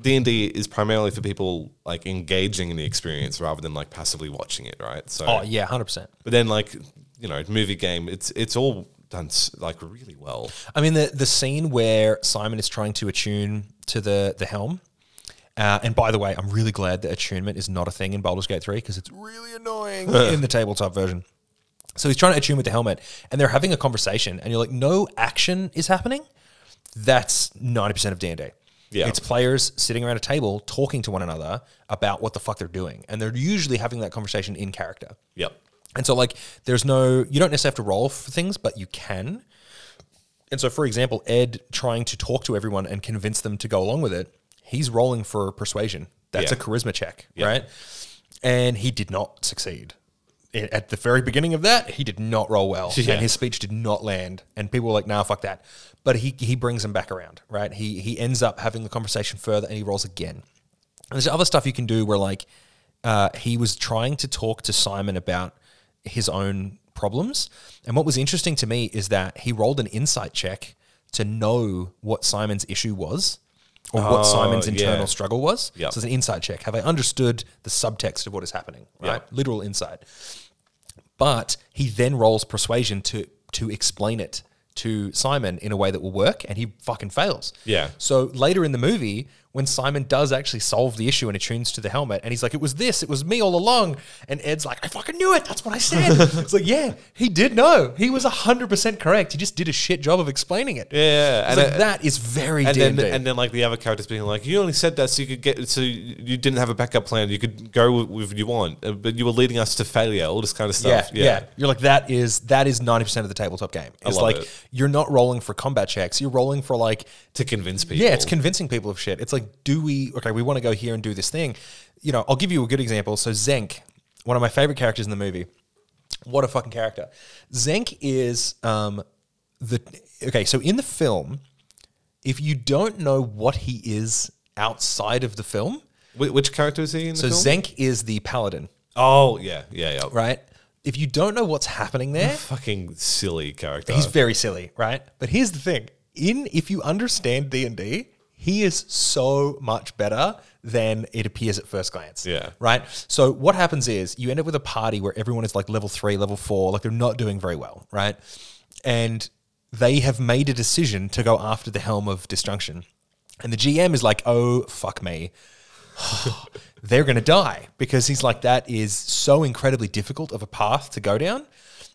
[0.00, 3.90] D and D is primarily for people like engaging in the experience rather than like
[3.90, 5.08] passively watching it, right?
[5.10, 6.06] So, Oh yeah, 100%.
[6.22, 6.74] but then like
[7.18, 10.50] you know, movie game, it's it's all done like really well.
[10.74, 14.80] I mean, the the scene where Simon is trying to attune to the the helm.
[15.56, 18.20] Uh, and by the way, I'm really glad that attunement is not a thing in
[18.20, 21.24] Baldur's Gate 3 because it's really annoying in the tabletop version.
[21.96, 23.00] So he's trying to attune with the helmet
[23.32, 26.20] and they're having a conversation and you're like, no action is happening.
[26.94, 28.50] That's 90% of D&D.
[28.90, 29.08] Yeah.
[29.08, 32.68] It's players sitting around a table talking to one another about what the fuck they're
[32.68, 33.04] doing.
[33.08, 35.16] And they're usually having that conversation in character.
[35.34, 35.60] Yep.
[35.98, 36.34] And so, like,
[36.64, 39.42] there's no, you don't necessarily have to roll for things, but you can.
[40.52, 43.82] And so, for example, Ed trying to talk to everyone and convince them to go
[43.82, 46.06] along with it, he's rolling for persuasion.
[46.30, 46.56] That's Yeah.
[46.58, 47.46] a charisma check, Yeah.
[47.46, 47.64] right?
[48.42, 49.94] And he did not succeed.
[50.54, 53.14] At the very beginning of that, he did not roll well, Yeah.
[53.14, 54.44] and his speech did not land.
[54.56, 55.62] And people were like, "Nah, fuck that."
[56.04, 57.72] But he he brings him back around, right?
[57.72, 60.36] He he ends up having the conversation further, and he rolls again.
[61.10, 62.46] And there's other stuff you can do where like
[63.04, 65.54] uh, he was trying to talk to Simon about
[66.04, 67.48] his own problems.
[67.86, 70.74] And what was interesting to me is that he rolled an insight check
[71.12, 73.38] to know what Simon's issue was
[73.92, 74.72] or what Oh, Simon's yeah.
[74.72, 75.72] internal struggle was.
[75.76, 75.92] Yep.
[75.92, 76.62] So it's an insight check.
[76.64, 78.86] Have I understood the subtext of what is happening?
[79.00, 79.12] Right?
[79.14, 79.28] Yep.
[79.32, 80.02] Literal insight.
[81.16, 84.42] But he then rolls persuasion to to explain it
[84.74, 87.52] to Simon in a way that will work, and he fucking fails.
[87.64, 87.90] Yeah.
[87.98, 89.26] So later in the movie,
[89.58, 92.54] when Simon does actually solve the issue and attunes to the helmet, and he's like,
[92.54, 93.96] "It was this, it was me all along,"
[94.28, 95.44] and Ed's like, "I fucking knew it.
[95.46, 97.92] That's what I said." it's like, yeah, he did know.
[97.98, 99.32] He was hundred percent correct.
[99.32, 100.88] He just did a shit job of explaining it.
[100.92, 103.02] Yeah, It's and like, it- that is very and D&D.
[103.02, 105.26] then and then like the other characters being like, you only said that so you
[105.28, 107.28] could get so you didn't have a backup plan.
[107.28, 110.26] You could go with, with you want, uh, but you were leading us to failure.
[110.26, 111.16] All this kind of yeah, stuff.
[111.16, 113.90] yeah, You're like that is that is ninety percent of the tabletop game.
[114.06, 114.64] It's like it.
[114.70, 116.20] you're not rolling for combat checks.
[116.20, 117.04] You're rolling for like
[117.34, 118.04] to convince people.
[118.04, 119.20] Yeah, it's convincing people of shit.
[119.20, 121.56] It's like, do we, okay, we want to go here and do this thing.
[122.00, 123.16] You know, I'll give you a good example.
[123.16, 123.80] So, Xenk,
[124.24, 125.46] one of my favorite characters in the movie.
[126.24, 127.08] What a fucking character.
[127.52, 129.02] Xenk is um,
[129.60, 129.80] the,
[130.22, 131.40] okay, so in the film,
[132.24, 135.82] if you don't know what he is outside of the film,
[136.14, 137.62] Wh- which character is he in the so film?
[137.62, 140.02] Xenk is the paladin, oh yeah, yeah, yeah.
[140.12, 140.40] right?
[140.84, 143.92] If you don't know what's happening there, Fucking silly character.
[143.92, 145.02] He's very silly, right?
[145.18, 148.08] But here's the thing: in if you understand D and D,
[148.40, 152.24] he is so much better than it appears at first glance.
[152.24, 152.50] Yeah.
[152.60, 152.82] Right.
[153.08, 155.88] So what happens is you end up with a party where everyone is like level
[155.88, 158.16] three, level four, like they're not doing very well, right?
[158.84, 159.28] And
[159.72, 162.84] they have made a decision to go after the helm of disjunction,
[163.42, 165.32] and the GM is like, "Oh fuck me."
[166.82, 170.90] they're going to die because he's like that is so incredibly difficult of a path
[170.90, 171.44] to go down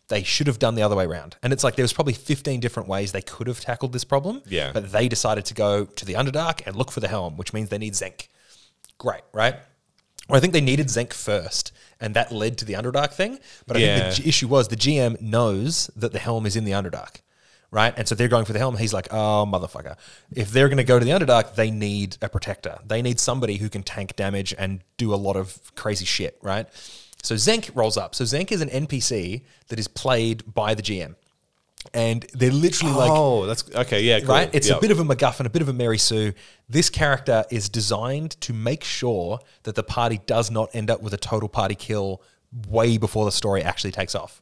[0.08, 2.60] they should have done the other way around and it's like there was probably 15
[2.60, 4.70] different ways they could have tackled this problem Yeah.
[4.72, 7.68] but they decided to go to the underdark and look for the helm which means
[7.70, 8.28] they need Xenk
[8.98, 9.56] great right
[10.26, 11.70] well, I think they needed Xenk first,
[12.00, 13.38] and that led to the Underdark thing.
[13.66, 16.72] But I think the issue was the GM knows that the helm is in the
[16.72, 17.16] Underdark,
[17.70, 17.92] right?
[17.94, 18.78] And so they're going for the helm.
[18.78, 19.96] He's like, oh, motherfucker.
[20.34, 22.78] If they're going to go to the Underdark, they need a protector.
[22.86, 26.68] They need somebody who can tank damage and do a lot of crazy shit, right?
[27.24, 28.14] So Xenk rolls up.
[28.14, 31.14] So Xenk is an NPC that is played by the GM.
[31.92, 34.02] And they're literally like, oh, that's okay.
[34.02, 34.28] Yeah, cool.
[34.28, 34.50] right?
[34.52, 34.78] It's Yep.
[34.78, 36.32] a bit of a MacGuffin, a bit of a Mary Sue.
[36.68, 41.12] This character is designed to make sure that the party does not end up with
[41.14, 42.22] a total party kill
[42.68, 44.40] way before the story actually takes off.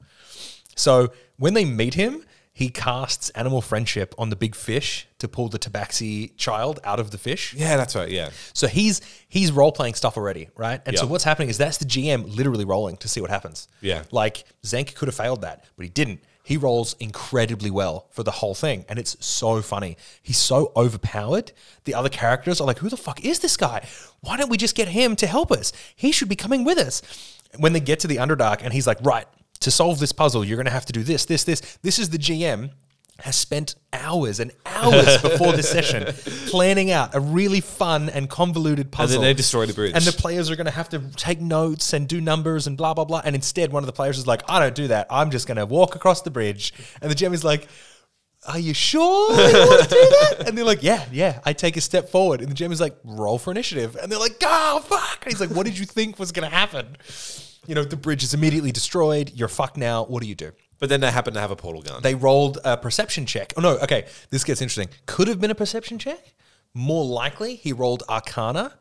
[0.77, 5.49] So when they meet him, he casts animal friendship on the big fish to pull
[5.49, 7.55] the tabaxi child out of the fish.
[7.55, 8.11] Yeah, that's right.
[8.11, 8.31] Yeah.
[8.53, 10.81] So he's he's role playing stuff already, right?
[10.85, 13.69] And so what's happening is that's the GM literally rolling to see what happens.
[13.81, 14.03] Yeah.
[14.11, 16.21] Like Xenk could have failed that, but he didn't.
[16.45, 19.97] He rolls incredibly well for the whole thing, and it's so funny.
[20.23, 21.53] He's so overpowered.
[21.85, 23.87] The other characters are like, "Who the fuck is this guy?
[24.21, 25.73] Why don't we just get him to help us?
[25.95, 27.01] He should be coming with us."
[27.59, 29.27] When they get to the Underdark, and he's like, "Right,
[29.63, 31.61] to solve this puzzle, you're going to have to do this, this, this.
[31.83, 32.71] This is the GM
[33.21, 36.13] has spent hours and hours before this session
[36.49, 39.17] planning out a really fun and convoluted puzzle.
[39.17, 39.93] And then they destroy the bridge.
[39.95, 42.95] And the players are going to have to take notes and do numbers and blah,
[42.95, 43.23] blah, blah.
[43.25, 45.07] And instead, one of the players is like, I don't do that.
[45.11, 46.73] I'm just going to walk across the bridge.
[47.01, 47.69] And the GM is like,
[48.49, 50.45] Are you sure you want to do that?
[50.49, 51.41] And they're like, Yeah, yeah.
[51.45, 52.41] I take a step forward.
[52.41, 53.97] And the GM is like, Roll for initiative.
[54.01, 55.23] And they're like, Oh, fuck.
[55.23, 56.97] And he's like, What did you think was going to happen?
[57.67, 59.33] You know, the bridge is immediately destroyed.
[59.35, 60.05] You're fucked now.
[60.05, 60.53] What do you do?
[60.83, 62.03] but then they happen to have a portal gun.
[62.03, 63.53] They rolled a perception check.
[63.57, 64.05] Oh no, okay.
[64.31, 64.89] This gets interesting.
[65.07, 66.35] Could have been a perception check.
[66.75, 68.75] More likely, he rolled Arcana,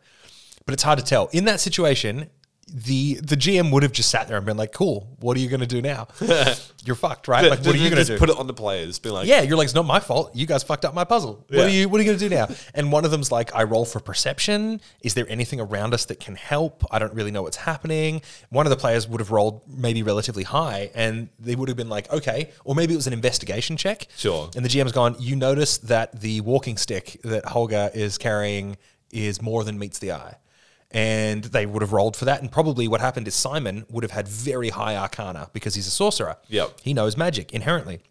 [0.66, 1.30] but it's hard to tell.
[1.32, 2.32] In that situation,
[2.74, 5.50] the the GM would have just sat there and been like, "Cool, what are you
[5.50, 6.08] going to do now?
[6.84, 7.50] You're fucked, right?
[7.50, 8.98] Like, what are you going to do?" put it on the players?
[9.00, 10.36] Be like, yeah, you're like, it's not my fault.
[10.36, 11.46] You guys fucked up my puzzle.
[11.50, 11.66] What Yeah.
[11.66, 12.48] are you What are you going to do now?
[12.74, 14.82] And one of them's like, I roll for perception.
[15.02, 16.84] Is there anything around us that can help?
[16.90, 18.22] I don't really know what's happening.
[18.50, 21.90] One of the players would have rolled maybe relatively high, and they would have been
[21.90, 24.08] like, okay, or maybe it was an investigation check.
[24.18, 24.50] Sure.
[24.56, 25.16] And the GM's gone.
[25.20, 28.78] You notice that the walking stick that Holga is carrying
[29.12, 30.36] is more than meets the eye.
[30.94, 32.42] And they would have rolled for that.
[32.42, 35.92] And probably what happened is Simon would have had very high arcana because he's a
[35.92, 36.38] sorcerer.
[36.50, 36.80] Yep.
[36.82, 38.02] He knows magic inherently.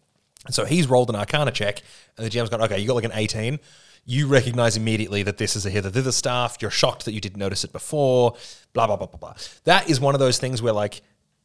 [0.45, 1.81] And so he's rolled an arcana check,
[2.17, 3.59] and the GM's gone, okay, you got like an 18.
[4.05, 6.57] You recognize immediately that this is a hither thither staff.
[6.59, 8.35] You're shocked that you didn't notice it before,
[8.73, 9.33] blah, blah, blah, blah, blah.
[9.65, 11.01] That is one of those things where like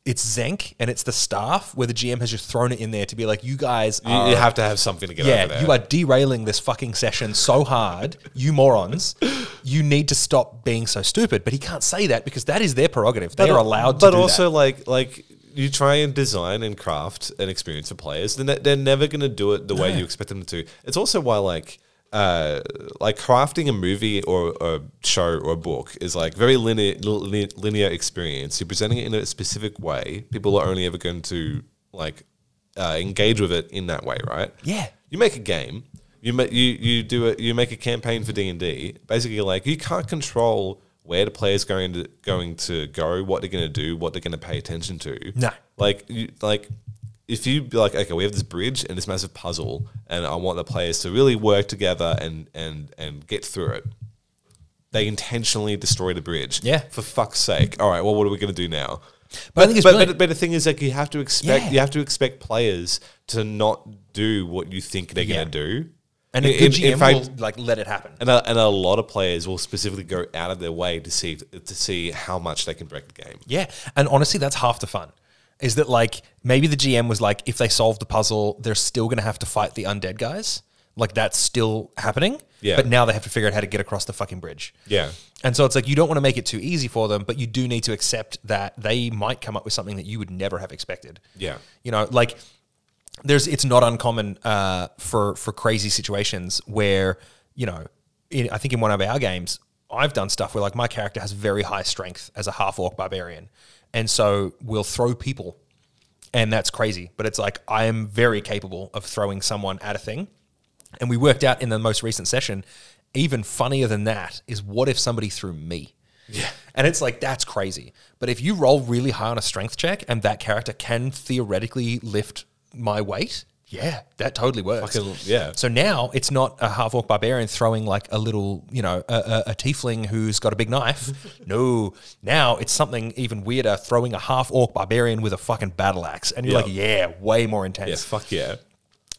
[0.07, 3.05] it's Xenk and it's the staff where the GM has just thrown it in there
[3.07, 5.31] to be like, you guys you, are you have to have something to get over
[5.31, 5.61] yeah, there.
[5.63, 9.17] you are derailing this fucking session so hard, you morons.
[9.75, 11.43] You need to stop being so stupid.
[11.45, 13.35] But he can't say that because that is their prerogative.
[13.35, 14.51] They are allowed to But do also, that.
[14.51, 15.25] like, like
[15.55, 19.23] you try and design and craft an experience for players, then they- they're never going
[19.23, 20.65] to do it the way you expect them to.
[20.85, 21.79] It's also why, like,
[22.13, 22.61] uh,
[23.01, 27.49] like crafting a movie or a show or a book is like very linear, li-
[27.57, 28.61] linear experience.
[28.61, 30.25] You're presenting it in a specific way.
[30.31, 31.63] People are only ever going to
[31.93, 32.23] like
[32.77, 34.53] uh, engage with it in that way, right?
[34.63, 34.87] Yeah.
[35.11, 35.85] You make a game.
[36.27, 37.39] You ma- you you do it.
[37.39, 38.97] You make a campaign for D and D.
[39.07, 43.51] Basically, like you can't control where the player's going to going to go, what they're
[43.51, 45.33] going to do, what they're going to pay attention to.
[45.37, 45.51] No.
[45.77, 46.69] like you, like
[47.29, 50.35] if you be like, okay, we have this bridge and this massive puzzle, and I
[50.35, 53.85] want the players to really work together and and and get through it.
[54.91, 56.61] They intentionally destroy the bridge.
[56.65, 56.81] Yeah.
[56.91, 57.77] For fuck's sake.
[57.81, 58.01] All right.
[58.01, 59.01] Well, what are we going to do now?
[59.55, 61.65] But I think it's but, but, but the thing is, like, you have to expect
[61.67, 61.71] Yeah.
[61.71, 62.99] you have to expect players
[63.29, 65.37] to not do what you think they're Yeah.
[65.45, 65.91] going to do.
[66.37, 68.13] And a In- good in GM fact- will like let it happen.
[68.21, 71.11] And a, and a lot of players will specifically go out of their way to
[71.11, 73.39] see to see how much they can break the game.
[73.47, 73.67] Yeah.
[73.97, 75.11] And honestly, that's half the fun.
[75.61, 79.07] Is that like maybe the GM was like, if they solve the puzzle, they're still
[79.09, 80.63] going to have to fight the undead guys.
[80.97, 82.41] Like that's still happening.
[82.61, 82.77] Yeah.
[82.77, 84.75] But now they have to figure out how to get across the fucking bridge.
[84.87, 85.11] Yeah.
[85.45, 87.39] And so it's like you don't want to make it too easy for them, but
[87.39, 90.31] you do need to accept that they might come up with something that you would
[90.31, 91.21] never have expected.
[91.37, 91.59] Yeah.
[91.85, 92.37] You know, like
[93.25, 97.19] there's it's not uncommon uh, for for crazy situations where
[97.55, 97.87] you know,
[98.31, 99.59] in, I think in one of our games,
[99.91, 102.97] I've done stuff where like my character has very high strength as a half orc
[102.97, 103.49] barbarian,
[103.93, 105.57] and so we'll throw people,
[106.33, 107.11] and that's crazy.
[107.17, 110.29] But it's like I am very capable of throwing someone at a thing,
[111.01, 112.65] and we worked out in the most recent session.
[113.15, 115.95] Even funnier than that is what if somebody threw me?
[116.29, 116.51] Yeah.
[116.75, 117.95] And it's like, that's crazy.
[118.19, 121.99] But if you roll really high on a strength check and that character can theoretically
[122.01, 122.45] lift
[122.77, 124.97] my weight, yeah, that totally works.
[124.97, 125.51] Fucking- yeah.
[125.57, 129.15] So now it's not a half orc barbarian throwing like a little, you know, a,
[129.15, 131.41] a, a tiefling who's got a big knife.
[131.47, 131.93] no,
[132.23, 136.31] now it's something even weirder throwing a half orc barbarian with a fucking battle axe.
[136.31, 136.61] And you're Yeah.
[136.63, 137.89] like, yeah, way more intense.
[137.91, 138.05] Yes.
[138.05, 138.55] Fuck yeah.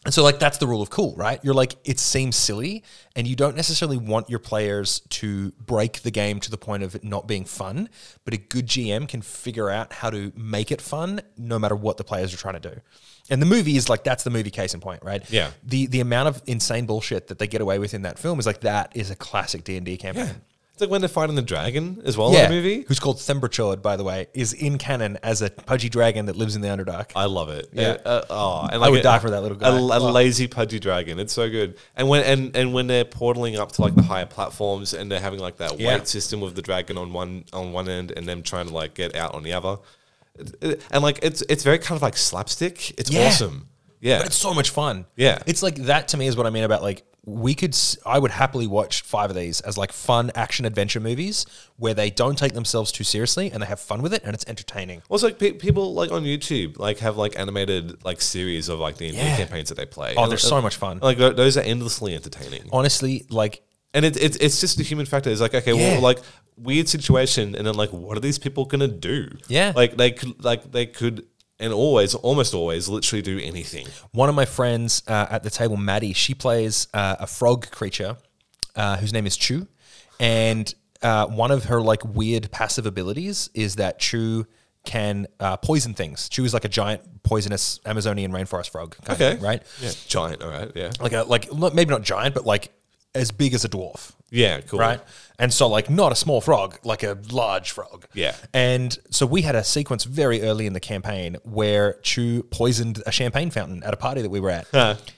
[0.06, 1.38] And so, like, that's the rule of cool, right?
[1.44, 2.82] You're like, it seems silly,
[3.18, 6.96] and you don't necessarily want your players to break the game to the point of
[6.96, 7.90] it not being fun.
[8.24, 11.98] But a good GM can figure out how to make it fun, no matter what
[11.98, 12.80] the players are trying to do.
[13.30, 15.24] And the movie is like that's the movie case in point, right?
[15.30, 15.52] Yeah.
[15.64, 18.46] The the amount of insane bullshit that they get away with in that film is
[18.46, 20.42] like that is a classic D and D campaign.
[20.74, 22.86] It's like when they're fighting the dragon as well in the movie.
[22.88, 26.56] Who's called Themberchaud, by the way, is in canon as a pudgy dragon that lives
[26.56, 27.14] in the Underdark.
[27.16, 27.68] I love it.
[27.74, 27.98] Yeah.
[28.06, 29.70] Uh, oh, and I would a- die for that little guy.
[29.70, 30.12] A, a Wow.
[30.12, 31.18] lazy pudgy dragon.
[31.20, 31.80] It's so good.
[31.96, 35.20] And when and, and when they're portaling up to like the higher platforms and they're
[35.20, 35.96] having like that Yeah.
[35.96, 38.94] weight system with the dragon on one on one end and them trying to like
[38.94, 39.80] get out on the other.
[40.92, 42.92] And like it's it's very kind of like slapstick.
[43.00, 43.28] It's Yeah.
[43.28, 43.70] awesome.
[44.00, 44.18] Yeah.
[44.20, 45.06] But it's so much fun.
[45.16, 45.40] Yeah.
[45.48, 48.20] It's like that to me is what I mean about like we could s- I
[48.20, 51.46] would happily watch five of these as like fun action adventure movies
[51.76, 54.46] where they don't take themselves too seriously and they have fun with it and it's
[54.48, 55.02] entertaining.
[55.10, 58.96] Also, like pe- people like on YouTube like have like animated like series of like
[58.98, 59.36] the Yeah.
[59.36, 60.14] campaigns that they play.
[60.16, 61.00] Oh, And, they're so much fun.
[61.02, 62.70] Like th- those are endlessly entertaining.
[62.72, 63.62] Honestly, like
[63.98, 65.30] And it, it's it's just a human factor.
[65.34, 65.94] It's like okay, Yeah.
[65.94, 66.20] well, like
[66.70, 69.20] weird situation, and then like what are these people gonna do?
[69.48, 69.74] Yeah.
[69.76, 71.26] like they could like they could
[71.60, 73.88] and always almost always literally do anything.
[74.12, 78.18] One of my friends uh, at the table, Maddie, she plays uh, a frog creature
[78.76, 79.68] uh, whose name is Chu,
[80.20, 80.72] and
[81.02, 84.46] uh, one of her like weird passive abilities is that Chu
[84.86, 86.30] can uh, poison things.
[86.30, 88.96] Chu is like a giant poisonous Amazonian rainforest frog.
[89.04, 89.62] kind of, Okay, right?
[89.82, 90.42] Yeah, giant.
[90.44, 92.72] All right, yeah, Like a like not- maybe not giant, but like
[93.18, 94.12] as big as a dwarf.
[94.30, 94.80] yeah, cool.
[94.80, 95.00] Right.
[95.40, 98.08] And so, like, not a small frog, like a large frog.
[98.14, 98.36] Yeah.
[98.54, 103.12] And so, we had a sequence very early in the campaign where Chu poisoned a
[103.12, 104.68] champagne fountain at a party that we were at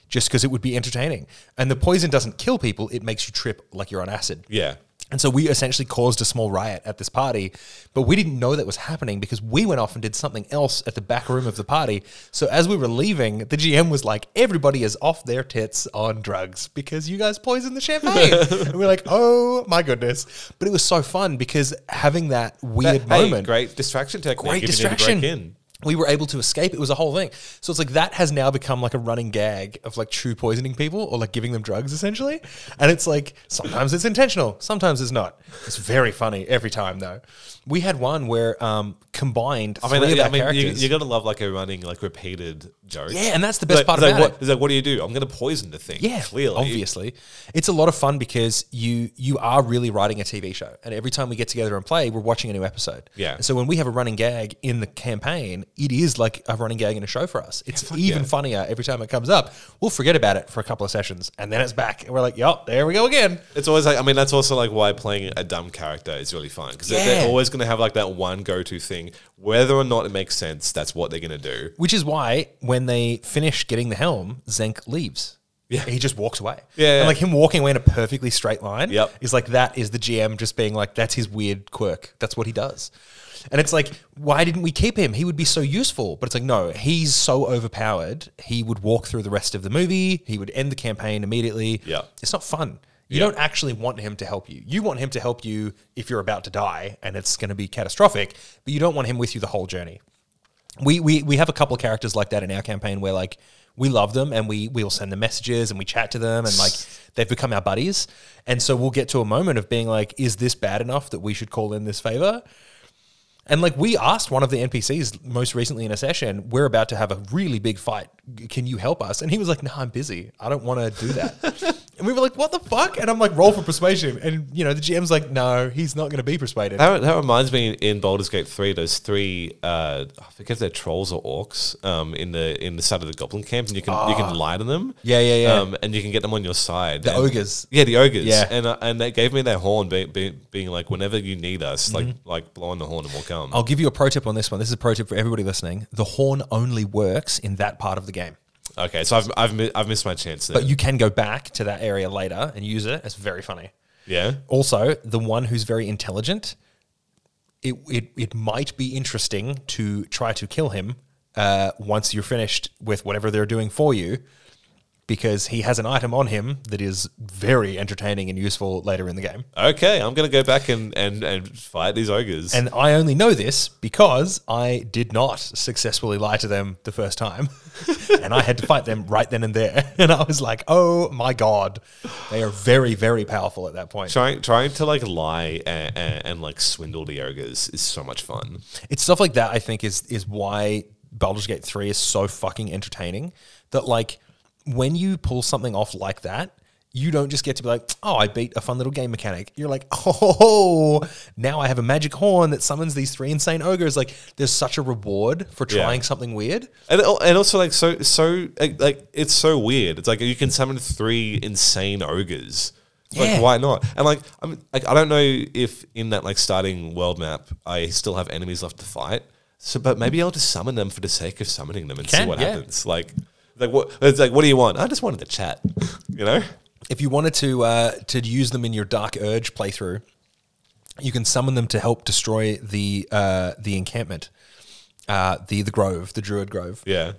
[0.09, 1.27] just because it would be entertaining.
[1.57, 4.43] And the poison doesn't kill people, it makes you trip like you're on acid.
[4.49, 4.75] Yeah,
[5.11, 7.51] And so we essentially caused a small riot at this party,
[7.95, 10.83] but we didn't know that was happening because we went off and did something else
[10.85, 12.03] at the back room of the party.
[12.31, 16.21] So as we were leaving, the GM was like, "Everybody is off their tits on
[16.21, 18.33] drugs because you guys poisoned the champagne."
[18.67, 20.25] and we're like, "Oh my goodness!"
[20.59, 24.47] But it was so fun because having that weird Hey, moment, great distraction technique.
[24.47, 25.55] great if you need to distraction.
[25.85, 26.73] We were able to escape.
[26.73, 27.29] It was a whole thing.
[27.61, 30.75] So it's like that has now become like a running gag of like Chu poisoning
[30.75, 32.41] people or like giving them drugs essentially.
[32.79, 35.39] And it's like sometimes it's intentional, sometimes it's not.
[35.65, 37.21] It's very funny every time though.
[37.65, 40.83] We had one where um combined I mean, three of I our mean, you, characters.
[40.83, 43.11] you gotta love like a running like repeated joke.
[43.11, 44.37] yeah, and that's the best Like- part it's like, about what, it.
[44.41, 45.01] It's like, what do you do?
[45.03, 45.97] I'm gonna poison the thing.
[46.01, 47.15] Yeah, clearly, obviously,
[47.53, 50.93] it's a lot of fun because you you are really writing a TV show, and
[50.93, 53.09] every time we get together and play, we're watching a new episode.
[53.15, 53.35] Yeah.
[53.35, 56.55] And so when we have a running gag in the campaign, it is like a
[56.55, 57.63] running gag in a show for us.
[57.65, 58.27] It's fuck even yeah.
[58.27, 59.53] funnier every time it comes up.
[59.79, 62.21] We'll forget about it for a couple of sessions, and then it's back, and we're
[62.21, 64.93] like, "Yup, there we go again." It's always like I mean that's also like why
[64.93, 67.03] playing a dumb character is really fun because Yeah.
[67.05, 70.35] they're always going to have like that one go-to thing whether or not it makes
[70.35, 73.95] sense that's what they're going to do Which is why when they finish getting the
[73.95, 75.37] helm, Xenk leaves.
[75.69, 75.85] Yeah.
[75.85, 76.59] He just walks away.
[76.75, 76.99] Yeah.
[76.99, 79.13] And like him walking away in a perfectly straight line Yep.
[79.21, 82.15] is like that is the GM just being like, that's his weird quirk.
[82.17, 82.89] That's what he does.
[83.51, 85.13] And it's like, why didn't we keep him?
[85.13, 86.15] He would be so useful.
[86.17, 88.29] But it's like, no, he's so overpowered.
[88.39, 90.23] He would walk through the rest of the movie.
[90.25, 91.81] He would end the campaign immediately.
[91.85, 92.01] Yeah.
[92.21, 92.79] It's not fun.
[93.07, 93.25] You Yeah.
[93.27, 94.63] don't actually want him to help you.
[94.65, 97.55] You want him to help you if you're about to die and it's going to
[97.55, 98.35] be catastrophic,
[98.65, 100.01] but you don't want him with you the whole journey
[100.81, 103.37] we we we have a couple of characters like that in our campaign where like
[103.79, 106.45] we love them and we we will send them messages and we chat to them
[106.45, 106.73] and like
[107.15, 108.07] they've become our buddies.
[108.45, 111.19] And so we'll get to a moment of being like is this bad enough that
[111.19, 112.43] we should call in this favor?
[113.47, 116.89] And like we asked one of the npcs most recently in a session we're about
[116.89, 118.09] to have a really big fight.
[118.49, 119.21] Can you help us?
[119.21, 120.31] And he was like no i'm busy.
[120.39, 123.19] I don't want to do that and we were like what the fuck and i'm
[123.19, 126.23] like roll for persuasion and you know the gm's like no he's not going to
[126.23, 130.51] be persuaded that, that reminds me in Baldur's Gate 3 there's three uh, I forget
[130.51, 133.67] if they're trolls or orcs um, in the in the side of the goblin camp
[133.67, 134.99] and you can you can lie to them Ah.
[135.03, 135.53] Yeah, yeah, yeah.
[135.59, 138.25] um, and you can get them on your side the And- ogres yeah the ogres
[138.25, 138.47] Yeah.
[138.49, 141.61] and uh, and they gave me their horn be, be, being like whenever you need
[141.63, 142.29] us like Mm-hmm.
[142.29, 144.35] like blow on the horn and we'll come I'll give you a pro tip on
[144.35, 144.59] this one.
[144.59, 145.85] This is a pro tip for everybody listening.
[145.91, 148.37] The horn only works in that part of the game.
[148.77, 150.55] Okay so I've, I've, mi- I've missed my chance there.
[150.55, 153.03] But you can go back to that area later and use it.
[153.03, 153.69] It's very funny.
[154.05, 156.55] yeah Also, the one who's very intelligent,
[157.61, 160.95] it, it, it might be interesting to try to kill him
[161.35, 164.19] uh, once you're finished with whatever they're doing for you,
[165.09, 169.15] because he has an item on him that is very entertaining and useful later in
[169.15, 169.43] the game.
[169.57, 172.53] Okay, I'm gonna go back and, and, and fight these ogres.
[172.53, 177.17] And I only know this because I did not successfully lie to them the first
[177.17, 177.49] time.
[178.21, 179.93] and I had to fight them right then and there.
[179.99, 181.81] And I was like, oh my God.
[182.29, 184.11] They are very, very powerful at that point.
[184.11, 188.21] trying trying to like lie and, and, and like swindle the ogres is so much
[188.21, 188.59] fun.
[188.89, 192.71] It's stuff like that, I think, is is why Baldur's Gate 3 is so fucking
[192.71, 193.33] entertaining.
[193.71, 194.19] That like
[194.75, 196.55] when you pull something off like that,
[196.91, 199.51] you don't just get to be like, oh, I beat a fun little game mechanic.
[199.55, 201.01] You're like, oh,
[201.37, 203.95] now I have a magic horn that summons these three insane ogres.
[203.95, 205.83] Like, there's such a reward for Yeah.
[205.83, 206.67] trying something weird.
[206.89, 209.99] And and also like so so like, it's so weird.
[209.99, 212.73] It's like you can summon three insane ogres.
[213.11, 213.23] Yeah.
[213.23, 213.85] Like why not?
[213.95, 217.87] And like I'm like I don't know if in that like starting world map I
[217.87, 219.21] still have enemies left to fight.
[219.59, 222.25] So but maybe I'll just summon them for the sake of summoning them and see
[222.25, 222.53] what yeah.
[222.53, 222.85] happens.
[222.85, 223.13] Like
[223.59, 224.77] like what it's like what do you want?
[224.77, 225.59] I just wanted to chat.
[226.09, 226.41] You know?
[226.89, 230.01] If you wanted to uh, to use them in your Dark Urge playthrough,
[230.99, 234.29] you can summon them to help destroy the uh, the encampment,
[235.07, 236.81] uh, the the grove, the Druid Grove.
[236.85, 237.13] Yeah.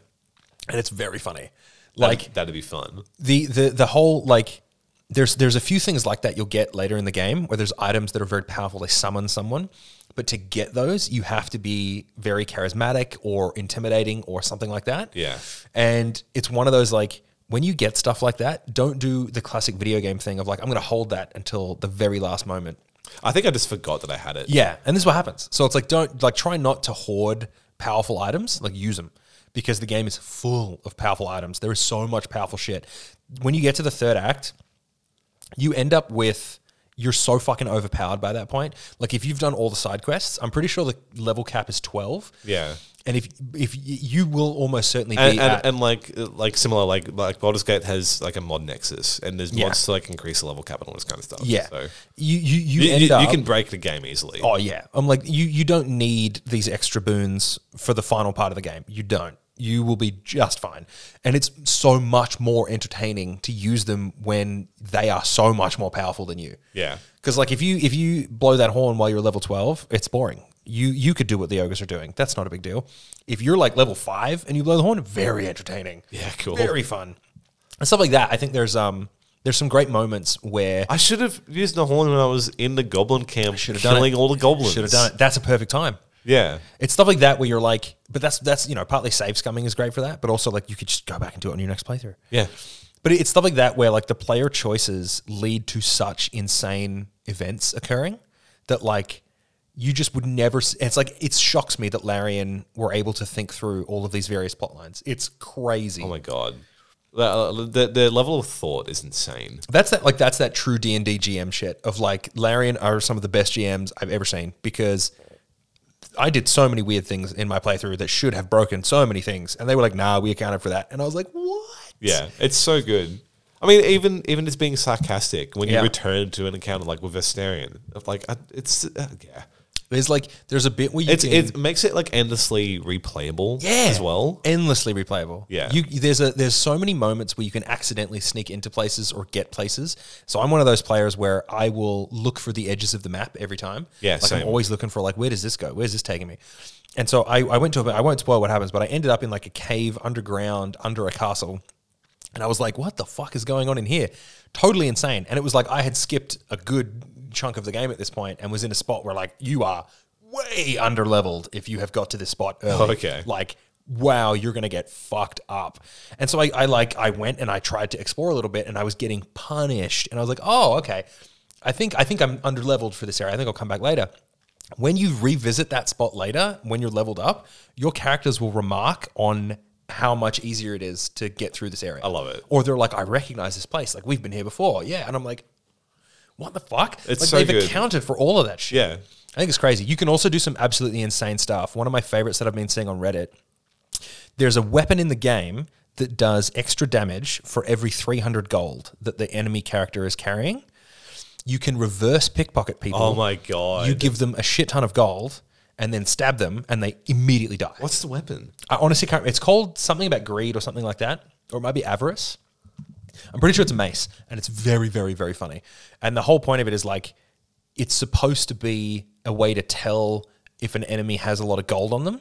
[0.68, 1.50] and it's very funny.
[1.96, 3.02] Like Like that'd be fun.
[3.18, 4.62] the the the whole like
[5.08, 7.72] there's there's a few things like that you'll get later in the game where there's
[7.78, 8.80] items that are very powerful.
[8.80, 9.68] They summon someone,
[10.20, 14.84] but to get those, you have to be very charismatic or intimidating or something like
[14.84, 15.16] that.
[15.16, 15.38] Yeah.
[15.74, 19.40] And it's one of those like when you get stuff like that, don't do the
[19.40, 22.46] classic video game thing of like I'm going to hold that until the very last
[22.46, 22.76] moment.
[23.24, 24.50] I think I just forgot that I had it.
[24.50, 25.48] Yeah, and this is what happens.
[25.52, 27.48] So it's like don't like try not to hoard
[27.78, 29.12] powerful items, like use them
[29.54, 31.60] because the game is full of powerful items.
[31.60, 32.86] There is so much powerful shit.
[33.40, 34.52] When you get to the third act,
[35.56, 36.59] you end up with
[37.00, 38.74] you're so fucking overpowered by that point.
[38.98, 41.80] Like if you've done all the side quests, I'm pretty sure the level cap is
[41.80, 42.30] 12.
[42.44, 42.74] Yeah.
[43.06, 46.54] And if if y- you will almost certainly be And, and, at, and like like
[46.58, 49.64] similar like like Baldur's Gate has like a mod nexus and there's Yeah.
[49.68, 51.40] mods to like increase the level cap and all this kind of stuff.
[51.42, 51.86] yeah, So
[52.16, 54.40] you you you, you, end you, up you can break the game easily.
[54.42, 55.46] Oh yeah, I'm like you.
[55.46, 58.84] You don't need these extra boons for the final part of the game.
[58.86, 59.36] You don't.
[59.60, 60.86] You will be just fine,
[61.24, 65.90] and it's so much more entertaining to use them when they are so much more
[65.90, 66.56] powerful than you.
[66.72, 66.98] Yeah.
[67.16, 70.42] Because like if you if you blow that horn while you're level twelve, it's boring.
[70.64, 72.14] You you could do what the ogres are doing.
[72.16, 72.86] That's not a big deal.
[73.26, 76.02] If you're like level five and you blow the horn, very entertaining.
[76.10, 76.56] Yeah, cool.
[76.56, 77.16] Very fun.
[77.78, 78.32] And stuff like that.
[78.32, 79.08] I think there's um
[79.42, 82.74] there's some great moments where I should have used the horn when I was in
[82.74, 84.16] the goblin camp should have done killing it.
[84.16, 84.72] all the goblins.
[84.72, 85.18] Should have done it.
[85.18, 85.96] That's a perfect time.
[86.24, 86.58] Yeah.
[86.78, 89.64] It's stuff like that where you're like, but that's that's you know partly save scumming
[89.64, 91.52] is great for that, but also like you could just go back and do it
[91.52, 92.14] on your next playthrough.
[92.30, 92.46] Yeah.
[93.02, 97.72] But it's stuff like that where like the player choices lead to such insane events
[97.72, 98.18] occurring
[98.66, 99.22] that like
[99.74, 100.58] you just would never.
[100.58, 104.12] s- It's like it shocks me that Larian were able to think through all of
[104.12, 105.02] these various plot lines.
[105.06, 106.02] It's crazy.
[106.02, 106.56] Oh my god.
[107.12, 109.60] The, uh, the, the level of thought is insane.
[109.70, 113.00] That's that like that's that true D and D GM shit of like Larian are
[113.00, 115.10] some of the best GMs I've ever seen because
[116.18, 119.20] I did so many weird things in my playthrough that should have broken so many
[119.20, 121.92] things, and they were like, "Nah, we accounted for that," and I was like, "What?"
[122.00, 123.20] Yeah, it's so good.
[123.62, 125.78] I mean, even even just being sarcastic when Yeah.
[125.78, 129.42] you return to an encounter like with Vestarian, of like I- it's uh, yeah,
[129.90, 133.60] There's like there's a bit where you it's can, it makes it like endlessly replayable.
[133.60, 134.40] yeah as well.
[134.44, 135.46] endlessly replayable.
[135.48, 135.68] Yeah.
[135.72, 139.24] you there's a there's so many moments where you can accidentally sneak into places or
[139.32, 139.96] get places.
[140.26, 143.08] So I'm one of those players where I will look for the edges of the
[143.08, 143.88] map every time.
[144.00, 144.42] Yeah, like same.
[144.42, 145.74] I'm always looking for like where does this go?
[145.74, 146.38] Where's this taking me?
[146.96, 149.10] And so I, I went to a, I won't spoil what happens, but I ended
[149.10, 151.60] up in like a cave underground under a castle.
[152.34, 154.08] And I was like, what the fuck is going on in here?
[154.52, 155.26] Totally insane.
[155.28, 158.10] And it was like I had skipped a good chunk of the game at this
[158.10, 159.86] point and was in a spot where like you are
[160.22, 162.94] way under leveled if you have got to this spot early.
[162.94, 163.22] Okay.
[163.26, 165.82] Like, wow, you're gonna get fucked up.
[166.18, 168.66] And so I, I like I went and I tried to explore a little bit
[168.66, 170.08] and I was getting punished.
[170.10, 171.04] And I was like, oh, okay.
[171.62, 173.34] I think I think I'm under leveled for this area.
[173.34, 174.08] I think I'll come back later.
[174.76, 179.58] When you revisit that spot later, when you're leveled up, your characters will remark on
[179.88, 182.02] how much easier it is to get through this area.
[182.04, 182.44] I love it.
[182.48, 183.94] Or they're like, I recognize this place.
[183.94, 184.84] Like we've been here before.
[184.84, 185.04] Yeah.
[185.06, 185.44] And I'm like,
[186.40, 186.98] what the fuck?
[187.06, 187.64] It's like so they've good.
[187.64, 188.76] accounted for all of that shit.
[188.76, 188.96] Yeah,
[189.34, 189.84] I think it's crazy.
[189.84, 191.76] You can also do some absolutely insane stuff.
[191.76, 193.28] One of my favorites that I've been seeing on Reddit.
[194.38, 199.18] There's a weapon in the game that does extra damage for every 300 gold that
[199.18, 200.62] the enemy character is carrying.
[201.44, 203.02] You can reverse pickpocket people.
[203.02, 203.86] Oh my god!
[203.86, 205.42] You give them a shit ton of gold
[205.78, 207.74] and then stab them, and they immediately die.
[207.80, 208.52] What's the weapon?
[208.68, 209.26] I honestly can't.
[209.26, 212.38] It's called something about greed or something like that, or it might be avarice.
[213.32, 215.62] I'm pretty sure it's a mace, and it's very, very, very funny.
[216.02, 217.14] And the whole point of it is like,
[217.76, 220.26] it's supposed to be a way to tell
[220.60, 222.20] if an enemy has a lot of gold on them.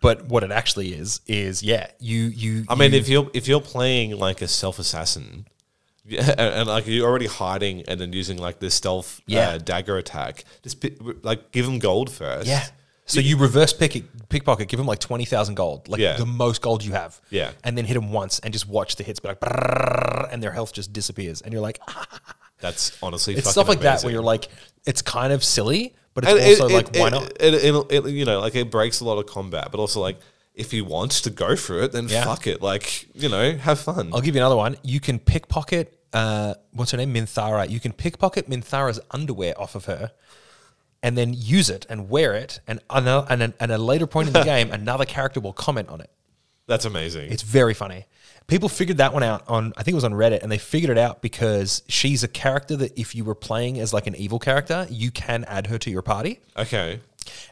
[0.00, 2.64] But what it actually is is yeah, you you.
[2.68, 5.46] I mean, you- if you're if you're playing like a self assassin,
[6.04, 9.48] yeah, and, and, like you're already hiding and then using like this stealth Yeah.
[9.50, 10.84] uh, dagger attack, just
[11.24, 12.46] like give them gold first.
[12.46, 12.66] yeah.
[13.08, 16.16] So you reverse pick pickpocket, give them like twenty thousand gold, like Yeah.
[16.16, 17.20] the most gold you have.
[17.30, 17.52] Yeah.
[17.64, 20.50] and then hit them once and just watch the hits be like, "Brrrr," and their
[20.52, 21.78] health just disappears, and you're like,
[22.60, 24.06] that's honestly it's fucking stuff like that amazing.
[24.08, 24.48] where you're like,
[24.86, 27.32] it's kind of silly, but it's And also it- like, why not?
[27.40, 30.18] It, it, it- you know, like it breaks a lot of combat, but also like
[30.54, 32.24] if you want to go for it, then Yeah.
[32.24, 32.62] fuck it.
[32.62, 34.10] Like you know, have fun.
[34.12, 34.76] I'll give you another one.
[34.82, 37.12] You can pickpocket, uh, what's her name?
[37.14, 37.68] Minthara.
[37.68, 40.10] You can pickpocket Minthara's underwear off of her
[41.02, 42.60] and then use it and wear it.
[42.66, 46.00] And, and, and at a later point in the game, another character will comment on
[46.00, 46.10] it.
[46.66, 47.30] That's amazing.
[47.30, 48.06] It's very funny.
[48.48, 50.90] People figured that one out on, I think it was on Reddit, and they figured
[50.90, 54.38] it out because she's a character that if you were playing as like an evil
[54.38, 56.40] character, you can add her to your party.
[56.56, 57.00] okay.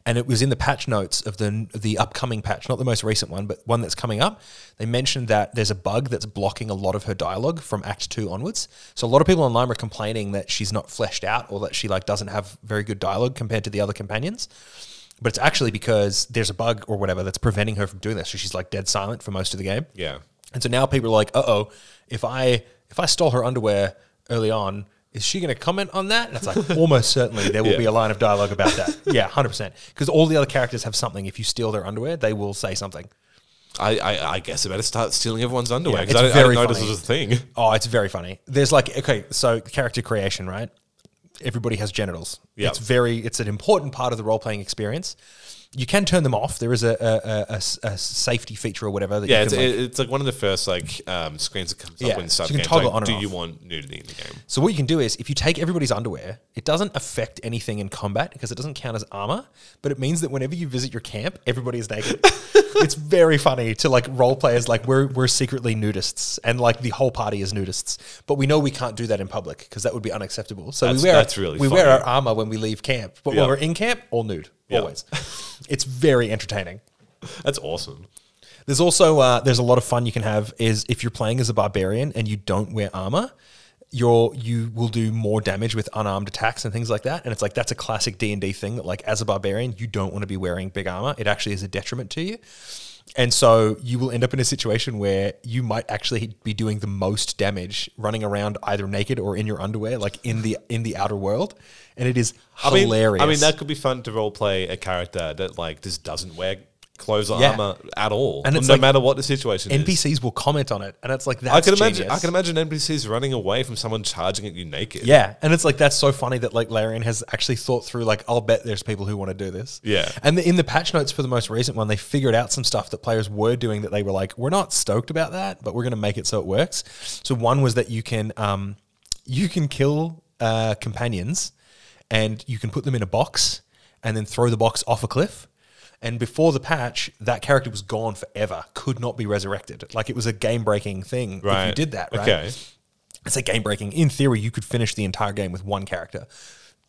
[0.06, 3.04] And it was in the patch notes of the the upcoming patch, not the most
[3.04, 4.40] recent one, but one that's coming up.
[4.78, 8.10] They mentioned that there's a bug that's blocking a lot of her dialogue from Act
[8.10, 8.68] Two onwards.
[8.94, 11.74] So a lot of people online were complaining that she's not fleshed out or that
[11.74, 14.48] she like doesn't have very good dialogue compared to the other companions.
[15.22, 18.30] but it's actually because there's a bug or whatever that's preventing her from doing this.
[18.30, 19.86] So she's like dead silent for most of the game.
[19.94, 20.18] Yeah.
[20.52, 21.70] And so now people are like, uh oh,
[22.08, 23.96] if I if I stole her underwear
[24.30, 26.28] early on, is she going to comment on that?
[26.28, 27.78] And it's like almost certainly there will Yeah.
[27.78, 28.98] be a line of dialogue about that.
[29.06, 29.74] Yeah, hundred percent.
[29.88, 31.26] Because all the other characters have something.
[31.26, 33.06] If you steal their underwear, they will say something.
[33.78, 36.54] I, I, I guess I better start stealing everyone's underwear because it's I, I didn't
[36.54, 37.38] know this was a thing.
[37.56, 38.40] Oh, it's very funny.
[38.46, 40.68] There's like okay, so character creation, right?
[41.42, 42.38] Everybody has genitals.
[42.56, 42.70] Yep.
[42.70, 45.16] It's very it's an important part of the role playing experience.
[45.76, 46.58] You can turn them off.
[46.60, 47.46] There is a
[47.82, 50.32] a safety feature or whatever that Yeah, you it's, like, it's like one of the
[50.32, 52.70] first like um, screens that comes Yeah, up when you start so you the can
[52.70, 52.78] game.
[52.78, 53.22] toggle Like, on and do off.
[53.22, 54.40] you want nudity in the game?
[54.46, 57.80] So what you can do is if you take everybody's underwear, it doesn't affect anything
[57.80, 59.46] in combat because it doesn't count as armor,
[59.82, 62.20] but it means that whenever you visit your camp, everybody is naked.
[62.76, 66.90] it's very funny to like role players like we're we're secretly nudists and like the
[66.90, 69.92] whole party is nudists, but we know we can't do that in public because that
[69.94, 70.70] would be unacceptable.
[70.72, 73.34] So That's- we wear that's really we wear our armor when we leave camp, but
[73.34, 73.40] Yeah.
[73.42, 75.04] when we're in camp, all nude always.
[75.68, 76.80] it's very entertaining.
[77.42, 78.06] That's awesome.
[78.66, 81.40] There's also uh, there's a lot of fun you can have is if you're playing
[81.40, 83.30] as a barbarian and you don't wear armor,
[83.90, 87.24] you're you will do more damage with unarmed attacks and things like that.
[87.24, 89.74] And it's like that's a classic D and D thing that like as a barbarian
[89.76, 91.14] you don't want to be wearing big armor.
[91.18, 92.38] It actually is a detriment to you.
[93.16, 96.80] And so you will end up in a situation where you might actually be doing
[96.80, 100.82] the most damage running around either naked or in your underwear, like in the in
[100.82, 101.54] the outer world.
[101.96, 103.22] And it is I mean, hilarious.
[103.22, 106.34] I mean, that could be fun to role play a character that like just doesn't
[106.34, 106.56] wear
[107.08, 107.50] or Yeah.
[107.50, 109.82] armor at all, And it's no like matter what the situation is.
[109.82, 112.04] NPCs will comment on it, and it's like that's I can imagine.
[112.04, 112.12] genius.
[112.16, 115.02] I can imagine NPCs running away from someone charging at you naked.
[115.02, 118.22] Yeah, and it's like that's so funny that like Larian has actually thought through like
[118.28, 119.80] I'll bet there's people who want to do this.
[119.82, 120.10] Yeah.
[120.22, 122.64] and the, in the patch notes for the most recent one, they figured out some
[122.64, 125.74] stuff that players were doing that they were like, we're not stoked about that, but
[125.74, 126.84] we're going to make it so it works.
[127.24, 128.76] So one was that you can um,
[129.26, 131.52] you can kill uh, companions,
[132.10, 133.62] and you can put them in a box,
[134.02, 135.48] and then throw the box off a cliff.
[136.04, 139.92] And before the patch, that character was gone forever, could not be resurrected.
[139.94, 141.66] Like it was a game breaking thing if Right.
[141.68, 142.10] you did that.
[142.12, 142.20] Right?
[142.20, 142.50] Okay.
[143.26, 143.92] It's a game breaking.
[143.92, 146.26] In theory, you could finish the entire game with one character.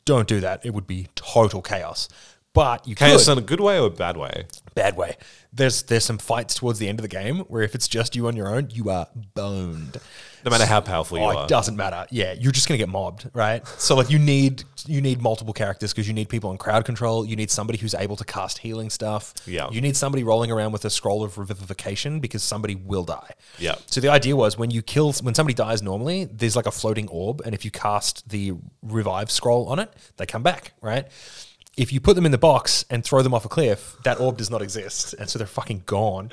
[0.04, 0.66] Don't do that.
[0.66, 2.10] It would be total chaos.
[2.54, 3.34] But you can Chaos could.
[3.34, 4.46] in a good way or a bad way?
[4.76, 5.18] Bad way.
[5.52, 8.28] There's there's some fights towards the end of the game where if it's just you
[8.28, 9.98] on your own, you are boned.
[10.46, 11.44] No matter how powerful you Oh, are.
[11.44, 12.06] it doesn't matter.
[12.12, 13.66] Yeah, you're just gonna get mobbed, right?
[13.78, 17.26] So like you need you need multiple characters because you need people on crowd control.
[17.26, 19.34] You need somebody who's able to cast healing stuff.
[19.46, 19.70] Yeah.
[19.72, 23.32] You need somebody rolling around with a scroll of revivification because somebody will die.
[23.58, 23.76] Yeah.
[23.88, 27.08] So the idea was when you kill when somebody dies normally, there's like a floating
[27.10, 31.08] orb, and if you cast the revive scroll on it, they come back, right?
[31.78, 34.38] If you put them in the box and throw them off a cliff, that orb
[34.38, 36.32] does not exist, and so they're fucking gone.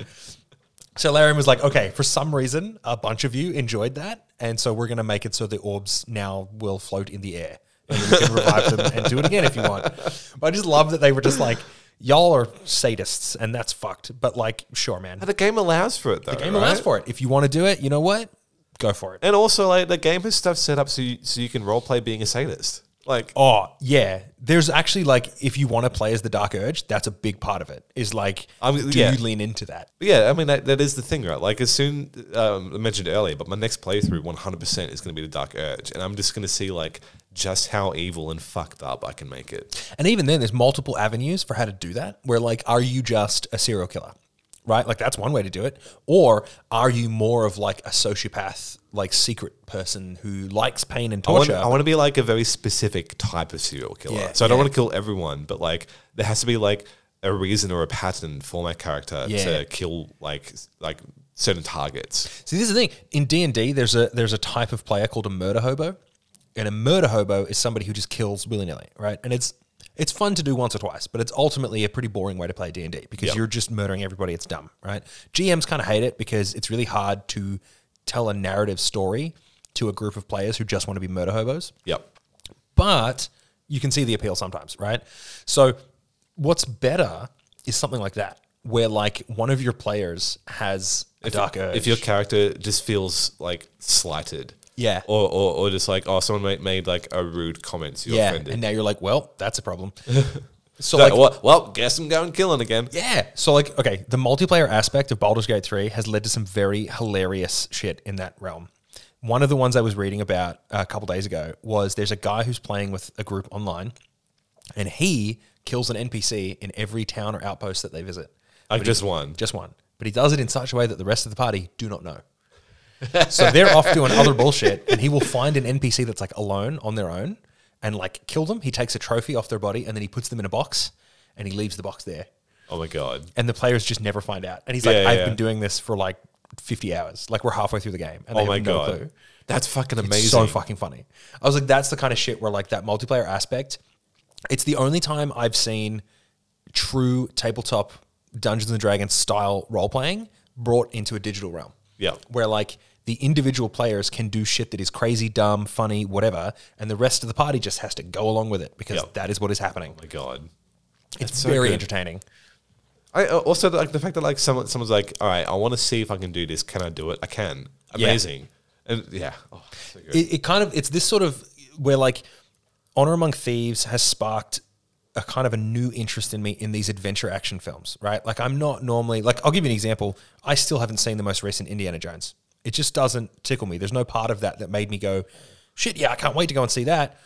[0.95, 4.59] So Larian was like, okay, for some reason, a bunch of you enjoyed that, and
[4.59, 7.57] so we're going to make it so the orbs now will float in the air,
[7.93, 9.83] and you can revive them and do it again if you want.
[10.39, 11.59] But I just love that they were just like,
[11.99, 14.19] y'all are sadists, and that's fucked.
[14.19, 16.31] But like, sure, man, But the game allows for it though.
[16.31, 16.59] the game right?
[16.59, 17.05] allows for it.
[17.07, 18.29] If you want to do it, you know what?
[18.79, 19.19] Go for it.
[19.23, 21.81] And also, like the game has stuff set up so you, so you can role
[21.81, 22.81] play being a sadist.
[23.05, 26.87] Like, Oh yeah, there's actually like if you want to play as the Dark Urge,
[26.87, 27.85] that's a big part of it.
[27.95, 29.11] Is like, I mean, do yeah.
[29.11, 29.89] you lean into that?
[29.99, 31.39] yeah, I mean that, that is the thing, right?
[31.39, 35.01] Like as soon um, I mentioned earlier, but my next playthrough, one hundred percent is
[35.01, 37.01] going to be the Dark Urge, and I'm just going to see like
[37.33, 39.93] just how evil and fucked up I can make it.
[39.97, 42.19] And even then, there's multiple avenues for how to do that.
[42.23, 44.13] Where like, are you just a serial killer,
[44.65, 44.87] right?
[44.87, 45.77] Like that's one way to do it.
[46.05, 51.25] Or are you more of like a sociopath, like secret person who likes pain and
[51.27, 51.61] I want, torture?
[51.61, 54.19] I want to be like a very specific type of serial killer.
[54.19, 54.63] Yeah, so I don't yeah.
[54.63, 56.85] want to kill everyone, but like there has to be like
[57.23, 59.45] a reason or a pattern for my character Yeah.
[59.45, 60.99] to kill like like
[61.35, 62.29] certain targets.
[62.45, 62.89] See, this is the thing.
[63.11, 65.95] In D and D, there's a there's a type of player called a murder hobo,
[66.55, 69.19] and a murder hobo is somebody who just kills willy nilly, right?
[69.23, 69.53] And it's
[69.95, 72.53] it's fun to do once or twice, but it's ultimately a pretty boring way to
[72.53, 73.35] play D and D because Yep.
[73.35, 74.33] you're just murdering everybody.
[74.33, 75.03] It's dumb, right?
[75.33, 77.59] GMs kind of hate it because it's really hard to
[78.05, 79.33] tell a narrative story
[79.75, 82.07] to a group of players who just want to be murder hobos Yep.
[82.75, 83.29] but
[83.67, 85.01] you can see the appeal sometimes, right?
[85.45, 85.73] So
[86.35, 87.29] what's better
[87.65, 91.75] is something like that, where like one of your players has a dark urge.
[91.77, 94.53] If your character just feels like slighted.
[94.75, 95.01] Yeah.
[95.07, 98.17] Or, or, or just like, oh, someone made, made like a rude comment to your
[98.17, 98.53] yeah, offended.
[98.53, 99.93] and now you're like, well, that's a problem.
[100.07, 100.23] so
[100.79, 102.89] So, like, well, well, guess I'm going killing again.
[102.91, 103.27] yeah.
[103.35, 106.87] So like, okay, the multiplayer aspect of Baldur's Gate 3 has led to some very
[106.87, 108.69] hilarious shit in that realm.
[109.21, 112.17] One of the ones I was reading about a couple days ago was there's a
[112.17, 113.93] guy who's playing with a group online,
[114.75, 118.33] and he kills an NPC in every town or outpost that they visit.
[118.69, 119.33] Like just one.
[119.35, 119.73] Just one.
[119.97, 121.87] But he does it in such a way that the rest of the party do
[121.87, 122.19] not know.
[123.29, 126.79] So they're off doing other bullshit, and he will find an NPC that's like alone
[126.81, 127.37] on their own
[127.81, 128.61] and like kill them.
[128.61, 130.91] He takes a trophy off their body and then he puts them in a box
[131.37, 132.27] and he leaves the box there,
[132.69, 133.23] Oh my god.
[133.35, 134.61] and the players just never find out.
[134.67, 135.25] And he's like, Yeah, "I've yeah.
[135.25, 136.17] been doing this for like
[136.61, 137.29] 50 hours.
[137.29, 138.85] Like we're halfway through the game, and they Oh my have no god.
[138.89, 139.09] clue."
[139.47, 140.29] That's fucking It's amazing.
[140.29, 141.05] so fucking funny.
[141.41, 143.79] I was like, that's the kind of shit where like that multiplayer aspect.
[144.49, 146.01] It's the only time I've seen
[146.71, 147.91] true tabletop
[148.39, 151.73] Dungeons and Dragons style role playing brought into a digital realm.
[151.97, 152.15] Yeah.
[152.29, 156.89] Where like the individual players can do shit that is crazy, dumb, funny, whatever, and
[156.89, 159.09] the rest of the party just has to go along with it because Yeah.
[159.13, 159.93] that is what is happening.
[159.97, 160.49] oh my god.
[161.19, 161.75] It's so very good.
[161.75, 162.21] entertaining.
[163.13, 165.73] I uh, also like the fact that like someone someone's like, all right, I want
[165.73, 166.63] to see if I can do this.
[166.63, 167.19] Can I do it?
[167.21, 167.67] I can.
[167.95, 168.07] Yeah.
[168.07, 168.47] Amazing.
[168.85, 170.15] And yeah, oh, so good.
[170.15, 171.47] it, it kind of it's this sort of
[171.77, 172.23] where like
[172.95, 174.61] honor among thieves has sparked
[175.15, 178.39] a kind of a new interest in me in these adventure action films right like
[178.39, 181.43] i'm not normally like i'll give you an example i still haven't seen the most
[181.43, 184.89] recent indiana jones it just doesn't tickle me there's no part of that that made
[184.89, 185.23] me go
[185.75, 187.17] shit yeah i can't wait to go and see that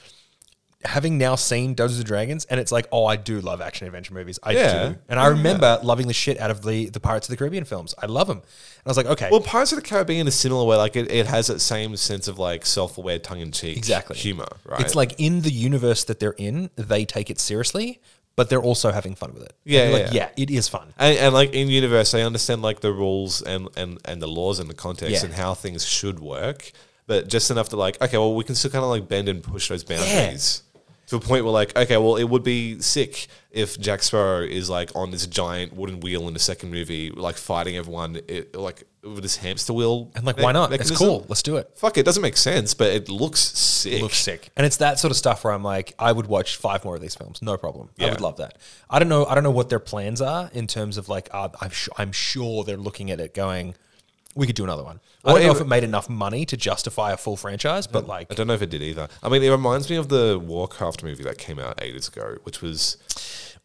[0.85, 4.14] having now seen Dungeons and Dragons, and it's like, oh, I do love action adventure
[4.14, 4.38] movies.
[4.43, 4.89] I Yeah.
[4.89, 7.65] do, and I remember loving the shit out of the the Pirates of the Caribbean
[7.65, 7.95] films.
[7.97, 8.45] I love them, and
[8.85, 11.26] I was like, okay, well, Pirates of the Caribbean is similar, where like it, it
[11.26, 14.15] has that same sense of like self-aware, tongue-in-cheek, Exactly.
[14.18, 14.80] humor, right?
[14.80, 17.99] It's like in the universe that they're in, they take it seriously,
[18.38, 19.53] but they're also having fun with it.
[19.65, 20.30] Yeah, yeah, like, yeah.
[20.38, 20.93] yeah, it is fun.
[20.97, 24.59] And, and like in universe, they understand like the rules and, and, and the laws
[24.59, 25.26] and the context Yeah.
[25.26, 26.72] and how things should work,
[27.07, 29.43] but just enough to like, okay, well, we can still kind of like bend and
[29.43, 30.61] push those boundaries
[31.07, 34.69] to a point where like, okay, well, it would be sick if Jack Sparrow is
[34.69, 38.84] like on this giant wooden wheel in the second movie, like fighting everyone, it, like
[39.14, 40.12] with this hamster wheel.
[40.16, 40.72] And like, why not?
[40.74, 40.98] It's mechanism.
[40.98, 41.26] cool.
[41.28, 41.72] Let's do it.
[41.76, 43.94] Fuck, it doesn't make sense, but it looks sick.
[43.94, 46.56] It looks sick, and it's that sort of stuff where I'm like, I would watch
[46.58, 47.90] five more of these films, no problem.
[48.00, 48.12] I Yeah.
[48.12, 48.58] would love that.
[48.90, 49.26] I don't know.
[49.26, 51.30] I don't know what their plans are in terms of like.
[51.32, 51.94] Uh, I'm sure.
[51.98, 53.76] I'm sure they're looking at it going.
[54.36, 55.00] We could do another one.
[55.26, 58.28] I don't know if it made enough money to justify a full franchise, but like,
[58.32, 59.08] I don't know if it did either.
[59.24, 62.62] I mean, it reminds me of the Warcraft movie that came out ages ago, which
[62.62, 62.98] was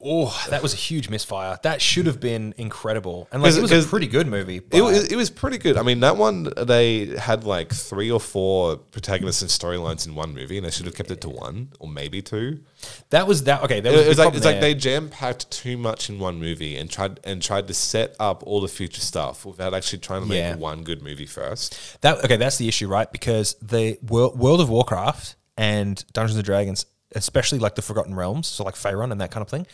[0.05, 1.59] oh, that was a huge misfire.
[1.63, 4.61] That should have been incredible, and like it was a pretty good movie.
[4.71, 5.77] It, was- it was pretty good.
[5.77, 10.35] I mean, that one they had like three or four protagonists and storylines in one
[10.35, 12.61] movie, and they should have kept it to one or maybe two.
[13.11, 13.63] that was that.
[13.63, 16.39] Okay, that was, it was like it's like they jam packed too much in one
[16.41, 20.23] movie and tried and tried to set up all the future stuff without actually trying
[20.23, 20.57] to make Yeah.
[20.57, 22.01] one good movie first.
[22.03, 23.11] That okay, that's the issue, right?
[23.11, 28.65] Because the World of Warcraft and Dungeons and Dragons, especially like the Forgotten Realms, so
[28.65, 29.67] like Faerun and that kind of thing,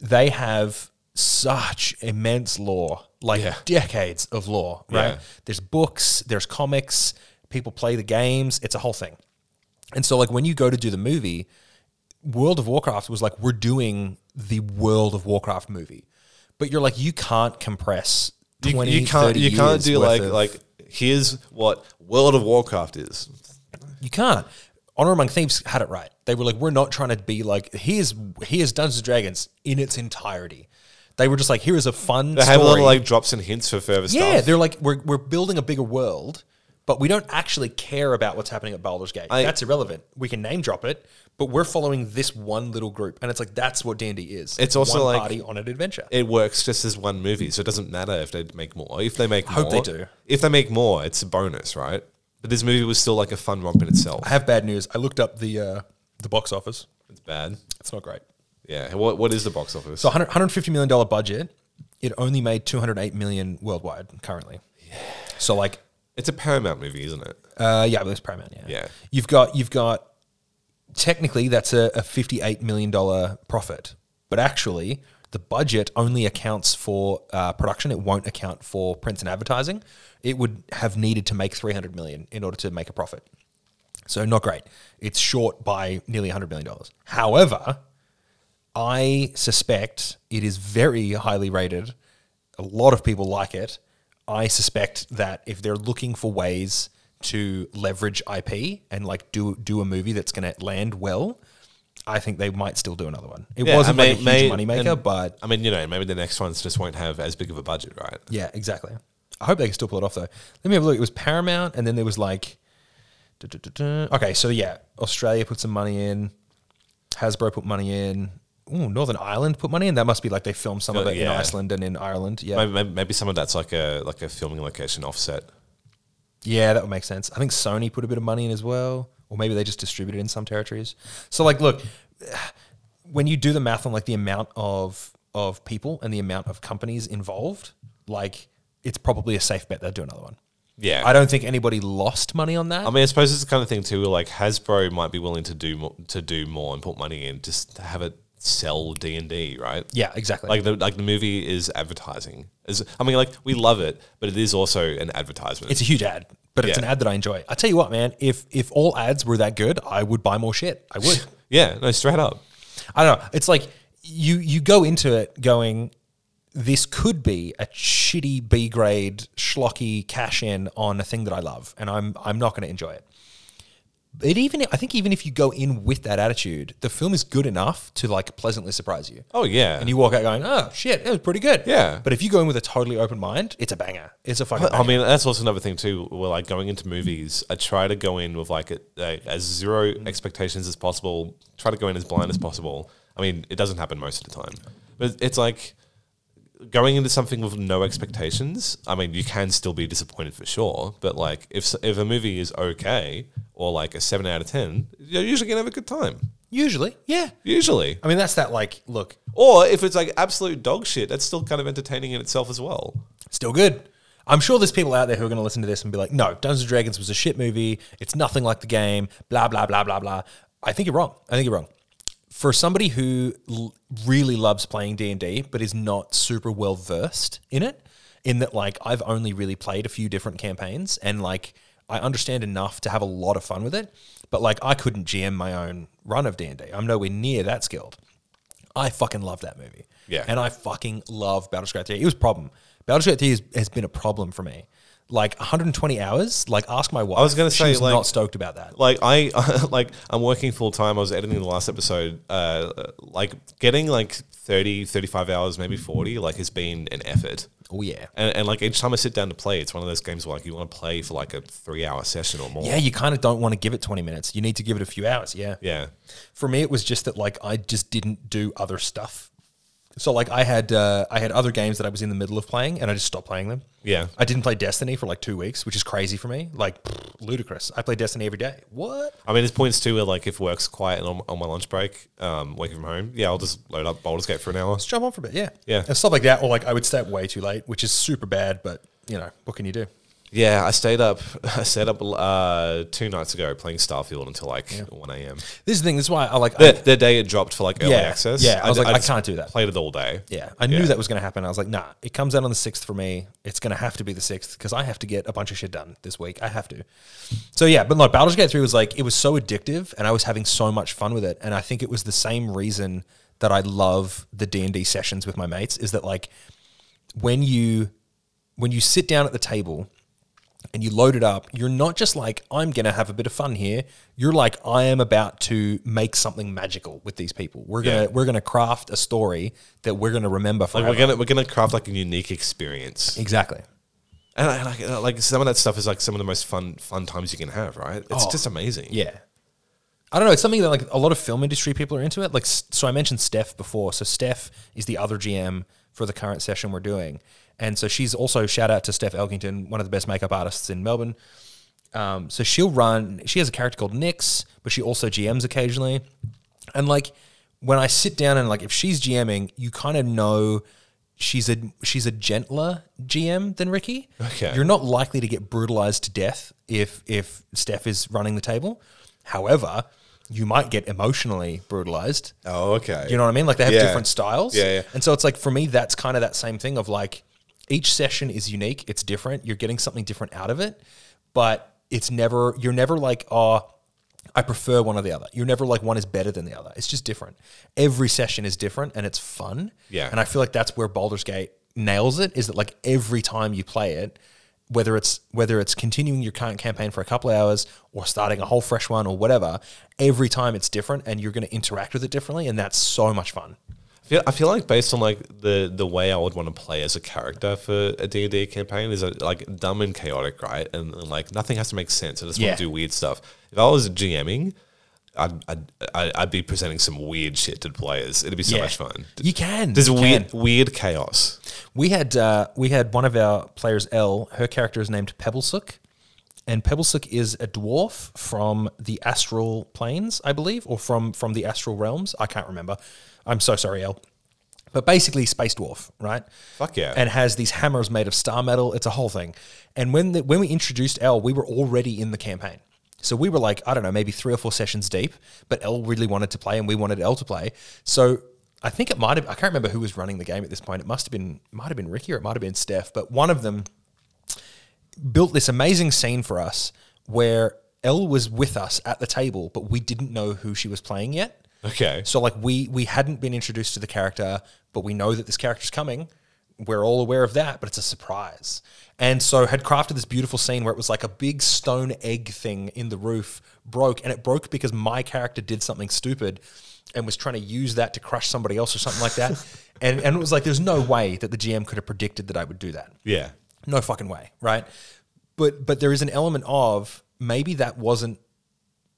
[0.00, 3.54] they have such immense lore, like Yeah.
[3.64, 5.14] decades of lore, right?
[5.14, 5.18] Yeah.
[5.44, 7.14] There's books, there's comics,
[7.48, 9.16] people play the games, it's a whole thing.
[9.94, 11.46] And so like when you go to do the movie,
[12.22, 16.04] World of Warcraft was like we're doing the World of Warcraft movie.
[16.58, 18.32] But you're like you can't compress
[18.64, 20.58] You, 20 you can't you can't do like like
[20.88, 23.28] here's what World of Warcraft is.
[24.00, 24.46] You can't.
[24.96, 26.10] Honor Among Thieves had it right.
[26.24, 29.78] They were like, we're not trying to be like, here's here's Dungeons and Dragons in
[29.78, 30.68] its entirety.
[31.16, 32.58] They were just like, here is a fun They story.
[32.58, 34.20] have little like drops and hints for further stuff.
[34.20, 36.44] yeah, they're like, we're we're building a bigger world,
[36.86, 39.26] but we don't actually care about what's happening at Baldur's Gate.
[39.30, 40.02] I- that's irrelevant.
[40.16, 41.04] We can name drop it,
[41.38, 44.22] but we're following this one little group, and it's like that's what D and D
[44.24, 44.58] is.
[44.58, 46.06] It's also one like- party on an adventure.
[46.10, 49.00] it works just as one movie, so it doesn't matter if they make more.
[49.02, 50.06] If they make hope more, they do.
[50.26, 52.02] If they make more, it's a bonus, right?
[52.44, 54.20] But this movie was still like a fun romp in itself.
[54.22, 54.86] I have bad news.
[54.94, 55.80] I looked up the uh,
[56.22, 56.86] the box office.
[57.08, 57.56] It's bad.
[57.80, 58.20] It's not great.
[58.68, 58.92] Yeah.
[58.94, 60.02] What What is the box office?
[60.02, 61.56] So 100, 150 million dollar budget.
[62.02, 64.60] It only made 208 million worldwide currently.
[64.86, 64.98] Yeah.
[65.38, 65.78] So like,
[66.18, 67.38] it's a Paramount movie, isn't it?
[67.56, 68.52] uh, yeah, it was Paramount.
[68.54, 68.88] Yeah, Yeah.
[69.10, 70.06] You've got you've got
[70.92, 73.94] technically that's a, a 58 million dollar profit,
[74.28, 75.00] but actually
[75.30, 77.90] the budget only accounts for uh, production.
[77.90, 79.82] It won't account for prints and advertising.
[80.24, 83.24] It would have needed to make 300 million in order to make a profit.
[84.06, 84.62] So not great.
[84.98, 86.90] It's short by nearly 100 million dollars.
[87.04, 87.78] However,
[88.74, 91.94] I suspect it is very highly rated.
[92.58, 93.78] A lot of people like it.
[94.26, 96.88] I suspect that if they're looking for ways
[97.22, 101.40] to leverage IP and like do do a movie that's going to land well,
[102.06, 103.46] I think they might still do another one.
[103.56, 106.14] It Yeah, wasn't I like a huge moneymaker, but I mean, you know, maybe the
[106.14, 108.18] next ones just won't have as big of a budget, right?
[108.30, 108.92] yeah, exactly.
[109.44, 110.22] I hope they can still pull it off though.
[110.22, 110.96] Let me have a look.
[110.96, 112.56] It was Paramount, and then there was like,
[113.40, 113.70] duh, duh, duh,
[114.08, 114.16] duh.
[114.16, 116.30] okay, so yeah, Australia put some money in,
[117.12, 118.30] Hasbro put money in.
[118.72, 119.96] Ooh, Northern Ireland put money in.
[119.96, 121.28] That must be like they filmed some of it in.
[121.28, 122.42] Iceland and in Ireland.
[122.42, 125.44] Yeah, Maybe, maybe, maybe some of that's like a like a filming location offset.
[126.44, 127.30] Yeah, that would make sense.
[127.34, 129.80] I think Sony put a bit of money in as well, or maybe they just
[129.80, 130.94] distributed in some territories.
[131.28, 131.82] So, like, look,
[133.10, 136.46] when you do the math on like the amount of of people and the amount
[136.46, 137.72] of companies involved,
[138.06, 138.46] like,
[138.84, 140.36] it's probably a safe bet they'll do another one.
[140.76, 141.02] Yeah.
[141.06, 142.86] I don't think anybody lost money on that.
[142.86, 144.00] I mean, I suppose it's the kind of thing too.
[144.00, 147.26] Where like Hasbro might be willing to do more, to do more and put money
[147.26, 149.84] in, just to have it sell D and D, right?
[149.92, 150.48] Yeah, exactly.
[150.48, 152.46] Like the like the movie is advertising.
[152.66, 155.70] Is I mean, like we love it, but it is also an advertisement.
[155.70, 156.84] it's a huge ad, but it's Yeah.
[156.84, 157.44] an ad that I enjoy.
[157.48, 160.38] I tell you what, man, if if all ads were that good, I would buy
[160.38, 160.84] more shit.
[160.92, 161.24] I would.
[161.48, 162.42] yeah, no, straight up.
[162.96, 163.26] I don't know.
[163.32, 163.68] It's like
[164.02, 165.92] you you go into it going,
[166.54, 171.40] this could be a shitty B grade schlocky cash in on a thing that I
[171.40, 173.04] love, and I'm I'm not going to enjoy it.
[174.16, 177.24] But even I think even if you go in with that attitude, the film is
[177.24, 179.24] good enough to like pleasantly surprise you.
[179.34, 182.00] Oh yeah, And you walk out going, "Oh shit, it was pretty good." Yeah.
[182.02, 184.12] But if you go in with a totally open mind, it's a banger.
[184.22, 184.68] It's a fucking.
[184.68, 184.82] Banger.
[184.82, 186.04] I mean, that's also another thing too.
[186.04, 189.42] Where like going into movies, I try to go in with like a, a, as
[189.42, 191.34] zero expectations as possible.
[191.56, 192.92] Try to go in as blind as possible.
[193.16, 194.54] I mean, it doesn't happen most of the time,
[194.96, 195.74] but it's like
[196.70, 198.78] going into something with no expectations.
[198.86, 200.94] I mean, you can still be disappointed for sure.
[201.00, 204.88] But like, if if a movie is okay or like a seven out of ten,
[204.98, 206.18] you're usually gonna have a good time.
[206.50, 207.30] usually, yeah.
[207.42, 211.24] Usually, I mean, that's that like look, or if it's like absolute dog shit, that's
[211.24, 212.94] still kind of entertaining in itself as well.
[213.30, 213.88] still good.
[214.26, 215.98] I'm sure there's people out there who are going to listen to this and be
[215.98, 217.78] like, no, Dungeons and Dragons was a shit movie.
[218.00, 220.22] It's nothing like the game, blah, blah, blah, blah, blah.
[220.62, 221.14] I think you're wrong.
[221.28, 221.66] I think you're wrong.
[222.34, 227.62] For somebody who l- really loves playing D&D but is not super well versed in
[227.62, 227.80] it,
[228.24, 231.54] in that like I've only really played a few different campaigns and like
[231.88, 233.94] I understand enough to have a lot of fun with it,
[234.32, 236.64] but like I couldn't GM my own run of D&D.
[236.74, 237.96] I'm nowhere near that skilled.
[238.74, 239.84] I fucking love that movie.
[240.08, 240.24] Yeah.
[240.26, 242.00] And I fucking love Gate 3.
[242.00, 242.50] It was a problem.
[242.88, 244.64] Gate 3 has, has been a problem for me.
[245.10, 247.18] Like 120 hours, like ask my wife.
[247.18, 248.78] I was gonna say, was like- not stoked about that.
[248.78, 249.30] like I
[249.70, 250.96] like I'm working full time.
[250.98, 252.20] I was editing the last episode.
[252.28, 257.48] Uh, like getting like 30, 35 hours, maybe 40, like has been an effort.
[257.70, 258.06] Oh yeah.
[258.16, 260.26] And, and like each time I sit down to play, it's one of those games
[260.26, 262.64] where like you want to play for like a three hour session or more.
[262.64, 264.34] Yeah, you kind of don't want to give it 20 minutes.
[264.34, 265.34] You need to give it a few hours.
[265.34, 265.56] Yeah.
[265.60, 265.86] Yeah.
[266.32, 269.30] For me, it was just that like I just didn't do other stuff.
[269.96, 272.36] So like I had uh, I had other games that I was in the middle
[272.36, 273.62] of playing, and I just stopped playing them.
[273.82, 274.06] Yeah.
[274.18, 276.48] I didn't play Destiny for like two weeks, which is crazy for me.
[276.52, 276.76] Like
[277.20, 277.70] ludicrous.
[277.76, 278.60] I play Destiny every day.
[278.70, 279.14] What?
[279.26, 282.08] I mean, there's points too where like if work's quiet on, on my lunch break,
[282.18, 284.72] um, working from home, yeah, I'll just load up Baldur's Gate for an hour.
[284.72, 285.32] Let's jump on for a bit.
[285.34, 285.50] Yeah.
[285.66, 285.84] Yeah.
[285.86, 286.42] And stuff like that.
[286.42, 289.18] Or like I would stay up way too late, which is super bad, but you
[289.18, 289.86] know, what can you do?
[290.34, 291.20] Yeah, I stayed up.
[291.44, 295.36] I stayed up uh, two nights ago playing Starfield until like one a.m.
[295.64, 295.96] This is the thing.
[295.96, 296.56] This is why I like.
[296.58, 298.42] The, the day it dropped for like early Yeah, access.
[298.42, 299.50] yeah, I was like, I just can't do that.
[299.50, 300.22] Played it all day.
[300.28, 301.44] yeah, I knew that was going to happen.
[301.44, 303.28] I was like, nah, it comes out on the 6th for me.
[303.44, 305.52] It's going to have to be the 6th because I have to get a bunch
[305.52, 306.42] of shit done this week.
[306.42, 306.84] I have to.
[307.52, 310.10] So, yeah, but no, Baldur's Gate 3 was like, it was so addictive and I
[310.10, 311.38] was having so much fun with it.
[311.42, 313.04] And I think it was the same reason
[313.38, 316.28] that I love the D&D sessions with my mates is that like
[317.20, 317.90] when you
[318.56, 319.88] when you sit down at the table
[320.72, 323.26] and you load it up, you're not just like, I'm going to have a bit
[323.26, 323.84] of fun here.
[324.16, 327.64] You're like, I am about to make something magical with these people.
[327.66, 328.08] We're going to Yeah.
[328.14, 330.88] we're going to craft a story that we're going to remember Like forever.
[330.88, 333.60] we're gonna we're gonna craft like a unique experience, exactly.
[334.36, 336.74] and I, like like some of that stuff is like some of the most fun
[336.74, 337.76] fun times you can have.
[337.76, 337.98] Right?
[338.10, 338.88] It's Oh, just amazing.
[338.90, 339.18] Yeah.
[340.12, 340.32] I don't know.
[340.32, 342.32] It's something that like a lot of film industry people are into it.
[342.32, 343.92] Like, so I mentioned Steph before.
[343.92, 347.20] So Steph is the other GM for the current session we're doing,
[347.58, 350.70] and so she's also shout out to Steph Elkington, one of the best makeup artists
[350.70, 351.14] in Melbourne.
[351.92, 353.22] Um, so she'll run.
[353.26, 356.00] She has a character called Nix, but she also GMs occasionally.
[356.74, 357.12] And like
[357.60, 360.62] when I sit down and like if she's GMing, you kind of know
[361.14, 364.08] she's a she's a gentler GM than Ricky.
[364.20, 364.52] Okay.
[364.56, 368.82] You're not likely to get brutalized to death if if Steph is running the table.
[369.22, 369.84] However,
[370.28, 372.32] you might get emotionally brutalized.
[372.44, 373.06] Oh, okay.
[373.08, 373.46] You know what I mean?
[373.46, 373.84] Like they have Yeah.
[373.84, 374.56] different styles.
[374.56, 374.82] Yeah, yeah.
[374.94, 377.22] And so it's like for me, that's kind of that same thing of like
[377.68, 378.84] each session is unique.
[378.88, 379.46] It's different.
[379.46, 380.80] You're getting something different out of it,
[381.32, 383.70] but it's never you're never like oh.
[384.34, 385.26] I prefer one or the other.
[385.32, 386.72] You're never like one is better than the other.
[386.76, 387.36] It's just different.
[387.76, 389.70] Every session is different and it's fun.
[389.90, 390.08] Yeah.
[390.10, 393.52] And I feel like that's where Baldur's Gate nails it is that like every time
[393.54, 394.18] you play it,
[394.68, 398.40] whether it's whether it's continuing your current campaign for a couple of hours or starting
[398.40, 399.60] a whole fresh one or whatever,
[399.98, 403.12] every time it's different and you're going to interact with it differently and that's so
[403.12, 403.56] much fun.
[404.04, 406.62] I feel, I feel like based on like the the way I would want to
[406.62, 410.68] play as a character for a D&D campaign is uh, like dumb and chaotic, right?
[410.74, 412.22] And, and, like nothing has to make sense.
[412.22, 412.48] I just Yeah.
[412.50, 413.22] want to do weird stuff.
[413.50, 414.52] If I was GMing,
[415.16, 418.22] I'd, I'd I'd I'd be presenting some weird shit to the players.
[418.24, 418.62] It'd be so Yeah.
[418.64, 419.06] much fun.
[419.22, 419.72] You can.
[419.72, 420.40] There's You weird can.
[420.40, 421.40] weird chaos.
[421.74, 424.28] We had uh, we had one of our players, L.
[424.32, 425.78] Her character is named Pebblesook,
[426.46, 431.46] and Pebblesook is a dwarf from the astral planes, I believe, or from from the
[431.46, 432.14] astral realms.
[432.20, 432.76] I can't remember.
[433.26, 434.00] I'm so sorry, Elle.
[434.72, 436.24] But basically, space dwarf, right?
[436.56, 436.94] Fuck yeah.
[436.96, 438.72] And has these hammers made of star metal.
[438.72, 439.34] It's a whole thing.
[439.76, 442.58] And when the, when we introduced Elle, we were already in the campaign.
[443.00, 445.12] So we were like, I don't know, maybe three or four sessions deep,
[445.48, 447.52] but Elle really wanted to play and we wanted Elle to play.
[447.84, 448.22] So
[448.62, 449.28] I think it might have.
[449.28, 450.80] I can't remember who was running the game at this point.
[450.80, 452.92] It must have been might have been Ricky or it might have been Steph.
[452.92, 453.64] But one of them
[455.12, 456.72] built this amazing scene for us
[457.06, 460.80] where Elle was with us at the table, but we didn't know who she was
[460.80, 461.46] playing yet.
[461.64, 462.02] Okay.
[462.04, 464.42] So like we we hadn't been introduced to the character,
[464.72, 466.08] but we know that this character's coming.
[466.58, 468.62] We're all aware of that, but it's a surprise.
[468.98, 472.28] And so had crafted this beautiful scene where it was like a big stone egg
[472.28, 476.40] thing in the roof broke, and it broke because my character did something stupid
[476.94, 479.44] and was trying to use that to crush somebody else or something like that.
[479.80, 482.36] and and it was like there's no way that the GM could have predicted that
[482.36, 482.92] I would do that.
[483.02, 483.30] Yeah.
[483.66, 484.64] No fucking way, right?
[485.36, 488.20] But but there is an element of maybe that wasn't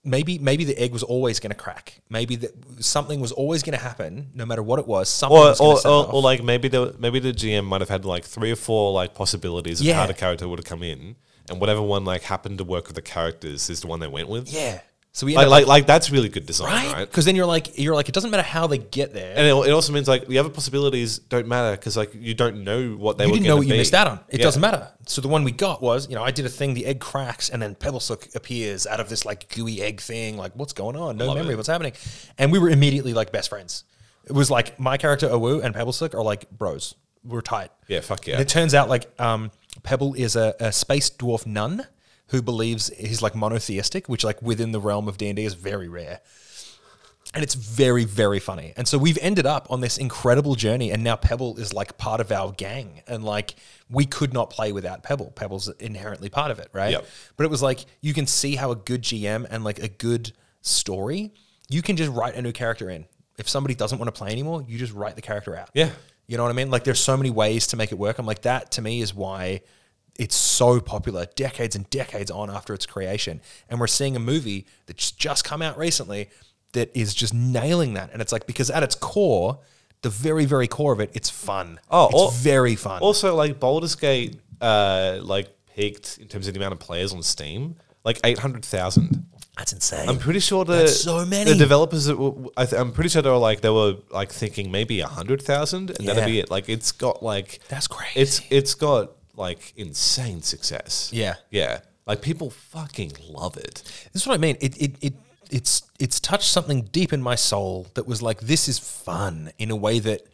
[0.07, 2.01] maybe maybe the egg was always going to crack.
[2.09, 2.53] Maybe that
[2.85, 5.09] something was always going to happen, no matter what it was.
[5.11, 8.05] Something Or, was or, or, or like maybe the maybe the GM might have had
[8.05, 9.95] like three or four like possibilities of Yeah.
[10.01, 11.17] how the character would have come in,
[11.51, 14.29] and whatever one like happened to work with the characters is the one they went
[14.29, 14.53] with.
[14.53, 14.81] yeah.
[15.17, 17.09] So we Like, like like that's really good design, right right?
[17.11, 19.33] because then you're like you're like it doesn't matter how they get there.
[19.35, 22.65] And it, it also means like the other possibilities don't matter because like you don't
[22.65, 24.21] know what they you didn't know what you missed out on.
[24.29, 24.45] It Yeah.
[24.45, 24.89] doesn't matter.
[25.07, 27.49] So the one we got was, you know, I did a thing, the egg cracks,
[27.49, 30.37] and then Pebblesook appears out of this like gooey egg thing.
[30.37, 31.17] Like, what's going on?
[31.17, 31.57] No Love memory it.
[31.57, 31.95] what's happening.
[32.37, 33.85] And we were immediately like best friends.
[34.27, 36.95] It was like my character Awu and Pebblesook are like bros.
[37.25, 37.71] We're tight.
[37.89, 38.35] Yeah, fuck yeah.
[38.35, 39.51] And it turns out like um,
[39.83, 41.87] Pebble is a, a space dwarf nun
[42.29, 45.55] who believes he's like monotheistic, which like within the realm of D and D is
[45.55, 46.21] very rare.
[47.35, 48.73] And it's very, very funny.
[48.77, 52.21] And so we've ended up on this incredible journey, and now Pebble is like part
[52.21, 53.03] of our gang.
[53.07, 53.57] And like
[53.91, 55.33] we could not play without Pebble.
[55.33, 56.93] Pebble's inherently part of it, right?
[56.93, 57.07] Yep.
[57.37, 60.33] But it was like you can see how a good GM and like a good
[60.63, 61.33] story,
[61.69, 63.07] you can just write a new character in.
[63.39, 65.71] If somebody doesn't want to play anymore, you just write the character out.
[65.75, 65.91] Yeah.
[66.27, 66.71] You know what I mean?
[66.71, 68.19] Like there's so many ways to make it work.
[68.19, 69.61] I'm like, that to me is why
[70.19, 73.41] it's so popular decades and decades on after its creation.
[73.69, 76.29] And we're seeing a movie that's just come out recently
[76.73, 78.11] that is just nailing that.
[78.13, 79.59] And it's like, because at its core,
[80.03, 81.81] the very, very core of it, it's fun.
[81.91, 83.01] Oh, it's al- very fun.
[83.01, 87.23] Also, like Baldur's Gate, uh, like peaked in terms of the amount of players on
[87.23, 89.27] Steam, like eight hundred thousand.
[89.57, 90.09] that's insane.
[90.09, 91.51] I'm pretty sure the That's so many.
[91.51, 92.05] the developers.
[92.07, 95.01] That were, I th- I'm pretty sure they were like they were like thinking maybe
[95.01, 96.51] a hundred thousand, and that'd be it.
[96.51, 98.21] Like it's got like That's crazy.
[98.21, 101.11] It's it's got like insane success.
[101.13, 101.35] Yeah.
[101.51, 101.81] yeah.
[102.07, 103.83] Like people fucking love it.
[104.13, 104.57] This is what I mean.
[104.61, 105.15] It it it
[105.51, 109.71] it's it's touched something deep in my soul that was like this is fun in
[109.71, 110.27] a way that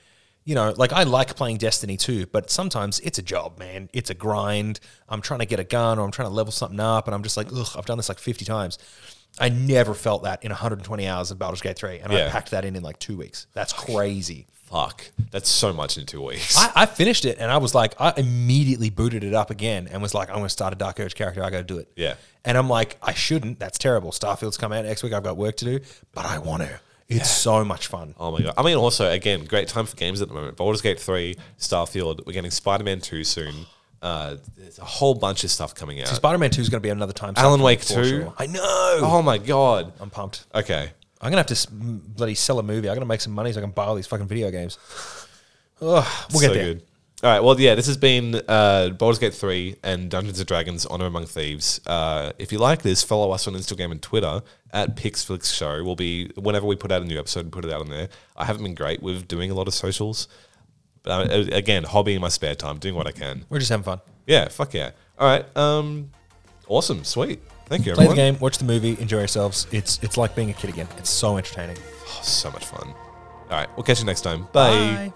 [0.44, 3.88] you know, like I like playing Destiny too, but sometimes it's a job, man.
[3.92, 4.80] It's a grind.
[5.08, 7.22] I'm trying to get a gun or I'm trying to level something up and I'm
[7.22, 8.78] just like, ugh, I've done this like 50 times.
[9.38, 12.64] I never felt that in 120 hours of Baldur's Gate 3 and I packed that
[12.64, 13.46] in in like 2 weeks.
[13.54, 14.46] That's crazy.
[14.72, 16.56] Fuck, that's so much in two weeks.
[16.58, 20.00] I, I finished it and I was like, I immediately booted it up again and
[20.00, 21.44] was like, I'm going to start a Dark Urge character.
[21.44, 21.92] I got to do it.
[21.94, 22.14] Yeah.
[22.42, 23.58] And I'm like, I shouldn't.
[23.58, 24.12] That's terrible.
[24.12, 25.12] Starfield's come out next week.
[25.12, 25.80] I've got work to do,
[26.14, 26.80] but I want to.
[27.08, 28.14] It's so much fun.
[28.18, 28.54] Oh my god!
[28.56, 30.56] I mean, also again, great time for games at the moment.
[30.56, 32.24] Baldur's Gate three, Starfield.
[32.26, 33.66] We're getting Spider Man two soon.
[34.00, 36.08] Uh, there's a whole bunch of stuff coming out.
[36.08, 37.34] Spider Man 2 is going to be another time.
[37.36, 38.04] Alan Wake 2?
[38.04, 38.34] sure.
[38.36, 38.60] I know.
[38.62, 39.92] oh my god!
[40.00, 40.46] I'm pumped.
[40.54, 40.90] Okay,
[41.22, 42.88] I'm going to have to s- bloody sell a movie.
[42.88, 44.76] I'm going to make some money so I can buy all these fucking video games.
[45.80, 46.74] Ugh, we'll get so there.
[46.74, 46.82] good.
[47.22, 47.40] All right.
[47.40, 51.26] Well, yeah, this has been uh, Baldur's Gate 3 and Dungeons and Dragons Honor Among
[51.26, 51.80] Thieves.
[51.86, 54.42] Uh, if you like this, follow us on Instagram and Twitter
[54.72, 55.84] at Pixflix Show.
[55.84, 58.08] We'll be, whenever we put out a new episode, and put it out on there.
[58.36, 60.26] I haven't been great with doing a lot of socials.
[61.04, 63.44] But uh, again, hobby in my spare time, doing what I can.
[63.48, 64.00] We're just having fun.
[64.26, 64.90] Yeah, fuck yeah.
[65.18, 65.56] All right.
[65.56, 66.10] Um,
[66.66, 67.04] awesome.
[67.04, 67.40] Sweet.
[67.72, 68.16] Thank you, Play everyone.
[68.16, 69.66] the game, watch the movie, enjoy yourselves.
[69.72, 70.88] It's it's like being a kid again.
[70.98, 71.78] It's so entertaining.
[72.06, 72.88] Oh, so much fun.
[72.88, 73.68] All right.
[73.76, 74.42] We'll catch you next time.
[74.52, 74.70] Bye.
[75.08, 75.12] Bye.